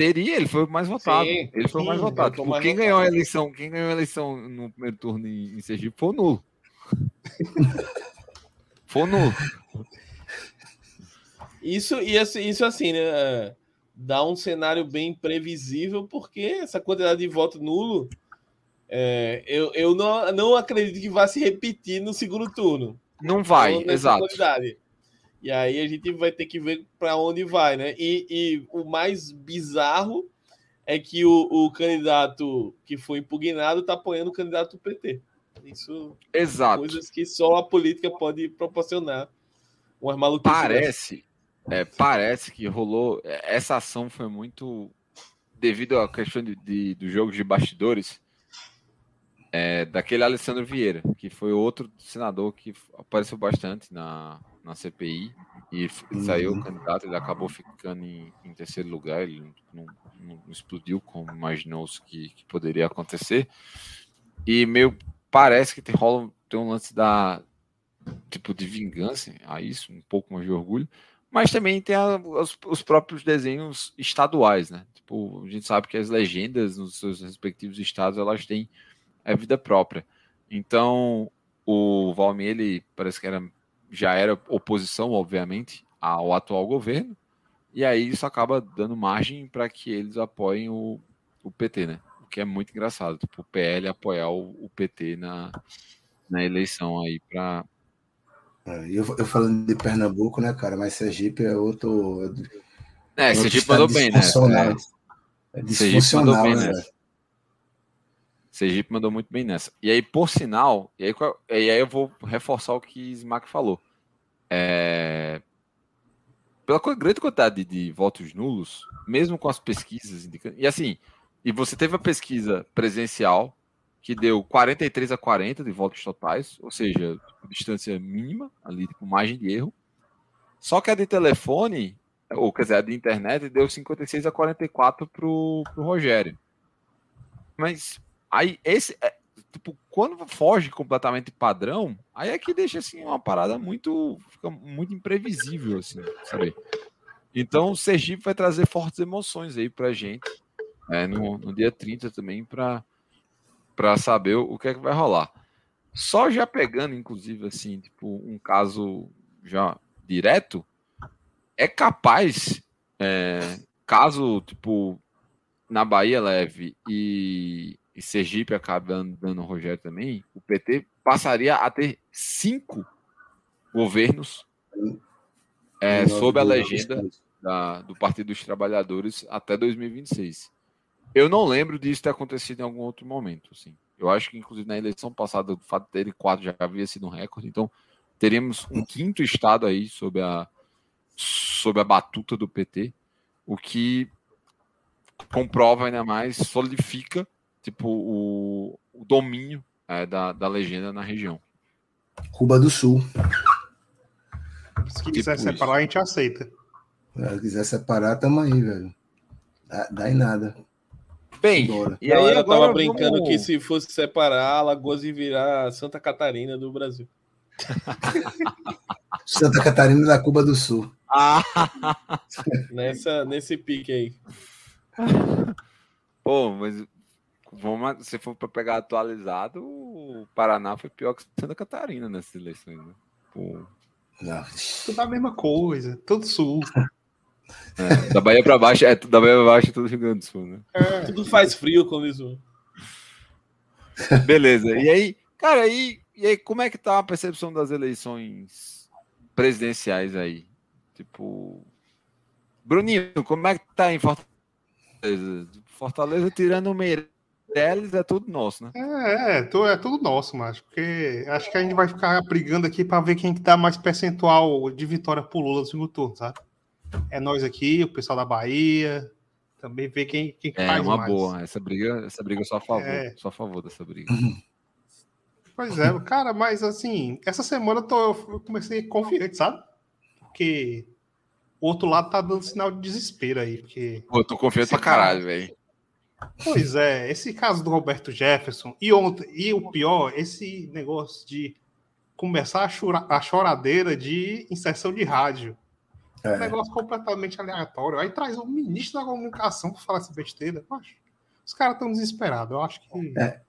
Teria, 0.00 0.36
ele 0.36 0.48
foi 0.48 0.64
o 0.64 0.70
mais 0.70 0.88
votado. 0.88 1.28
Sim, 1.28 1.50
ele 1.52 1.68
foi 1.68 1.82
o 1.82 1.84
mais 1.84 2.00
votado. 2.00 2.30
Tipo, 2.30 2.46
mais 2.46 2.62
quem 2.62 2.72
votado. 2.72 2.86
ganhou 2.86 3.00
a 3.02 3.06
eleição, 3.06 3.52
quem 3.52 3.68
ganhou 3.68 3.90
a 3.90 3.92
eleição 3.92 4.34
no 4.48 4.70
primeiro 4.70 4.96
turno 4.96 5.28
em, 5.28 5.56
em 5.56 5.60
Sergipe 5.60 5.94
foi 5.94 6.08
o 6.08 6.12
nulo. 6.14 6.44
foi 8.86 9.02
o 9.02 9.06
nulo. 9.06 9.34
Isso, 11.62 12.00
isso 12.00 12.64
assim, 12.64 12.94
né? 12.94 13.54
dá 13.94 14.24
um 14.24 14.34
cenário 14.34 14.86
bem 14.86 15.12
previsível, 15.12 16.08
porque 16.08 16.40
essa 16.40 16.80
quantidade 16.80 17.20
de 17.20 17.28
voto 17.28 17.62
nulo, 17.62 18.08
é, 18.88 19.44
eu, 19.46 19.70
eu 19.74 19.94
não, 19.94 20.32
não 20.32 20.56
acredito 20.56 20.98
que 20.98 21.10
vá 21.10 21.26
se 21.28 21.40
repetir 21.40 22.00
no 22.00 22.14
segundo 22.14 22.50
turno. 22.50 22.98
Não 23.20 23.42
vai, 23.42 23.84
exato. 23.86 24.20
Quantidade. 24.20 24.78
E 25.42 25.50
aí 25.50 25.80
a 25.80 25.86
gente 25.86 26.12
vai 26.12 26.30
ter 26.30 26.46
que 26.46 26.60
ver 26.60 26.86
para 26.98 27.16
onde 27.16 27.44
vai, 27.44 27.76
né? 27.76 27.94
E, 27.98 28.26
e, 28.28 28.66
o 28.70 28.84
mais 28.84 29.32
bizarro 29.32 30.28
é 30.84 30.98
que 30.98 31.24
o, 31.24 31.48
o 31.50 31.72
candidato 31.72 32.74
que 32.84 32.98
foi 32.98 33.20
impugnado 33.20 33.80
está 33.80 33.94
apoiando 33.94 34.30
o 34.30 34.34
candidato 34.34 34.72
do 34.72 34.78
PT. 34.78 35.20
Isso 35.64 36.16
Exato. 36.32 36.80
coisas 36.80 37.10
que 37.10 37.24
só 37.24 37.56
a 37.56 37.62
política 37.62 38.10
pode 38.10 38.48
proporcionar. 38.48 39.28
Umas 40.00 40.16
maluquices. 40.16 40.58
Parece, 40.58 41.24
é, 41.70 41.84
parece 41.84 42.50
que 42.50 42.66
rolou. 42.66 43.20
É, 43.24 43.56
essa 43.56 43.76
ação 43.76 44.08
foi 44.08 44.28
muito 44.28 44.90
devido 45.54 45.98
à 45.98 46.08
questão 46.10 46.42
de, 46.42 46.56
de 46.56 46.94
do 46.94 47.08
jogo 47.08 47.30
de 47.30 47.44
bastidores 47.44 48.20
é, 49.52 49.84
daquele 49.84 50.24
Alessandro 50.24 50.64
Vieira, 50.64 51.02
que 51.18 51.28
foi 51.28 51.52
outro 51.52 51.90
senador 51.98 52.52
que 52.52 52.72
apareceu 52.96 53.36
bastante 53.36 53.92
na, 53.92 54.40
na 54.64 54.74
CPI 54.74 55.34
e 55.72 55.88
uhum. 56.12 56.24
saiu 56.24 56.62
candidato. 56.62 57.06
Ele 57.06 57.16
acabou 57.16 57.48
ficando 57.48 58.04
em, 58.04 58.32
em 58.44 58.54
terceiro 58.54 58.88
lugar. 58.88 59.22
Ele 59.22 59.52
não, 59.72 59.86
não, 60.18 60.42
explodiu 60.48 61.00
como 61.00 61.30
imaginou-se 61.30 62.00
que, 62.02 62.30
que, 62.30 62.44
poderia 62.44 62.86
acontecer. 62.86 63.48
E 64.46 64.66
meio 64.66 64.96
parece 65.30 65.74
que 65.74 65.82
tem, 65.82 65.94
rola, 65.94 66.30
tem 66.48 66.58
um 66.58 66.68
lance 66.68 66.94
da 66.94 67.42
tipo 68.30 68.54
de 68.54 68.66
vingança 68.66 69.32
a 69.46 69.60
isso, 69.60 69.92
um 69.92 70.00
pouco 70.08 70.32
mais 70.32 70.46
de 70.46 70.52
orgulho 70.52 70.88
mas 71.30 71.52
também 71.52 71.80
tem 71.80 71.94
a, 71.94 72.16
os, 72.16 72.58
os, 72.66 72.82
próprios 72.82 73.22
desenhos 73.22 73.94
estaduais, 73.96 74.68
né? 74.68 74.84
Tipo, 74.92 75.44
a 75.44 75.48
gente 75.48 75.64
sabe 75.64 75.86
que 75.86 75.96
as 75.96 76.10
legendas 76.10 76.76
nos 76.76 76.96
seus 76.98 77.20
respectivos 77.20 77.78
estados 77.78 78.18
elas 78.18 78.44
têm 78.44 78.68
a 79.24 79.34
vida 79.34 79.56
própria. 79.56 80.04
Então, 80.50 81.30
o 81.64 82.12
Valmir, 82.14 82.48
ele 82.48 82.84
parece 82.96 83.20
que 83.20 83.26
era, 83.28 83.40
já 83.90 84.14
era 84.14 84.38
oposição, 84.48 85.10
obviamente, 85.10 85.84
ao 86.00 86.32
atual 86.32 86.66
governo, 86.66 87.16
e 87.72 87.84
aí 87.84 88.08
isso 88.08 88.26
acaba 88.26 88.60
dando 88.60 88.96
margem 88.96 89.46
para 89.46 89.68
que 89.68 89.90
eles 89.90 90.16
apoiem 90.16 90.68
o, 90.68 91.00
o 91.42 91.50
PT, 91.50 91.86
né? 91.86 92.00
O 92.22 92.26
que 92.26 92.40
é 92.40 92.44
muito 92.44 92.70
engraçado, 92.70 93.18
tipo, 93.18 93.42
o 93.42 93.44
PL 93.44 93.88
apoiar 93.88 94.28
o, 94.28 94.50
o 94.64 94.70
PT 94.74 95.16
na, 95.16 95.52
na 96.28 96.44
eleição 96.44 97.00
aí 97.00 97.20
para 97.28 97.64
é, 98.66 98.86
eu, 98.90 99.04
eu 99.18 99.26
falando 99.26 99.66
de 99.66 99.74
Pernambuco, 99.74 100.40
né, 100.40 100.52
cara? 100.52 100.76
Mas 100.76 100.94
Sergipe 100.94 101.44
é 101.44 101.56
outro. 101.56 102.34
É, 103.16 103.30
é 103.30 103.34
Sergipe 103.34 103.68
mandou 103.68 103.88
bem, 103.88 104.10
né? 104.10 104.20
É, 105.52 105.60
é 105.60 105.62
disfuncional, 105.62 106.42
bem, 106.42 106.56
né? 106.56 106.72
Sergipe 108.60 108.92
mandou 108.92 109.10
muito 109.10 109.28
bem 109.30 109.42
nessa. 109.42 109.72
E 109.82 109.90
aí, 109.90 110.02
por 110.02 110.28
sinal, 110.28 110.92
e 110.98 111.04
aí, 111.06 111.14
e 111.48 111.70
aí 111.70 111.80
eu 111.80 111.86
vou 111.86 112.12
reforçar 112.22 112.74
o 112.74 112.80
que 112.80 113.12
Smack 113.12 113.48
falou. 113.48 113.80
É, 114.50 115.40
pela 116.66 116.78
grande 116.94 117.22
quantidade 117.22 117.64
de, 117.64 117.90
votos 117.92 118.34
nulos, 118.34 118.86
mesmo 119.08 119.38
com 119.38 119.48
as 119.48 119.58
pesquisas 119.58 120.26
indicando. 120.26 120.56
E 120.58 120.66
assim, 120.66 120.98
e 121.42 121.50
você 121.50 121.74
teve 121.74 121.96
a 121.96 121.98
pesquisa 121.98 122.66
presencial, 122.74 123.56
que 124.02 124.14
deu 124.14 124.44
43 124.44 125.10
a 125.10 125.16
40 125.16 125.64
de 125.64 125.70
votos 125.70 126.04
totais, 126.04 126.58
ou 126.60 126.70
seja, 126.70 127.18
distância 127.48 127.98
mínima, 127.98 128.50
ali, 128.62 128.86
com 128.86 128.92
tipo, 128.92 129.06
margem 129.06 129.38
de 129.38 129.50
erro. 129.50 129.72
Só 130.60 130.82
que 130.82 130.90
a 130.90 130.94
de 130.94 131.06
telefone, 131.06 131.96
ou 132.30 132.52
quer 132.52 132.62
dizer, 132.62 132.74
a 132.74 132.82
de 132.82 132.92
internet, 132.92 133.48
deu 133.48 133.66
56 133.70 134.26
a 134.26 134.30
44 134.30 135.06
para 135.06 135.26
o 135.26 135.64
Rogério. 135.78 136.38
Mas 137.56 137.98
aí, 138.30 138.58
esse, 138.64 138.96
é, 139.02 139.14
tipo, 139.52 139.76
quando 139.90 140.26
foge 140.26 140.70
completamente 140.70 141.30
padrão, 141.30 141.98
aí 142.14 142.30
é 142.30 142.38
que 142.38 142.54
deixa 142.54 142.78
assim 142.78 143.02
uma 143.02 143.18
parada 143.18 143.58
muito, 143.58 144.18
fica 144.28 144.50
muito 144.50 144.94
imprevisível, 144.94 145.78
assim, 145.78 146.00
sabe? 146.24 146.54
Então, 147.34 147.72
o 147.72 147.76
Sergipe 147.76 148.22
vai 148.22 148.34
trazer 148.34 148.66
fortes 148.66 148.98
emoções 148.98 149.56
aí 149.56 149.68
para 149.68 149.92
gente, 149.92 150.28
é, 150.90 151.06
no, 151.06 151.38
no 151.38 151.54
dia 151.54 151.70
30 151.70 152.10
também, 152.10 152.44
para 152.44 152.84
para 153.80 153.96
saber 153.96 154.34
o 154.34 154.58
que 154.58 154.68
é 154.68 154.74
que 154.74 154.80
vai 154.80 154.92
rolar. 154.92 155.32
Só 155.94 156.28
já 156.28 156.46
pegando, 156.46 156.94
inclusive, 156.94 157.46
assim, 157.46 157.80
tipo, 157.80 158.20
um 158.22 158.38
caso 158.38 159.08
já 159.42 159.74
direto, 160.04 160.62
é 161.56 161.66
capaz, 161.66 162.62
é, 162.98 163.58
caso, 163.86 164.42
tipo, 164.42 165.00
na 165.70 165.82
Bahia 165.82 166.20
leve 166.20 166.76
e, 166.86 167.79
e 167.94 168.00
Sergipe 168.00 168.54
acabe 168.54 168.88
dando, 168.88 169.40
o 169.40 169.44
Rogério 169.44 169.78
também, 169.78 170.24
o 170.34 170.40
PT 170.40 170.86
passaria 171.02 171.56
a 171.56 171.70
ter 171.70 171.98
cinco 172.10 172.86
governos 173.74 174.46
é, 175.80 176.06
sob 176.06 176.38
a 176.38 176.42
legenda 176.42 177.02
da, 177.42 177.82
do 177.82 177.94
Partido 177.96 178.28
dos 178.28 178.44
Trabalhadores 178.44 179.26
até 179.28 179.56
2026. 179.56 180.50
Eu 181.14 181.28
não 181.28 181.44
lembro 181.44 181.78
disso 181.78 182.02
ter 182.02 182.10
acontecido 182.10 182.60
em 182.60 182.62
algum 182.62 182.80
outro 182.80 183.04
momento. 183.04 183.50
Assim. 183.52 183.76
Eu 183.98 184.08
acho 184.08 184.30
que, 184.30 184.38
inclusive, 184.38 184.68
na 184.68 184.78
eleição 184.78 185.12
passada, 185.12 185.52
o 185.52 185.58
fato 185.58 185.86
de 185.86 185.90
ter 185.90 186.12
quatro 186.14 186.44
já 186.44 186.54
havia 186.58 186.86
sido 186.86 187.06
um 187.06 187.10
recorde. 187.10 187.48
Então, 187.48 187.70
teríamos 188.18 188.66
um 188.70 188.84
quinto 188.84 189.22
estado 189.22 189.66
aí 189.66 189.88
sob 189.88 190.20
a, 190.20 190.46
sob 191.16 191.80
a 191.80 191.84
batuta 191.84 192.36
do 192.36 192.48
PT, 192.48 192.94
o 193.44 193.56
que 193.56 194.08
comprova 195.32 195.86
ainda 195.86 196.04
mais, 196.04 196.36
solidifica 196.36 197.26
tipo, 197.62 197.88
o, 197.88 198.78
o 198.92 199.04
domínio 199.04 199.62
é, 199.88 200.06
da, 200.06 200.32
da 200.32 200.48
legenda 200.48 200.92
na 200.92 201.02
região. 201.02 201.40
Cuba 202.30 202.58
do 202.58 202.70
Sul. 202.70 203.02
Se 204.88 204.98
tipo 204.98 205.12
quiser 205.12 205.36
tipo 205.36 205.50
separar, 205.50 205.72
isso. 205.72 205.78
a 205.78 205.80
gente 205.80 205.98
aceita. 205.98 206.50
Se 207.16 207.40
quiser 207.40 207.64
separar, 207.64 208.16
tamo 208.16 208.40
aí, 208.40 208.60
velho. 208.60 208.94
Dá, 209.66 209.88
dá 209.90 210.10
em 210.10 210.14
nada. 210.14 210.56
Bem, 211.42 211.68
e 212.02 212.12
aí 212.12 212.34
eu 212.34 212.44
tava 212.44 212.70
brincando 212.72 213.12
vamos... 213.12 213.28
que 213.28 213.38
se 213.38 213.58
fosse 213.58 213.90
separar 213.90 214.58
Alagoas 214.58 215.02
e 215.04 215.10
virar 215.10 215.72
Santa 215.72 215.98
Catarina 215.98 216.58
do 216.58 216.70
Brasil. 216.70 217.08
Santa 219.24 219.62
Catarina 219.62 220.06
da 220.06 220.18
Cuba 220.18 220.42
do 220.42 220.54
Sul. 220.54 220.92
Ah. 221.08 221.42
Nessa, 222.70 223.24
nesse 223.24 223.56
pique 223.56 223.90
aí. 223.90 224.14
Pô, 226.22 226.50
mas 226.50 226.84
vamos, 227.52 228.06
se 228.06 228.18
for 228.18 228.34
para 228.34 228.48
pegar 228.48 228.76
atualizado, 228.76 229.62
o 229.62 230.26
Paraná 230.34 230.76
foi 230.76 230.90
pior 230.90 231.14
que 231.14 231.24
Santa 231.38 231.54
Catarina 231.54 232.08
nessas 232.08 232.34
eleições. 232.34 232.78
Né? 232.78 232.94
Pô. 233.32 233.66
Não. 234.20 234.44
Tudo 234.86 235.00
a 235.00 235.06
mesma 235.06 235.34
coisa, 235.34 235.96
tudo 236.06 236.26
sul. 236.26 236.60
É, 237.76 238.12
da 238.12 238.20
Bahia 238.20 238.44
para 238.44 238.58
baixo, 238.58 238.84
é 238.84 238.94
da 238.94 239.20
Bahia 239.20 239.34
para 239.36 239.44
baixo, 239.44 239.72
tudo 239.72 239.88
Rio 239.88 239.98
Grande 239.98 240.20
do 240.20 240.24
Sul, 240.24 240.46
né? 240.46 240.60
É. 240.72 241.00
Tudo 241.06 241.24
faz 241.24 241.54
frio 241.54 241.86
quando 241.86 242.06
isso. 242.06 242.38
Beleza. 244.24 244.70
E 244.78 244.88
aí, 244.88 245.16
cara, 245.36 245.66
e, 245.66 246.00
e 246.14 246.26
aí, 246.26 246.36
como 246.36 246.62
é 246.62 246.70
que 246.70 246.78
tá 246.78 246.98
a 246.98 247.02
percepção 247.02 247.52
das 247.52 247.70
eleições 247.70 248.88
presidenciais 249.34 250.14
aí? 250.14 250.46
Tipo, 250.94 251.66
Bruninho, 252.64 253.12
como 253.24 253.46
é 253.48 253.58
que 253.58 253.64
tá 253.74 253.92
em 253.92 253.98
Fortaleza? 253.98 254.28
Fortaleza 255.66 256.30
tirando 256.30 256.68
o 256.68 256.74
Meirelles 256.74 257.19
é 257.54 258.02
tudo 258.02 258.30
nosso, 258.30 258.64
né? 258.64 258.70
É, 258.74 259.38
é, 259.38 259.38
é 259.38 259.76
tudo 259.76 260.02
nosso, 260.02 260.36
mas 260.36 260.60
porque 260.60 261.24
acho 261.28 261.50
que 261.50 261.58
a 261.58 261.62
gente 261.62 261.74
vai 261.74 261.88
ficar 261.88 262.20
brigando 262.22 262.66
aqui 262.66 262.84
para 262.84 263.00
ver 263.00 263.14
quem 263.14 263.34
que 263.34 263.40
dá 263.40 263.56
mais 263.56 263.76
percentual 263.76 264.70
de 264.70 264.86
vitória 264.86 265.22
por 265.22 265.40
Lula 265.40 265.60
no 265.60 265.66
segundo 265.66 265.88
turno, 265.88 266.16
sabe? 266.16 266.38
É 267.10 267.20
nós 267.20 267.42
aqui, 267.42 267.82
o 267.84 267.92
pessoal 267.92 268.16
da 268.16 268.24
Bahia, 268.24 269.10
também 269.60 269.88
ver 269.88 270.06
quem, 270.06 270.34
quem 270.40 270.52
é, 270.56 270.66
faz 270.66 270.80
uma 270.80 270.96
mais. 270.96 271.12
boa. 271.12 271.42
Essa 271.42 271.60
briga, 271.60 272.04
essa 272.06 272.22
briga 272.22 272.40
eu 272.40 272.44
sou 272.44 272.58
a 272.58 272.60
favor, 272.60 272.88
é. 272.88 273.14
sou 273.16 273.28
a 273.28 273.32
favor 273.32 273.62
dessa 273.62 273.84
briga. 273.84 274.12
Pois 275.56 275.78
é, 275.78 276.00
cara, 276.00 276.32
mas 276.32 276.62
assim, 276.62 277.20
essa 277.26 277.42
semana 277.42 277.80
eu, 277.80 277.86
tô, 277.86 278.12
eu 278.30 278.40
comecei 278.40 278.82
confiante, 278.82 279.36
sabe? 279.36 279.62
Porque 280.18 280.86
o 281.60 281.66
outro 281.66 281.86
lado 281.86 282.08
tá 282.08 282.22
dando 282.22 282.42
sinal 282.42 282.70
de 282.70 282.80
desespero 282.80 283.40
aí. 283.40 283.58
Porque 283.58 284.02
Pô, 284.08 284.20
eu 284.20 284.24
tô 284.24 284.38
confiante 284.38 284.70
pra 284.70 284.78
caralho, 284.78 285.22
velho. 285.22 285.54
Pois 286.44 286.74
é, 286.74 287.10
esse 287.10 287.32
caso 287.32 287.62
do 287.62 287.70
Roberto 287.70 288.10
Jefferson 288.10 288.76
e 288.80 288.92
ontem, 288.92 289.26
e 289.32 289.52
o 289.52 289.70
pior, 289.70 290.12
esse 290.16 290.68
negócio 290.72 291.26
de 291.26 291.56
começar 292.16 292.64
a, 292.64 292.68
chora, 292.68 293.06
a 293.08 293.20
choradeira 293.20 293.96
de 293.96 294.46
inserção 294.50 294.92
de 294.92 295.02
rádio. 295.04 295.56
É. 296.22 296.34
Um 296.34 296.38
negócio 296.38 296.72
completamente 296.72 297.40
aleatório. 297.40 297.98
Aí 297.98 298.10
traz 298.10 298.36
o 298.36 298.44
ministro 298.44 299.00
da 299.00 299.06
comunicação 299.06 299.70
para 299.70 299.80
falar 299.80 299.98
essa 300.00 300.12
besteira. 300.12 300.62
Acho, 300.70 300.94
os 301.46 301.54
caras 301.54 301.74
estão 301.74 301.90
desesperados. 301.90 302.52
Eu 302.52 302.60
acho 302.60 302.80
que. 302.82 303.18
É. 303.18 303.40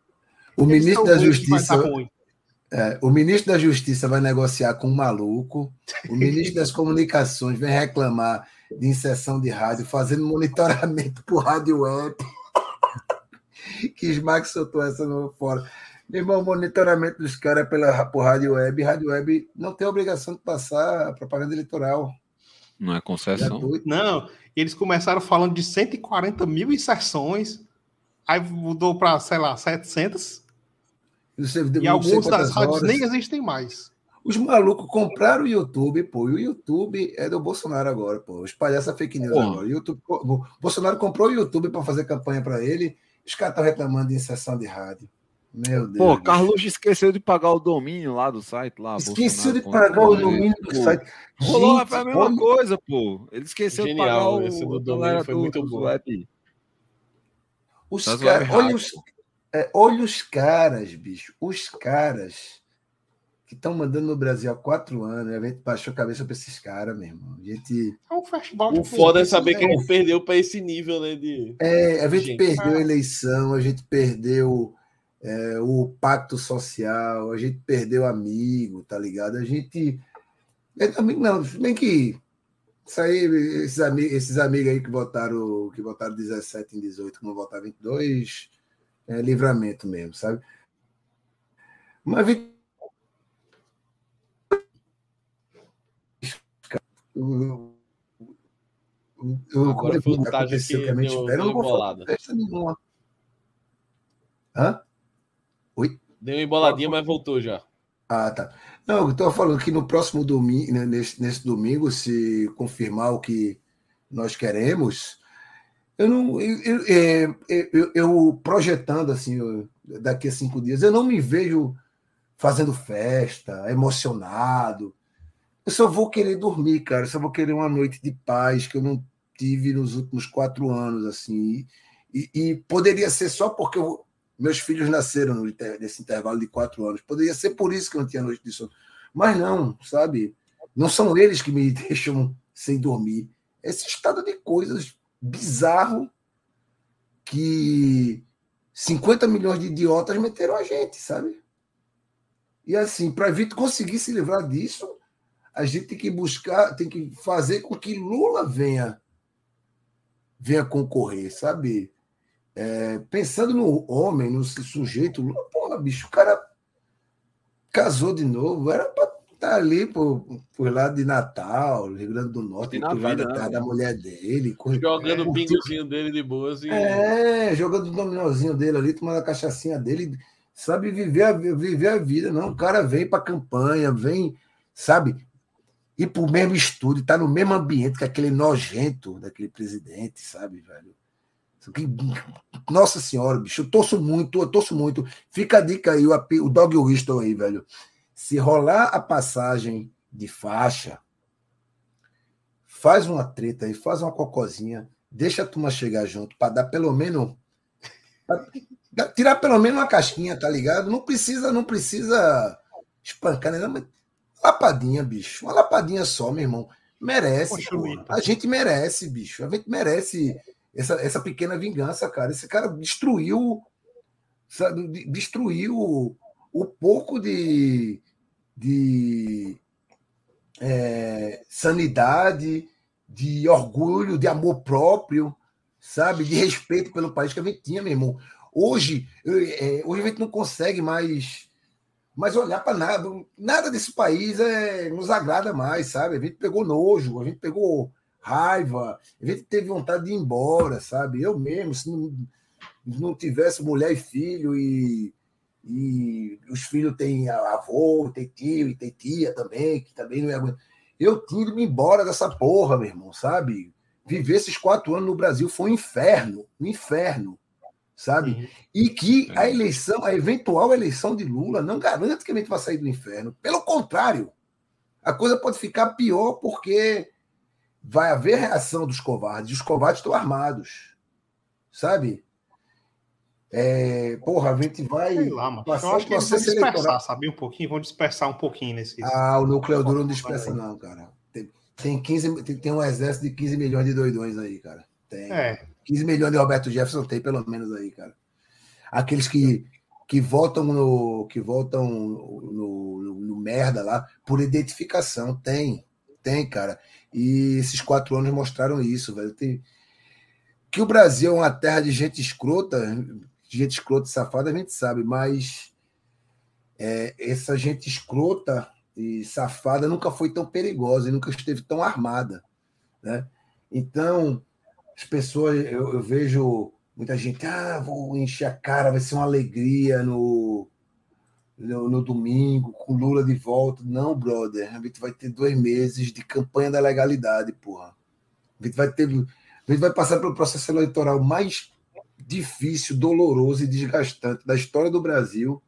O 0.55 0.65
ministro 0.65 1.03
da 1.03 1.17
Justiça. 1.17 1.83
É, 2.73 2.97
o 3.01 3.09
ministro 3.09 3.51
da 3.51 3.59
Justiça 3.59 4.07
vai 4.07 4.21
negociar 4.21 4.75
com 4.75 4.87
um 4.87 4.95
maluco, 4.95 5.73
o 6.07 6.15
ministro 6.15 6.55
das 6.55 6.71
Comunicações 6.71 7.59
vem 7.59 7.69
reclamar 7.69 8.47
de 8.71 8.87
inserção 8.87 9.41
de 9.41 9.49
rádio, 9.49 9.85
fazendo 9.85 10.25
monitoramento 10.25 11.21
por 11.25 11.43
rádio 11.43 11.81
web. 11.81 12.15
Que 13.95 14.07
Smack 14.07 14.47
soltou 14.47 14.81
essa 14.81 15.05
no 15.05 15.33
fora. 15.37 15.69
Meu 16.09 16.21
irmão, 16.21 16.41
o 16.41 16.45
monitoramento 16.45 17.19
dos 17.19 17.35
caras 17.35 17.69
pela, 17.69 18.05
por 18.05 18.23
rádio 18.23 18.53
web, 18.53 18.83
rádio 18.83 19.09
web 19.09 19.49
não 19.55 19.73
tem 19.73 19.87
obrigação 19.87 20.33
de 20.33 20.41
passar 20.41 21.13
propaganda 21.15 21.53
eleitoral. 21.53 22.13
Não 22.77 22.95
é 22.95 22.99
concessão? 22.99 23.61
Não, 23.85 24.29
eles 24.55 24.73
começaram 24.73 25.21
falando 25.21 25.53
de 25.53 25.63
140 25.63 26.45
mil 26.45 26.71
inserções, 26.71 27.63
aí 28.27 28.41
mudou 28.41 28.97
para, 28.97 29.19
sei 29.19 29.37
lá, 29.37 29.55
700 29.55 30.41
e 31.81 31.87
alguns 31.87 32.27
das 32.27 32.51
rádios 32.51 32.77
horas. 32.77 32.87
nem 32.87 33.03
existem 33.03 33.41
mais. 33.41 33.91
Os 34.23 34.37
malucos 34.37 34.85
compraram 34.87 35.45
o 35.45 35.47
YouTube, 35.47 36.03
pô. 36.03 36.29
E 36.29 36.33
o 36.33 36.39
YouTube 36.39 37.13
é 37.17 37.27
do 37.27 37.39
Bolsonaro 37.39 37.89
agora, 37.89 38.19
pô. 38.19 38.45
Espalhar 38.45 38.79
essa 38.79 38.95
fake 38.95 39.17
news 39.17 39.33
pô. 39.33 39.39
agora. 39.39 39.65
O 39.65 39.69
YouTube, 39.69 39.99
o 40.07 40.45
Bolsonaro 40.59 40.97
comprou 40.97 41.29
o 41.29 41.31
YouTube 41.31 41.69
para 41.69 41.83
fazer 41.83 42.05
campanha 42.05 42.41
para 42.41 42.63
ele. 42.63 42.97
Os 43.25 43.35
caras 43.35 43.53
estão 43.53 43.63
reclamando 43.63 44.09
de 44.09 44.15
inserção 44.15 44.57
de 44.57 44.65
rádio. 44.65 45.09
Meu 45.53 45.85
Deus. 45.85 45.97
Pô, 45.97 46.21
Carlos 46.21 46.63
esqueceu 46.63 47.11
de 47.11 47.19
pagar 47.19 47.51
o 47.51 47.59
domínio 47.59 48.15
lá 48.15 48.31
do 48.31 48.41
site. 48.41 48.79
lá. 48.79 48.95
Esqueceu 48.95 49.51
de 49.51 49.61
pagar 49.61 50.07
o 50.07 50.15
domínio 50.15 50.55
do 50.61 50.69
pô. 50.69 50.75
site. 50.75 51.11
Rolou, 51.41 51.79
Gente, 51.79 51.89
foi 51.89 51.97
a 51.99 52.05
mesma 52.05 52.25
olha... 52.25 52.37
coisa, 52.37 52.77
pô. 52.77 53.27
Ele 53.31 53.45
esqueceu 53.45 53.85
Genial, 53.85 54.05
de 54.05 54.13
pagar 54.13 54.29
o, 54.29 54.47
esse 54.47 54.65
do 54.65 54.79
domínio 54.79 55.25
foi 55.25 55.35
muito 55.35 55.65
bom. 55.65 55.85
Os 57.89 58.05
caras, 58.05 58.49
olha 58.49 58.75
os, 58.75 58.91
é, 59.53 59.69
olha 59.73 60.03
os 60.03 60.21
caras, 60.21 60.95
bicho. 60.95 61.33
Os 61.41 61.67
caras 61.67 62.60
que 63.51 63.55
estão 63.55 63.73
mandando 63.73 64.07
no 64.07 64.15
Brasil 64.15 64.49
há 64.49 64.55
quatro 64.55 65.03
anos. 65.03 65.33
A 65.33 65.45
gente 65.45 65.59
baixou 65.59 65.91
a 65.91 65.95
cabeça 65.95 66.23
para 66.23 66.31
esses 66.31 66.57
caras, 66.57 66.97
meu 66.97 67.09
irmão. 67.09 67.37
A 67.37 67.43
gente. 67.43 67.99
É 68.09 68.13
um 68.13 68.79
o 68.79 68.83
foda 68.85 69.19
é 69.19 69.25
saber 69.25 69.55
que 69.55 69.65
ele 69.65 69.85
perdeu 69.85 70.23
para 70.23 70.37
esse 70.37 70.61
nível, 70.61 71.01
né? 71.01 71.15
De... 71.15 71.53
É, 71.59 71.99
a 71.99 72.07
gente, 72.07 72.27
gente. 72.27 72.37
perdeu 72.37 72.77
a 72.77 72.79
eleição, 72.79 73.53
a 73.53 73.59
gente 73.59 73.83
perdeu 73.83 74.73
é, 75.21 75.59
o 75.59 75.93
pacto 75.99 76.37
social, 76.37 77.29
a 77.29 77.37
gente 77.37 77.61
perdeu 77.65 78.05
amigo, 78.05 78.85
tá 78.85 78.97
ligado? 78.97 79.35
A 79.35 79.43
gente. 79.43 79.99
É, 80.79 80.87
também 80.87 81.17
não, 81.17 81.43
bem 81.43 81.75
que. 81.75 82.17
Isso 82.87 83.01
aí, 83.01 83.25
esses, 83.65 83.81
amigos, 83.81 84.13
esses 84.13 84.37
amigos 84.37 84.71
aí 84.71 84.79
que 84.79 84.89
votaram, 84.89 85.69
que 85.75 85.81
votaram 85.81 86.15
17 86.15 86.77
em 86.77 86.79
18, 86.79 87.19
que 87.19 87.25
não 87.25 87.35
votaram 87.35 87.65
22 87.65 88.49
é, 89.09 89.21
livramento 89.21 89.85
mesmo, 89.89 90.13
sabe? 90.13 90.41
Mas 92.05 92.25
Agora 99.53 99.99
o 99.99 100.21
aconteceu 100.21 100.23
que, 100.81 100.89
a 100.89 100.95
gente 100.95 101.13
espera, 101.13 101.33
eu 101.33 101.45
não 101.45 101.53
vou 101.53 101.63
falar 101.63 101.97
festa 102.05 102.33
nenhuma. 102.33 102.77
Hã? 104.55 104.81
Oi? 105.75 105.99
Deu 106.19 106.35
uma 106.35 106.41
emboladinha, 106.41 106.89
mas 106.89 107.05
voltou 107.05 107.39
já. 107.39 107.63
Ah, 108.09 108.31
tá. 108.31 108.53
Não, 108.85 108.97
eu 108.99 109.11
estou 109.11 109.31
falando 109.31 109.63
que 109.63 109.71
no 109.71 109.87
próximo 109.87 110.25
domingo, 110.25 110.73
né, 110.73 110.85
nesse, 110.85 111.21
nesse 111.21 111.45
domingo, 111.45 111.89
se 111.91 112.51
confirmar 112.57 113.13
o 113.13 113.19
que 113.19 113.59
nós 114.09 114.35
queremos, 114.35 115.19
eu 115.97 116.09
não. 116.09 116.41
Eu, 116.41 116.85
eu, 116.87 117.35
eu, 117.47 117.91
eu 117.93 118.39
projetando 118.43 119.11
assim, 119.11 119.69
daqui 119.85 120.27
a 120.27 120.31
cinco 120.31 120.59
dias, 120.59 120.81
eu 120.81 120.91
não 120.91 121.03
me 121.03 121.21
vejo 121.21 121.75
fazendo 122.37 122.73
festa, 122.73 123.71
emocionado. 123.71 124.93
Eu 125.65 125.71
só 125.71 125.87
vou 125.87 126.09
querer 126.09 126.35
dormir, 126.35 126.81
cara. 126.81 127.03
Eu 127.03 127.09
só 127.09 127.19
vou 127.19 127.31
querer 127.31 127.53
uma 127.53 127.69
noite 127.69 128.01
de 128.01 128.11
paz 128.25 128.67
que 128.67 128.77
eu 128.77 128.81
não 128.81 129.03
tive 129.37 129.73
nos 129.73 129.95
últimos 129.95 130.25
quatro 130.25 130.69
anos, 130.69 131.05
assim. 131.05 131.65
E, 132.13 132.29
e 132.33 132.55
poderia 132.67 133.09
ser 133.09 133.29
só 133.29 133.49
porque 133.49 133.77
eu, 133.77 134.05
meus 134.37 134.59
filhos 134.59 134.89
nasceram 134.89 135.43
nesse 135.79 136.01
intervalo 136.01 136.39
de 136.39 136.47
quatro 136.47 136.87
anos. 136.87 137.01
Poderia 137.01 137.33
ser 137.33 137.51
por 137.51 137.73
isso 137.73 137.89
que 137.89 137.97
eu 137.97 138.01
não 138.01 138.07
tinha 138.07 138.23
noite 138.23 138.43
de 138.43 138.51
sono. 138.51 138.71
Mas 139.13 139.37
não, 139.37 139.77
sabe? 139.83 140.35
Não 140.75 140.89
são 140.89 141.15
eles 141.17 141.41
que 141.41 141.51
me 141.51 141.69
deixam 141.71 142.35
sem 142.53 142.79
dormir. 142.79 143.29
Esse 143.63 143.87
estado 143.87 144.23
de 144.23 144.33
coisas 144.33 144.97
bizarro 145.21 146.09
que 147.23 148.23
50 148.73 149.27
milhões 149.27 149.59
de 149.59 149.67
idiotas 149.67 150.17
meteram 150.17 150.55
a 150.55 150.63
gente, 150.63 150.97
sabe? 150.97 151.39
E 152.65 152.75
assim, 152.75 153.11
para 153.11 153.31
gente 153.31 153.53
conseguir 153.53 153.99
se 153.99 154.11
livrar 154.11 154.47
disso, 154.47 154.87
a 155.61 155.65
gente 155.65 155.87
tem 155.87 155.97
que 155.97 156.09
buscar, 156.09 156.75
tem 156.75 156.89
que 156.89 157.11
fazer 157.23 157.61
com 157.61 157.75
que 157.75 157.97
Lula 157.97 158.47
venha 158.47 158.99
venha 160.39 160.65
concorrer, 160.65 161.31
sabe? 161.31 161.91
É, 162.55 162.99
pensando 163.09 163.53
no 163.53 163.85
homem, 163.89 164.29
no 164.31 164.43
sujeito, 164.43 165.21
Lula, 165.21 165.43
porra, 165.51 165.77
bicho, 165.77 166.07
o 166.07 166.09
cara 166.09 166.41
casou 167.71 168.13
de 168.13 168.25
novo, 168.25 168.71
era 168.71 168.85
para 168.85 169.21
tá 169.41 169.55
ali 169.55 169.87
por, 169.87 170.23
por 170.55 170.71
lá 170.71 170.87
de 170.87 171.03
Natal, 171.03 171.91
Rio 171.91 172.09
Grande 172.13 172.31
do 172.31 172.43
Norte, 172.43 172.79
por 172.79 173.01
lá 173.01 173.15
da 173.15 173.33
terra 173.33 173.49
da 173.49 173.59
mulher 173.59 173.97
dele. 173.97 174.55
Jogando 174.79 175.23
é, 175.23 175.27
o 175.27 175.31
bingozinho 175.31 175.83
dele 175.83 176.11
de 176.11 176.21
boas. 176.21 176.63
É, 176.63 177.55
jogando 177.55 177.87
o 177.87 177.91
dominozinho 177.91 178.53
dele 178.53 178.77
ali, 178.77 178.93
tomando 178.93 179.17
a 179.17 179.23
cachaçinha 179.23 179.79
dele. 179.79 180.15
Sabe 180.53 180.91
viver 180.91 181.23
a, 181.23 181.31
viver 181.31 181.87
a 181.87 181.97
vida, 181.97 182.31
não. 182.31 182.49
O 182.49 182.55
cara 182.55 182.83
vem 182.83 183.09
para 183.09 183.23
campanha, 183.23 183.91
vem, 183.91 184.35
sabe, 184.75 185.15
ir 186.03 186.07
para 186.07 186.21
o 186.21 186.31
mesmo 186.31 186.55
estúdio, 186.55 187.05
tá 187.05 187.17
no 187.17 187.27
mesmo 187.27 187.53
ambiente 187.53 187.97
que 187.97 188.03
aquele 188.03 188.31
nojento 188.31 189.19
daquele 189.19 189.49
presidente, 189.49 190.21
sabe, 190.21 190.61
velho? 190.61 190.95
Nossa 192.69 192.99
senhora, 192.99 193.39
bicho, 193.39 193.61
eu 193.61 193.69
torço 193.69 194.01
muito, 194.01 194.41
eu 194.41 194.47
torço 194.47 194.75
muito. 194.75 195.05
Fica 195.29 195.59
a 195.59 195.61
dica 195.61 195.91
aí, 195.91 196.07
o, 196.07 196.13
o 196.13 196.49
Dog 196.49 196.75
Whistle 196.75 197.19
aí, 197.19 197.33
velho. 197.35 197.65
Se 198.15 198.37
rolar 198.37 198.85
a 198.85 198.99
passagem 198.99 199.93
de 200.11 200.27
faixa, 200.27 200.99
faz 202.65 203.07
uma 203.07 203.23
treta 203.23 203.67
aí, 203.67 203.73
faz 203.73 204.01
uma 204.01 204.11
cocozinha, 204.11 204.89
deixa 205.09 205.43
a 205.43 205.47
turma 205.47 205.69
chegar 205.69 206.05
junto 206.05 206.35
para 206.37 206.53
dar 206.53 206.63
pelo 206.65 206.91
menos 206.93 207.35
tirar 209.15 209.35
pelo 209.35 209.59
menos 209.59 209.79
uma 209.79 209.87
casquinha, 209.87 210.39
tá 210.39 210.49
ligado? 210.49 210.89
Não 210.89 211.01
precisa, 211.01 211.51
não 211.51 211.63
precisa 211.63 212.59
espancar, 213.03 213.51
né? 213.51 213.67
Mas 213.67 213.83
lapadinha, 214.43 215.03
bicho. 215.03 215.45
Uma 215.45 215.53
lapadinha 215.53 216.05
só, 216.05 216.31
meu 216.31 216.43
irmão. 216.43 216.69
Merece, 216.99 217.67
A 218.07 218.19
gente 218.19 218.47
merece, 218.47 219.09
bicho. 219.09 219.43
A 219.43 219.49
gente 219.49 219.69
merece 219.69 220.39
essa, 220.75 220.93
essa 220.95 221.19
pequena 221.19 221.57
vingança, 221.57 222.09
cara. 222.09 222.31
Esse 222.31 222.47
cara 222.47 222.67
destruiu, 222.67 223.61
sabe, 224.47 225.05
destruiu 225.05 226.15
o 226.53 226.65
pouco 226.65 227.19
de, 227.19 228.01
de 228.55 229.57
é, 230.59 231.43
sanidade, 231.49 232.67
de 233.07 233.49
orgulho, 233.49 234.17
de 234.17 234.27
amor 234.27 234.61
próprio, 234.61 235.35
sabe? 235.79 236.23
De 236.23 236.35
respeito 236.35 236.91
pelo 236.91 237.13
país 237.13 237.33
que 237.33 237.39
a 237.39 237.43
gente 237.43 237.61
tinha, 237.61 237.81
meu 237.81 237.91
irmão. 237.91 238.17
Hoje, 238.53 239.07
é, 239.25 239.81
hoje 239.85 240.01
a 240.01 240.07
gente 240.07 240.19
não 240.19 240.29
consegue 240.29 240.81
mais, 240.81 241.49
mais 242.15 242.35
olhar 242.35 242.59
para 242.63 242.77
nada. 242.77 243.09
Nada 243.37 243.71
desse 243.71 243.93
país 243.93 244.39
é, 244.39 244.89
nos 244.89 245.09
agrada 245.09 245.53
mais, 245.53 245.87
sabe? 245.87 246.17
A 246.17 246.19
gente 246.19 246.35
pegou 246.35 246.65
nojo, 246.65 247.19
a 247.19 247.25
gente 247.25 247.39
pegou 247.39 247.91
raiva, 248.19 248.99
a 249.21 249.25
gente 249.25 249.43
teve 249.43 249.67
vontade 249.67 250.05
de 250.05 250.11
ir 250.11 250.15
embora, 250.15 250.79
sabe? 250.79 251.21
Eu 251.21 251.37
mesmo, 251.39 251.73
se 251.73 251.89
não, 251.89 252.13
não 252.85 253.15
tivesse 253.15 253.63
mulher 253.63 253.91
e 253.91 253.95
filho 253.95 254.55
e, 254.55 255.13
e 255.63 256.39
os 256.49 256.63
filhos 256.63 256.95
têm 256.95 257.29
avô, 257.29 258.11
tem 258.13 258.27
tio 258.27 258.67
e 258.67 258.75
tem 258.75 258.91
tia 258.91 259.33
também, 259.33 259.81
que 259.81 259.93
também 259.93 260.21
não 260.21 260.29
é 260.29 260.55
eu 260.99 261.25
tinha 261.25 261.41
ido 261.41 261.59
embora 261.59 262.05
dessa 262.05 262.29
porra, 262.29 262.77
meu 262.77 262.87
irmão, 262.87 263.11
sabe? 263.11 263.73
Viver 264.05 264.35
esses 264.35 264.55
quatro 264.55 264.93
anos 264.93 265.09
no 265.09 265.15
Brasil 265.15 265.49
foi 265.49 265.71
um 265.71 265.73
inferno, 265.73 266.45
um 266.59 266.67
inferno, 266.67 267.39
sabe? 268.01 268.31
Uhum. 268.31 268.47
E 268.73 268.89
que 268.89 269.31
a 269.35 269.47
eleição, 269.47 270.03
a 270.03 270.11
eventual 270.11 270.73
eleição 270.73 271.15
de 271.15 271.23
Lula 271.23 271.61
não 271.61 271.77
garante 271.77 272.25
que 272.25 272.31
a 272.31 272.35
gente 272.35 272.49
vai 272.49 272.57
sair 272.57 272.79
do 272.79 272.87
inferno. 272.87 273.37
Pelo 273.43 273.61
contrário, 273.61 274.31
a 275.03 275.13
coisa 275.13 275.37
pode 275.37 275.59
ficar 275.59 275.91
pior 275.91 276.33
porque 276.33 277.11
vai 277.83 278.09
haver 278.09 278.39
reação 278.39 278.87
dos 278.87 278.99
covardes. 278.99 279.51
Os 279.51 279.61
covardes 279.61 279.99
estão 279.99 280.15
armados, 280.15 280.95
sabe? 281.71 282.25
É, 283.51 284.17
porra, 284.17 284.51
a 284.51 284.59
gente 284.59 284.81
vai. 284.81 285.15
Sei 285.15 285.29
lá, 285.29 285.51
mano. 285.51 285.63
Passar 285.63 285.87
eu 285.89 285.95
acho 285.97 286.07
que 286.07 286.13
eles 286.15 286.27
vão 286.27 286.39
dispersar, 286.39 286.69
eleitoral. 286.69 286.99
sabe? 287.01 287.29
Um 287.29 287.35
pouquinho, 287.35 287.69
vão 287.69 287.79
dispersar 287.79 288.29
um 288.29 288.33
pouquinho 288.33 288.77
nesse. 288.77 289.03
Ah, 289.03 289.37
o 289.39 289.45
núcleo 289.45 289.83
duro 289.83 289.99
não 289.99 290.07
dispersa, 290.07 290.51
não, 290.51 290.75
cara. 290.75 291.11
Tem, 291.31 291.51
tem, 291.75 292.01
15, 292.01 292.43
tem, 292.43 292.57
tem 292.57 292.71
um 292.71 292.81
exército 292.81 293.29
de 293.29 293.35
15 293.35 293.57
milhões 293.57 293.85
de 293.85 293.93
doidões 293.93 294.39
aí, 294.39 294.57
cara. 294.57 294.83
Tem. 295.07 295.31
É. 295.31 295.70
15 295.85 296.05
milhões 296.05 296.31
de 296.31 296.37
Roberto 296.37 296.69
Jefferson 296.69 297.03
tem, 297.03 297.21
pelo 297.21 297.47
menos 297.49 297.71
aí, 297.73 297.91
cara. 297.91 298.15
Aqueles 298.91 299.27
que, 299.27 299.65
que 300.07 300.19
votam 300.19 300.63
no. 300.63 301.27
que 301.27 301.39
votam 301.39 301.87
no, 301.87 302.51
no, 302.51 303.13
no 303.13 303.35
merda 303.37 303.83
lá 303.83 304.05
por 304.25 304.41
identificação. 304.41 305.35
Tem. 305.35 305.85
Tem, 306.21 306.47
cara. 306.47 306.79
E 307.13 307.57
esses 307.57 307.81
quatro 307.81 308.15
anos 308.15 308.31
mostraram 308.31 308.81
isso, 308.81 309.15
velho. 309.15 309.33
Tem, 309.33 309.63
que 310.71 310.81
o 310.81 310.85
Brasil 310.85 311.31
é 311.31 311.35
uma 311.35 311.51
terra 311.51 311.81
de 311.81 311.91
gente 311.91 312.21
escrota, 312.21 312.79
de 313.49 313.57
gente 313.57 313.71
escrota 313.71 314.07
e 314.07 314.11
safada, 314.11 314.49
a 314.49 314.53
gente 314.53 314.71
sabe, 314.71 315.03
mas 315.03 315.73
é, 316.79 317.13
essa 317.19 317.57
gente 317.57 317.89
escrota 317.89 318.69
e 318.95 319.25
safada 319.25 319.87
nunca 319.87 320.09
foi 320.09 320.33
tão 320.33 320.45
perigosa 320.45 321.09
e 321.09 321.11
nunca 321.11 321.29
esteve 321.29 321.61
tão 321.61 321.83
armada. 321.83 322.41
Né? 323.03 323.27
Então, 323.69 324.41
as 325.01 325.07
pessoas, 325.07 325.65
eu, 325.65 325.93
eu 325.93 326.01
vejo 326.01 326.71
muita 326.95 327.17
gente, 327.17 327.45
ah, 327.45 327.79
vou 327.79 328.15
encher 328.15 328.45
a 328.45 328.53
cara, 328.53 328.91
vai 328.91 328.99
ser 328.99 329.15
uma 329.15 329.23
alegria 329.23 330.03
no, 330.03 330.69
no, 331.57 331.89
no, 331.89 332.03
domingo, 332.03 332.71
com 332.73 332.93
Lula 332.93 333.23
de 333.23 333.33
volta. 333.33 333.81
Não, 333.83 334.13
brother, 334.13 334.73
a 334.73 334.79
gente 334.79 334.99
vai 334.99 335.11
ter 335.11 335.29
dois 335.29 335.59
meses 335.59 336.13
de 336.13 336.23
campanha 336.23 336.69
da 336.69 336.79
legalidade, 336.79 337.51
porra. 337.51 337.95
A 338.59 338.65
gente 338.65 338.75
vai 338.75 338.91
ter. 338.91 339.07
A 339.07 339.71
gente 339.71 339.81
vai 339.81 339.91
passar 339.91 340.19
pelo 340.19 340.35
processo 340.35 340.71
eleitoral 340.71 341.19
mais 341.23 341.71
difícil, 342.19 342.95
doloroso 342.95 343.63
e 343.63 343.67
desgastante 343.67 344.45
da 344.45 344.53
história 344.53 344.91
do 344.91 345.01
Brasil. 345.01 345.61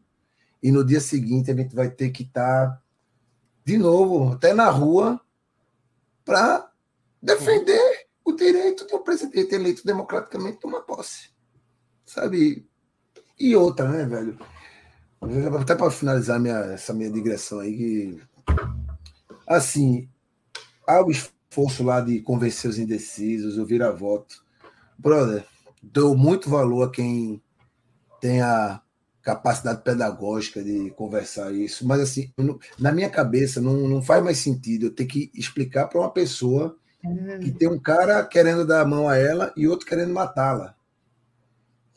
E 0.61 0.71
no 0.71 0.85
dia 0.85 1.01
seguinte 1.01 1.49
a 1.49 1.55
gente 1.55 1.73
vai 1.73 1.89
ter 1.89 2.11
que 2.11 2.21
estar 2.21 2.67
tá, 2.67 2.81
de 3.65 3.77
novo, 3.77 4.33
até 4.33 4.53
na 4.53 4.69
rua, 4.69 5.19
para 6.23 6.69
defender 7.21 7.92
direito 8.45 8.85
de 8.85 8.95
um 8.95 9.03
presidente 9.03 9.53
eleito 9.53 9.85
democraticamente 9.85 10.59
tomar 10.59 10.81
posse. 10.81 11.29
Sabe? 12.05 12.67
E 13.39 13.55
outra, 13.55 13.89
né, 13.89 14.05
velho? 14.05 14.37
Até 15.59 15.75
para 15.75 15.89
finalizar 15.89 16.39
minha, 16.39 16.57
essa 16.73 16.93
minha 16.93 17.09
digressão 17.09 17.59
aí, 17.59 17.77
que, 17.77 18.21
assim, 19.47 20.09
há 20.85 21.03
o 21.03 21.09
esforço 21.09 21.83
lá 21.83 22.01
de 22.01 22.19
convencer 22.19 22.69
os 22.69 22.77
indecisos, 22.77 23.57
o 23.57 23.65
vira-voto. 23.65 24.43
Brother, 24.97 25.45
dou 25.81 26.15
muito 26.15 26.49
valor 26.49 26.83
a 26.83 26.91
quem 26.91 27.41
tem 28.19 28.41
a 28.41 28.81
capacidade 29.21 29.81
pedagógica 29.81 30.61
de 30.61 30.91
conversar 30.91 31.53
isso, 31.53 31.87
mas 31.87 32.01
assim, 32.01 32.31
na 32.77 32.91
minha 32.91 33.09
cabeça 33.09 33.61
não, 33.61 33.87
não 33.87 34.01
faz 34.01 34.21
mais 34.21 34.37
sentido 34.37 34.87
eu 34.87 34.93
ter 34.93 35.05
que 35.05 35.31
explicar 35.33 35.87
para 35.87 36.01
uma 36.01 36.11
pessoa 36.11 36.77
que 37.41 37.51
tem 37.51 37.67
um 37.67 37.79
cara 37.79 38.23
querendo 38.23 38.65
dar 38.65 38.81
a 38.81 38.85
mão 38.85 39.09
a 39.09 39.17
ela 39.17 39.53
e 39.57 39.67
outro 39.67 39.85
querendo 39.85 40.13
matá-la. 40.13 40.75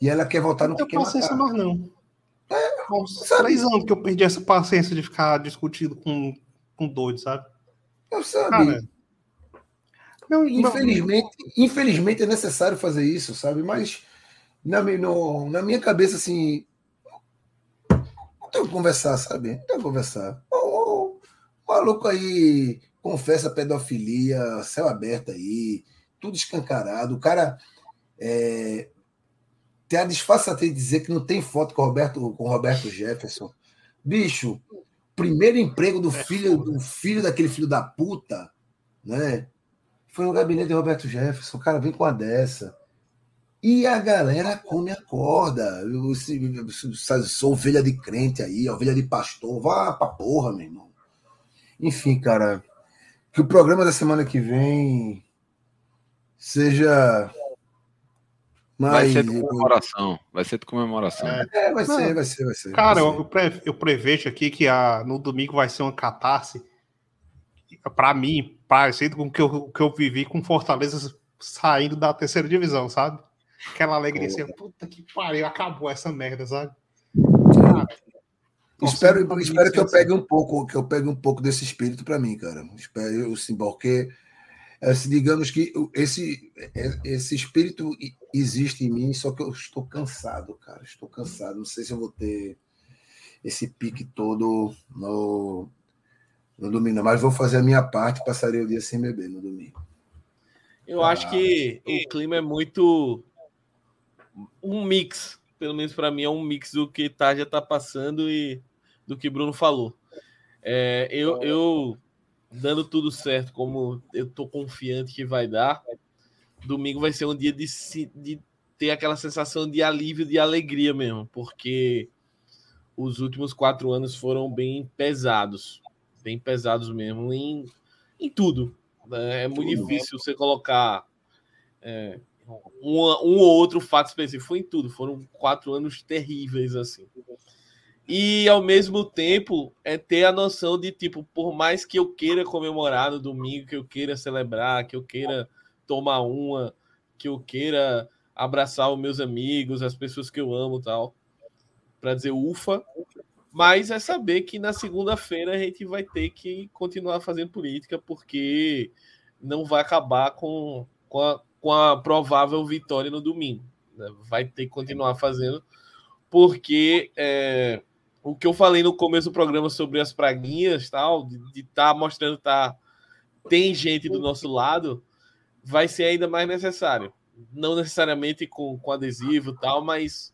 E 0.01 0.09
ela 0.09 0.25
quer 0.25 0.41
voltar 0.41 0.67
no 0.67 0.75
que 0.75 0.85
quer 0.85 0.99
matar. 0.99 1.35
mais 1.35 1.53
não. 1.53 1.89
É, 2.49 2.93
uns 2.93 3.19
três 3.21 3.61
anos 3.61 3.83
que 3.83 3.91
eu 3.91 4.01
perdi 4.01 4.23
essa 4.23 4.41
paciência 4.41 4.95
de 4.95 5.03
ficar 5.03 5.37
discutindo 5.37 5.95
com, 5.95 6.33
com 6.75 6.87
doido, 6.87 7.19
sabe? 7.19 7.45
Eu 8.11 8.23
não, 10.29 10.45
infelizmente, 10.47 11.35
não. 11.39 11.51
infelizmente 11.65 12.23
é 12.23 12.25
necessário 12.25 12.77
fazer 12.77 13.03
isso, 13.03 13.33
sabe? 13.33 13.63
Mas 13.63 14.03
na, 14.63 14.81
no, 14.81 15.49
na 15.49 15.61
minha 15.61 15.79
cabeça, 15.79 16.17
assim, 16.17 16.65
não 17.89 18.49
tem 18.51 18.63
que 18.63 18.69
conversar, 18.69 19.17
sabe? 19.17 19.55
Não 19.55 19.65
tem 19.65 19.77
que 19.77 19.83
conversar. 19.83 20.41
O, 20.51 21.17
o 21.17 21.21
maluco 21.67 22.07
aí 22.07 22.81
confessa 23.07 23.49
pedofilia, 23.49 24.61
céu 24.63 24.89
aberto 24.89 25.31
aí, 25.31 25.85
tudo 26.19 26.35
escancarado. 26.35 27.15
O 27.15 27.19
cara 27.21 27.57
é, 28.19 28.89
tem 29.87 29.97
a 29.97 30.03
disfarçatez 30.03 30.71
de 30.71 30.75
dizer 30.75 30.99
que 30.99 31.13
não 31.13 31.25
tem 31.25 31.41
foto 31.41 31.73
com 31.73 31.85
Roberto, 31.85 32.33
com 32.33 32.49
Roberto 32.49 32.89
Jefferson. 32.89 33.49
Bicho, 34.03 34.61
primeiro 35.15 35.57
emprego 35.57 36.01
do 36.01 36.11
filho, 36.11 36.57
do 36.57 36.81
filho 36.81 37.23
daquele 37.23 37.47
filho 37.47 37.65
da 37.65 37.81
puta, 37.81 38.51
né? 39.01 39.47
Foi 40.09 40.25
no 40.25 40.33
gabinete 40.33 40.67
de 40.67 40.73
Roberto 40.73 41.07
Jefferson. 41.07 41.55
O 41.55 41.61
cara 41.61 41.79
vem 41.79 41.93
com 41.93 42.03
a 42.03 42.11
dessa. 42.11 42.75
E 43.63 43.87
a 43.87 43.99
galera 43.99 44.57
come 44.57 44.91
a 44.91 45.01
corda. 45.01 45.63
Eu, 45.81 46.13
sou 47.23 47.53
ovelha 47.53 47.81
de 47.81 47.93
crente 47.93 48.43
aí, 48.43 48.69
ovelha 48.69 48.93
de 48.93 49.03
pastor. 49.03 49.61
Vá 49.61 49.93
pra 49.93 50.07
porra, 50.07 50.51
meu 50.51 50.65
irmão. 50.65 50.89
Enfim, 51.79 52.19
cara. 52.19 52.61
Que 53.37 53.41
o 53.41 53.45
programa 53.45 53.85
da 53.85 53.91
semana 53.91 54.25
que 54.25 54.39
vem 54.39 55.23
seja 56.39 57.31
mas, 58.75 58.91
vai 58.91 59.09
ser 59.11 59.23
de 59.25 59.41
comemoração. 59.41 60.19
Vai 60.33 60.43
ser 60.43 60.57
de 60.57 60.65
comemoração. 60.65 61.27
É, 61.27 61.45
é 61.53 61.71
vai 61.71 61.85
ser, 61.85 62.15
vai 62.15 62.23
ser, 62.23 62.45
vai 62.45 62.55
ser. 62.55 62.71
Cara, 62.71 63.03
vai 63.03 63.11
ser. 63.11 63.19
Eu, 63.19 63.25
pre, 63.25 63.61
eu 63.63 63.73
prevejo 63.75 64.27
aqui 64.27 64.49
que 64.49 64.67
a, 64.67 65.03
no 65.05 65.19
domingo 65.19 65.53
vai 65.53 65.69
ser 65.69 65.83
uma 65.83 65.93
catarse. 65.93 66.65
Para 67.95 68.11
mim, 68.15 68.57
parecido 68.67 69.15
com 69.15 69.27
o 69.27 69.31
que 69.31 69.39
eu, 69.39 69.69
que 69.69 69.81
eu 69.81 69.93
vivi 69.93 70.25
com 70.25 70.43
Fortaleza 70.43 71.15
saindo 71.39 71.95
da 71.95 72.11
terceira 72.15 72.49
divisão, 72.49 72.89
sabe? 72.89 73.21
Aquela 73.69 73.97
alegria 73.97 74.25
assim, 74.25 74.47
puta 74.55 74.87
que 74.87 75.05
pariu, 75.13 75.45
acabou 75.45 75.91
essa 75.91 76.11
merda, 76.11 76.43
sabe? 76.47 76.71
Cara, 77.53 77.87
espero, 78.81 79.39
espero 79.39 79.71
que 79.71 79.79
eu 79.79 79.89
pegue 79.89 80.11
um 80.11 80.21
pouco, 80.21 80.65
que 80.67 80.75
eu 80.75 80.83
pegue 80.83 81.07
um 81.07 81.15
pouco 81.15 81.41
desse 81.41 81.63
espírito 81.63 82.03
para 82.03 82.19
mim, 82.19 82.37
cara. 82.37 82.67
Espero, 82.75 83.35
sim, 83.35 83.55
porque 83.55 84.09
é, 84.79 84.93
digamos 84.93 85.49
que 85.49 85.73
esse, 85.93 86.51
é, 86.75 86.99
esse 87.03 87.35
espírito 87.35 87.89
existe 88.33 88.85
em 88.85 88.91
mim, 88.91 89.13
só 89.13 89.31
que 89.31 89.41
eu 89.41 89.49
estou 89.49 89.85
cansado, 89.85 90.53
cara. 90.55 90.83
Estou 90.83 91.09
cansado. 91.09 91.57
Não 91.57 91.65
sei 91.65 91.83
se 91.83 91.91
eu 91.91 91.99
vou 91.99 92.11
ter 92.11 92.57
esse 93.43 93.67
pique 93.67 94.03
todo 94.03 94.75
no, 94.95 95.67
no 96.57 96.71
domingo, 96.71 97.03
mas 97.03 97.21
vou 97.21 97.31
fazer 97.31 97.57
a 97.57 97.63
minha 97.63 97.81
parte. 97.81 98.23
Passarei 98.23 98.61
o 98.61 98.67
dia 98.67 98.81
sem 98.81 99.01
beber 99.01 99.29
no 99.29 99.41
domingo. 99.41 99.81
Eu 100.85 101.03
ah, 101.03 101.09
acho 101.09 101.29
que 101.29 101.81
o 101.85 102.09
clima 102.09 102.37
é 102.37 102.41
muito 102.41 103.23
um 104.61 104.85
mix, 104.85 105.39
pelo 105.57 105.73
menos 105.73 105.93
para 105.93 106.11
mim 106.11 106.23
é 106.23 106.29
um 106.29 106.41
mix 106.41 106.71
do 106.71 106.87
que 106.87 107.09
tá 107.09 107.35
já 107.35 107.45
tá 107.45 107.61
passando 107.61 108.29
e 108.29 108.61
do 109.07 109.17
que 109.17 109.29
Bruno 109.29 109.53
falou. 109.53 109.97
É, 110.61 111.07
eu, 111.09 111.41
eu 111.41 111.97
dando 112.51 112.83
tudo 112.83 113.09
certo, 113.09 113.53
como 113.53 114.01
eu 114.13 114.29
tô 114.29 114.47
confiante 114.47 115.13
que 115.13 115.25
vai 115.25 115.47
dar, 115.47 115.81
domingo 116.65 116.99
vai 116.99 117.13
ser 117.13 117.25
um 117.25 117.35
dia 117.35 117.53
de, 117.53 117.65
de 118.15 118.39
ter 118.77 118.91
aquela 118.91 119.15
sensação 119.15 119.69
de 119.69 119.81
alívio, 119.81 120.25
de 120.25 120.37
alegria 120.37 120.93
mesmo, 120.93 121.25
porque 121.31 122.09
os 122.95 123.19
últimos 123.19 123.53
quatro 123.53 123.91
anos 123.91 124.15
foram 124.15 124.51
bem 124.51 124.89
pesados, 124.97 125.81
bem 126.23 126.37
pesados 126.37 126.91
mesmo 126.91 127.33
em, 127.33 127.65
em 128.19 128.29
tudo. 128.29 128.75
Né? 129.07 129.43
É 129.43 129.47
muito 129.47 129.71
tudo, 129.71 129.87
difícil 129.87 130.17
né? 130.17 130.23
você 130.23 130.33
colocar 130.33 131.05
é, 131.81 132.19
um, 132.81 132.99
um 133.01 133.37
ou 133.37 133.57
outro 133.57 133.79
fato 133.79 134.07
específico. 134.07 134.47
Foi 134.47 134.59
em 134.59 134.63
tudo, 134.63 134.89
foram 134.89 135.27
quatro 135.33 135.73
anos 135.73 136.01
terríveis 136.01 136.75
assim. 136.75 137.07
E 138.07 138.47
ao 138.47 138.63
mesmo 138.63 139.03
tempo 139.03 139.73
é 139.83 139.97
ter 139.97 140.23
a 140.23 140.31
noção 140.31 140.79
de 140.79 140.91
tipo, 140.93 141.27
por 141.33 141.53
mais 141.53 141.85
que 141.85 141.99
eu 141.99 142.13
queira 142.13 142.45
comemorar 142.45 143.11
no 143.11 143.19
domingo, 143.19 143.67
que 143.67 143.75
eu 143.75 143.83
queira 143.83 144.15
celebrar, 144.15 144.87
que 144.87 144.95
eu 144.95 145.03
queira 145.03 145.49
tomar 145.85 146.21
uma, 146.21 146.73
que 147.17 147.27
eu 147.27 147.37
queira 147.37 148.09
abraçar 148.33 148.89
os 148.91 148.97
meus 148.97 149.19
amigos, 149.19 149.81
as 149.81 149.93
pessoas 149.93 150.29
que 150.29 150.39
eu 150.39 150.53
amo, 150.53 150.79
tal, 150.79 151.13
para 151.99 152.13
dizer 152.13 152.31
ufa, 152.31 152.81
mas 153.51 153.91
é 153.91 153.99
saber 153.99 154.41
que 154.43 154.59
na 154.59 154.71
segunda-feira 154.71 155.55
a 155.55 155.57
gente 155.57 155.83
vai 155.83 156.03
ter 156.03 156.29
que 156.29 156.69
continuar 156.71 157.19
fazendo 157.19 157.49
política, 157.49 157.97
porque 157.97 158.91
não 159.41 159.65
vai 159.65 159.81
acabar 159.81 160.31
com, 160.31 160.85
com, 161.09 161.19
a, 161.19 161.41
com 161.59 161.73
a 161.73 162.01
provável 162.01 162.63
vitória 162.65 163.11
no 163.11 163.19
domingo. 163.19 163.63
Né? 163.97 164.07
Vai 164.29 164.45
ter 164.45 164.65
que 164.65 164.69
continuar 164.69 165.15
fazendo, 165.15 165.63
porque 166.29 167.11
é, 167.17 167.81
o 168.27 168.35
que 168.35 168.45
eu 168.45 168.53
falei 168.53 168.83
no 168.83 168.93
começo 168.93 169.29
do 169.29 169.33
programa 169.33 169.69
sobre 169.69 170.01
as 170.01 170.11
praguinhas, 170.11 170.89
tal, 170.89 171.25
de 171.25 171.61
estar 171.61 171.93
tá 171.93 171.93
mostrando 171.93 172.37
tá 172.37 172.75
tem 173.47 173.73
gente 173.73 174.09
do 174.09 174.19
nosso 174.19 174.51
lado, 174.51 175.01
vai 175.63 175.87
ser 175.87 176.03
ainda 176.03 176.27
mais 176.27 176.45
necessário. 176.45 177.13
Não 177.53 177.73
necessariamente 177.73 178.45
com, 178.45 178.77
com 178.77 178.91
adesivo 178.91 179.53
tal, 179.53 179.81
mas 179.81 180.33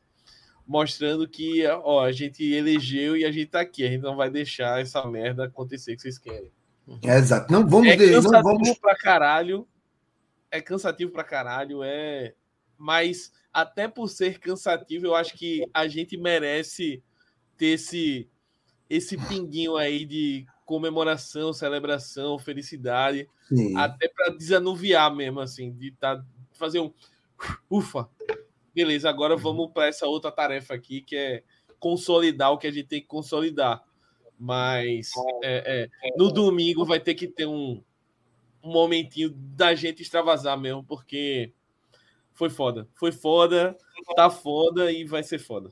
mostrando 0.65 1.27
que 1.27 1.63
ó, 1.67 2.03
a 2.03 2.11
gente 2.11 2.43
elegeu 2.43 3.15
e 3.15 3.25
a 3.25 3.31
gente 3.31 3.51
tá 3.51 3.61
aqui. 3.61 3.85
A 3.85 3.89
gente 3.89 4.01
não 4.01 4.15
vai 4.15 4.31
deixar 4.31 4.81
essa 4.81 5.05
merda 5.05 5.45
acontecer 5.45 5.95
que 5.95 6.01
vocês 6.01 6.17
querem. 6.17 6.51
É, 7.03 7.17
exato. 7.17 7.53
Não 7.53 7.67
vamos 7.67 7.89
é. 7.89 7.97
Cansativo 7.97 8.31
não 8.31 8.41
vamos... 8.41 8.79
pra 8.79 8.95
caralho. 8.95 9.67
É 10.49 10.59
cansativo 10.59 11.11
pra 11.11 11.23
caralho. 11.23 11.83
É. 11.83 12.33
Mas 12.75 13.31
até 13.53 13.87
por 13.87 14.09
ser 14.09 14.39
cansativo, 14.39 15.05
eu 15.05 15.13
acho 15.13 15.35
que 15.35 15.63
a 15.71 15.87
gente 15.87 16.17
merece 16.17 17.03
ter 17.57 17.67
esse, 17.67 18.29
esse 18.89 19.17
pinguinho 19.17 19.75
aí 19.75 20.05
de 20.05 20.45
comemoração, 20.65 21.53
celebração, 21.53 22.39
felicidade. 22.39 23.29
Sim. 23.47 23.75
Até 23.77 24.07
para 24.07 24.33
desanuviar 24.33 25.13
mesmo, 25.13 25.39
assim, 25.39 25.71
de 25.71 25.91
tá, 25.91 26.23
fazer 26.53 26.79
um 26.79 26.91
ufa, 27.69 28.09
beleza, 28.73 29.09
agora 29.09 29.35
vamos 29.35 29.71
para 29.71 29.87
essa 29.87 30.07
outra 30.07 30.31
tarefa 30.31 30.73
aqui, 30.73 31.01
que 31.01 31.15
é 31.15 31.43
consolidar 31.79 32.51
o 32.51 32.57
que 32.57 32.67
a 32.67 32.71
gente 32.71 32.87
tem 32.87 33.01
que 33.01 33.07
consolidar. 33.07 33.83
Mas 34.39 35.11
é, 35.43 35.89
é, 36.03 36.17
no 36.17 36.31
domingo 36.31 36.85
vai 36.85 36.99
ter 36.99 37.13
que 37.13 37.27
ter 37.27 37.45
um, 37.45 37.81
um 38.63 38.71
momentinho 38.71 39.29
da 39.29 39.75
gente 39.75 40.01
extravasar 40.01 40.57
mesmo, 40.57 40.83
porque 40.83 41.53
foi 42.33 42.49
foda. 42.49 42.87
Foi 42.95 43.11
foda, 43.11 43.77
tá 44.15 44.29
foda 44.29 44.91
e 44.91 45.05
vai 45.05 45.23
ser 45.23 45.39
foda. 45.39 45.71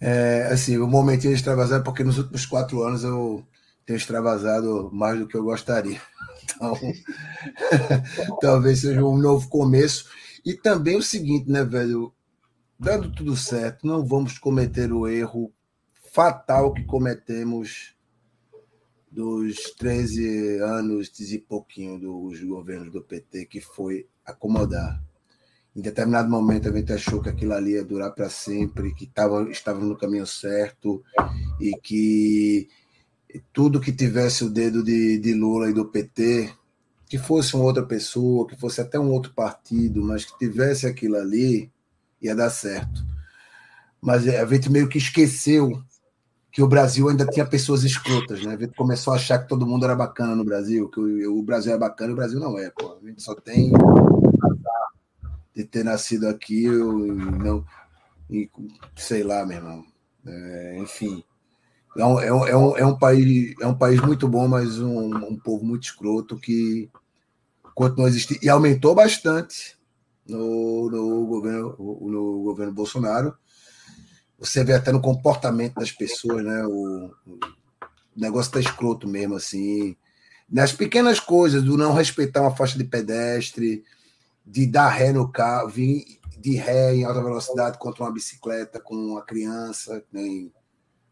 É, 0.00 0.48
assim, 0.52 0.76
o 0.78 0.86
momentinho 0.86 1.32
de 1.32 1.38
extravasar 1.38 1.82
porque 1.82 2.04
nos 2.04 2.18
últimos 2.18 2.46
quatro 2.46 2.82
anos 2.82 3.02
eu 3.02 3.44
tenho 3.84 3.96
extravasado 3.96 4.90
mais 4.92 5.18
do 5.18 5.26
que 5.26 5.36
eu 5.36 5.44
gostaria. 5.44 6.00
Então, 6.56 6.78
talvez 8.40 8.80
seja 8.80 9.04
um 9.04 9.18
novo 9.18 9.48
começo. 9.48 10.08
E 10.44 10.54
também 10.54 10.96
o 10.96 11.02
seguinte, 11.02 11.50
né, 11.50 11.64
velho? 11.64 12.14
Dando 12.78 13.12
tudo 13.12 13.36
certo, 13.36 13.86
não 13.86 14.06
vamos 14.06 14.38
cometer 14.38 14.92
o 14.92 15.08
erro 15.08 15.52
fatal 16.12 16.72
que 16.72 16.84
cometemos 16.84 17.96
dos 19.10 19.72
13 19.78 20.60
anos 20.60 21.10
e 21.18 21.38
pouquinho 21.38 21.98
dos 21.98 22.42
governos 22.42 22.92
do 22.92 23.02
PT, 23.02 23.46
que 23.46 23.60
foi 23.60 24.06
acomodar. 24.24 25.02
Em 25.76 25.82
determinado 25.82 26.30
momento 26.30 26.70
a 26.70 26.72
gente 26.72 26.90
achou 26.90 27.20
que 27.20 27.28
aquilo 27.28 27.52
ali 27.52 27.72
ia 27.72 27.84
durar 27.84 28.10
para 28.12 28.30
sempre, 28.30 28.94
que 28.94 29.06
tava, 29.06 29.50
estava 29.50 29.78
no 29.78 29.94
caminho 29.94 30.26
certo 30.26 31.04
e 31.60 31.76
que 31.82 32.66
tudo 33.52 33.78
que 33.78 33.92
tivesse 33.92 34.42
o 34.42 34.48
dedo 34.48 34.82
de, 34.82 35.18
de 35.18 35.34
Lula 35.34 35.68
e 35.68 35.74
do 35.74 35.84
PT 35.84 36.50
que 37.06 37.18
fosse 37.18 37.54
uma 37.54 37.64
outra 37.64 37.84
pessoa, 37.84 38.46
que 38.46 38.56
fosse 38.56 38.80
até 38.80 38.98
um 38.98 39.10
outro 39.10 39.34
partido, 39.34 40.02
mas 40.02 40.24
que 40.24 40.36
tivesse 40.38 40.86
aquilo 40.86 41.16
ali, 41.16 41.70
ia 42.22 42.34
dar 42.34 42.48
certo. 42.48 43.04
Mas 44.00 44.26
a 44.26 44.46
gente 44.46 44.70
meio 44.70 44.88
que 44.88 44.96
esqueceu 44.96 45.82
que 46.50 46.62
o 46.62 46.68
Brasil 46.68 47.08
ainda 47.08 47.26
tinha 47.26 47.44
pessoas 47.44 47.84
escrotas, 47.84 48.42
né? 48.42 48.54
A 48.54 48.58
gente 48.58 48.74
começou 48.74 49.12
a 49.12 49.16
achar 49.16 49.38
que 49.38 49.48
todo 49.48 49.66
mundo 49.66 49.84
era 49.84 49.94
bacana 49.94 50.34
no 50.34 50.44
Brasil, 50.44 50.88
que 50.88 50.98
o, 50.98 51.42
Brasil 51.42 51.74
é 51.74 51.78
bacana 51.78 52.10
e 52.10 52.12
o 52.14 52.16
Brasil 52.16 52.40
não 52.40 52.58
é, 52.58 52.70
pô. 52.70 52.96
A 53.00 53.06
gente 53.06 53.22
só 53.22 53.34
tem 53.34 53.70
de 55.56 55.64
ter 55.64 55.82
nascido 55.82 56.28
aqui, 56.28 56.64
eu, 56.64 56.92
não, 56.92 57.64
e, 58.30 58.50
sei 58.94 59.22
lá, 59.22 59.46
meu 59.46 59.56
irmão. 59.56 59.84
É, 60.26 60.78
enfim. 60.78 61.24
É 61.96 62.04
um, 62.04 62.20
é, 62.20 62.32
um, 62.32 62.46
é, 62.46 62.56
um, 62.56 62.76
é 62.76 62.86
um 62.86 62.98
país 62.98 63.54
é 63.58 63.66
um 63.66 63.74
país 63.74 63.98
muito 64.02 64.28
bom, 64.28 64.46
mas 64.46 64.78
um, 64.78 65.16
um 65.16 65.38
povo 65.38 65.64
muito 65.64 65.84
escroto 65.84 66.36
que 66.36 66.90
continua 67.74 68.08
existindo 68.08 68.40
e 68.42 68.50
aumentou 68.50 68.94
bastante 68.94 69.78
no, 70.28 70.90
no, 70.90 71.26
governo, 71.26 71.74
no 71.78 72.42
governo 72.42 72.74
Bolsonaro. 72.74 73.34
Você 74.38 74.62
vê 74.62 74.74
até 74.74 74.92
no 74.92 75.00
comportamento 75.00 75.76
das 75.76 75.90
pessoas, 75.90 76.44
né? 76.44 76.66
O, 76.66 77.10
o 77.26 77.40
negócio 78.14 78.52
tá 78.52 78.60
escroto 78.60 79.08
mesmo, 79.08 79.36
assim. 79.36 79.96
Nas 80.50 80.72
pequenas 80.72 81.18
coisas, 81.18 81.62
do 81.62 81.78
não 81.78 81.94
respeitar 81.94 82.42
uma 82.42 82.54
faixa 82.54 82.76
de 82.76 82.84
pedestre, 82.84 83.82
de 84.46 84.66
dar 84.66 84.88
ré 84.88 85.12
no 85.12 85.30
carro, 85.30 85.68
vir 85.68 86.04
de 86.38 86.54
ré 86.54 86.94
em 86.94 87.04
alta 87.04 87.22
velocidade 87.22 87.78
contra 87.78 88.04
uma 88.04 88.12
bicicleta 88.12 88.78
com 88.78 88.94
uma 88.94 89.22
criança, 89.22 90.04
nem 90.12 90.52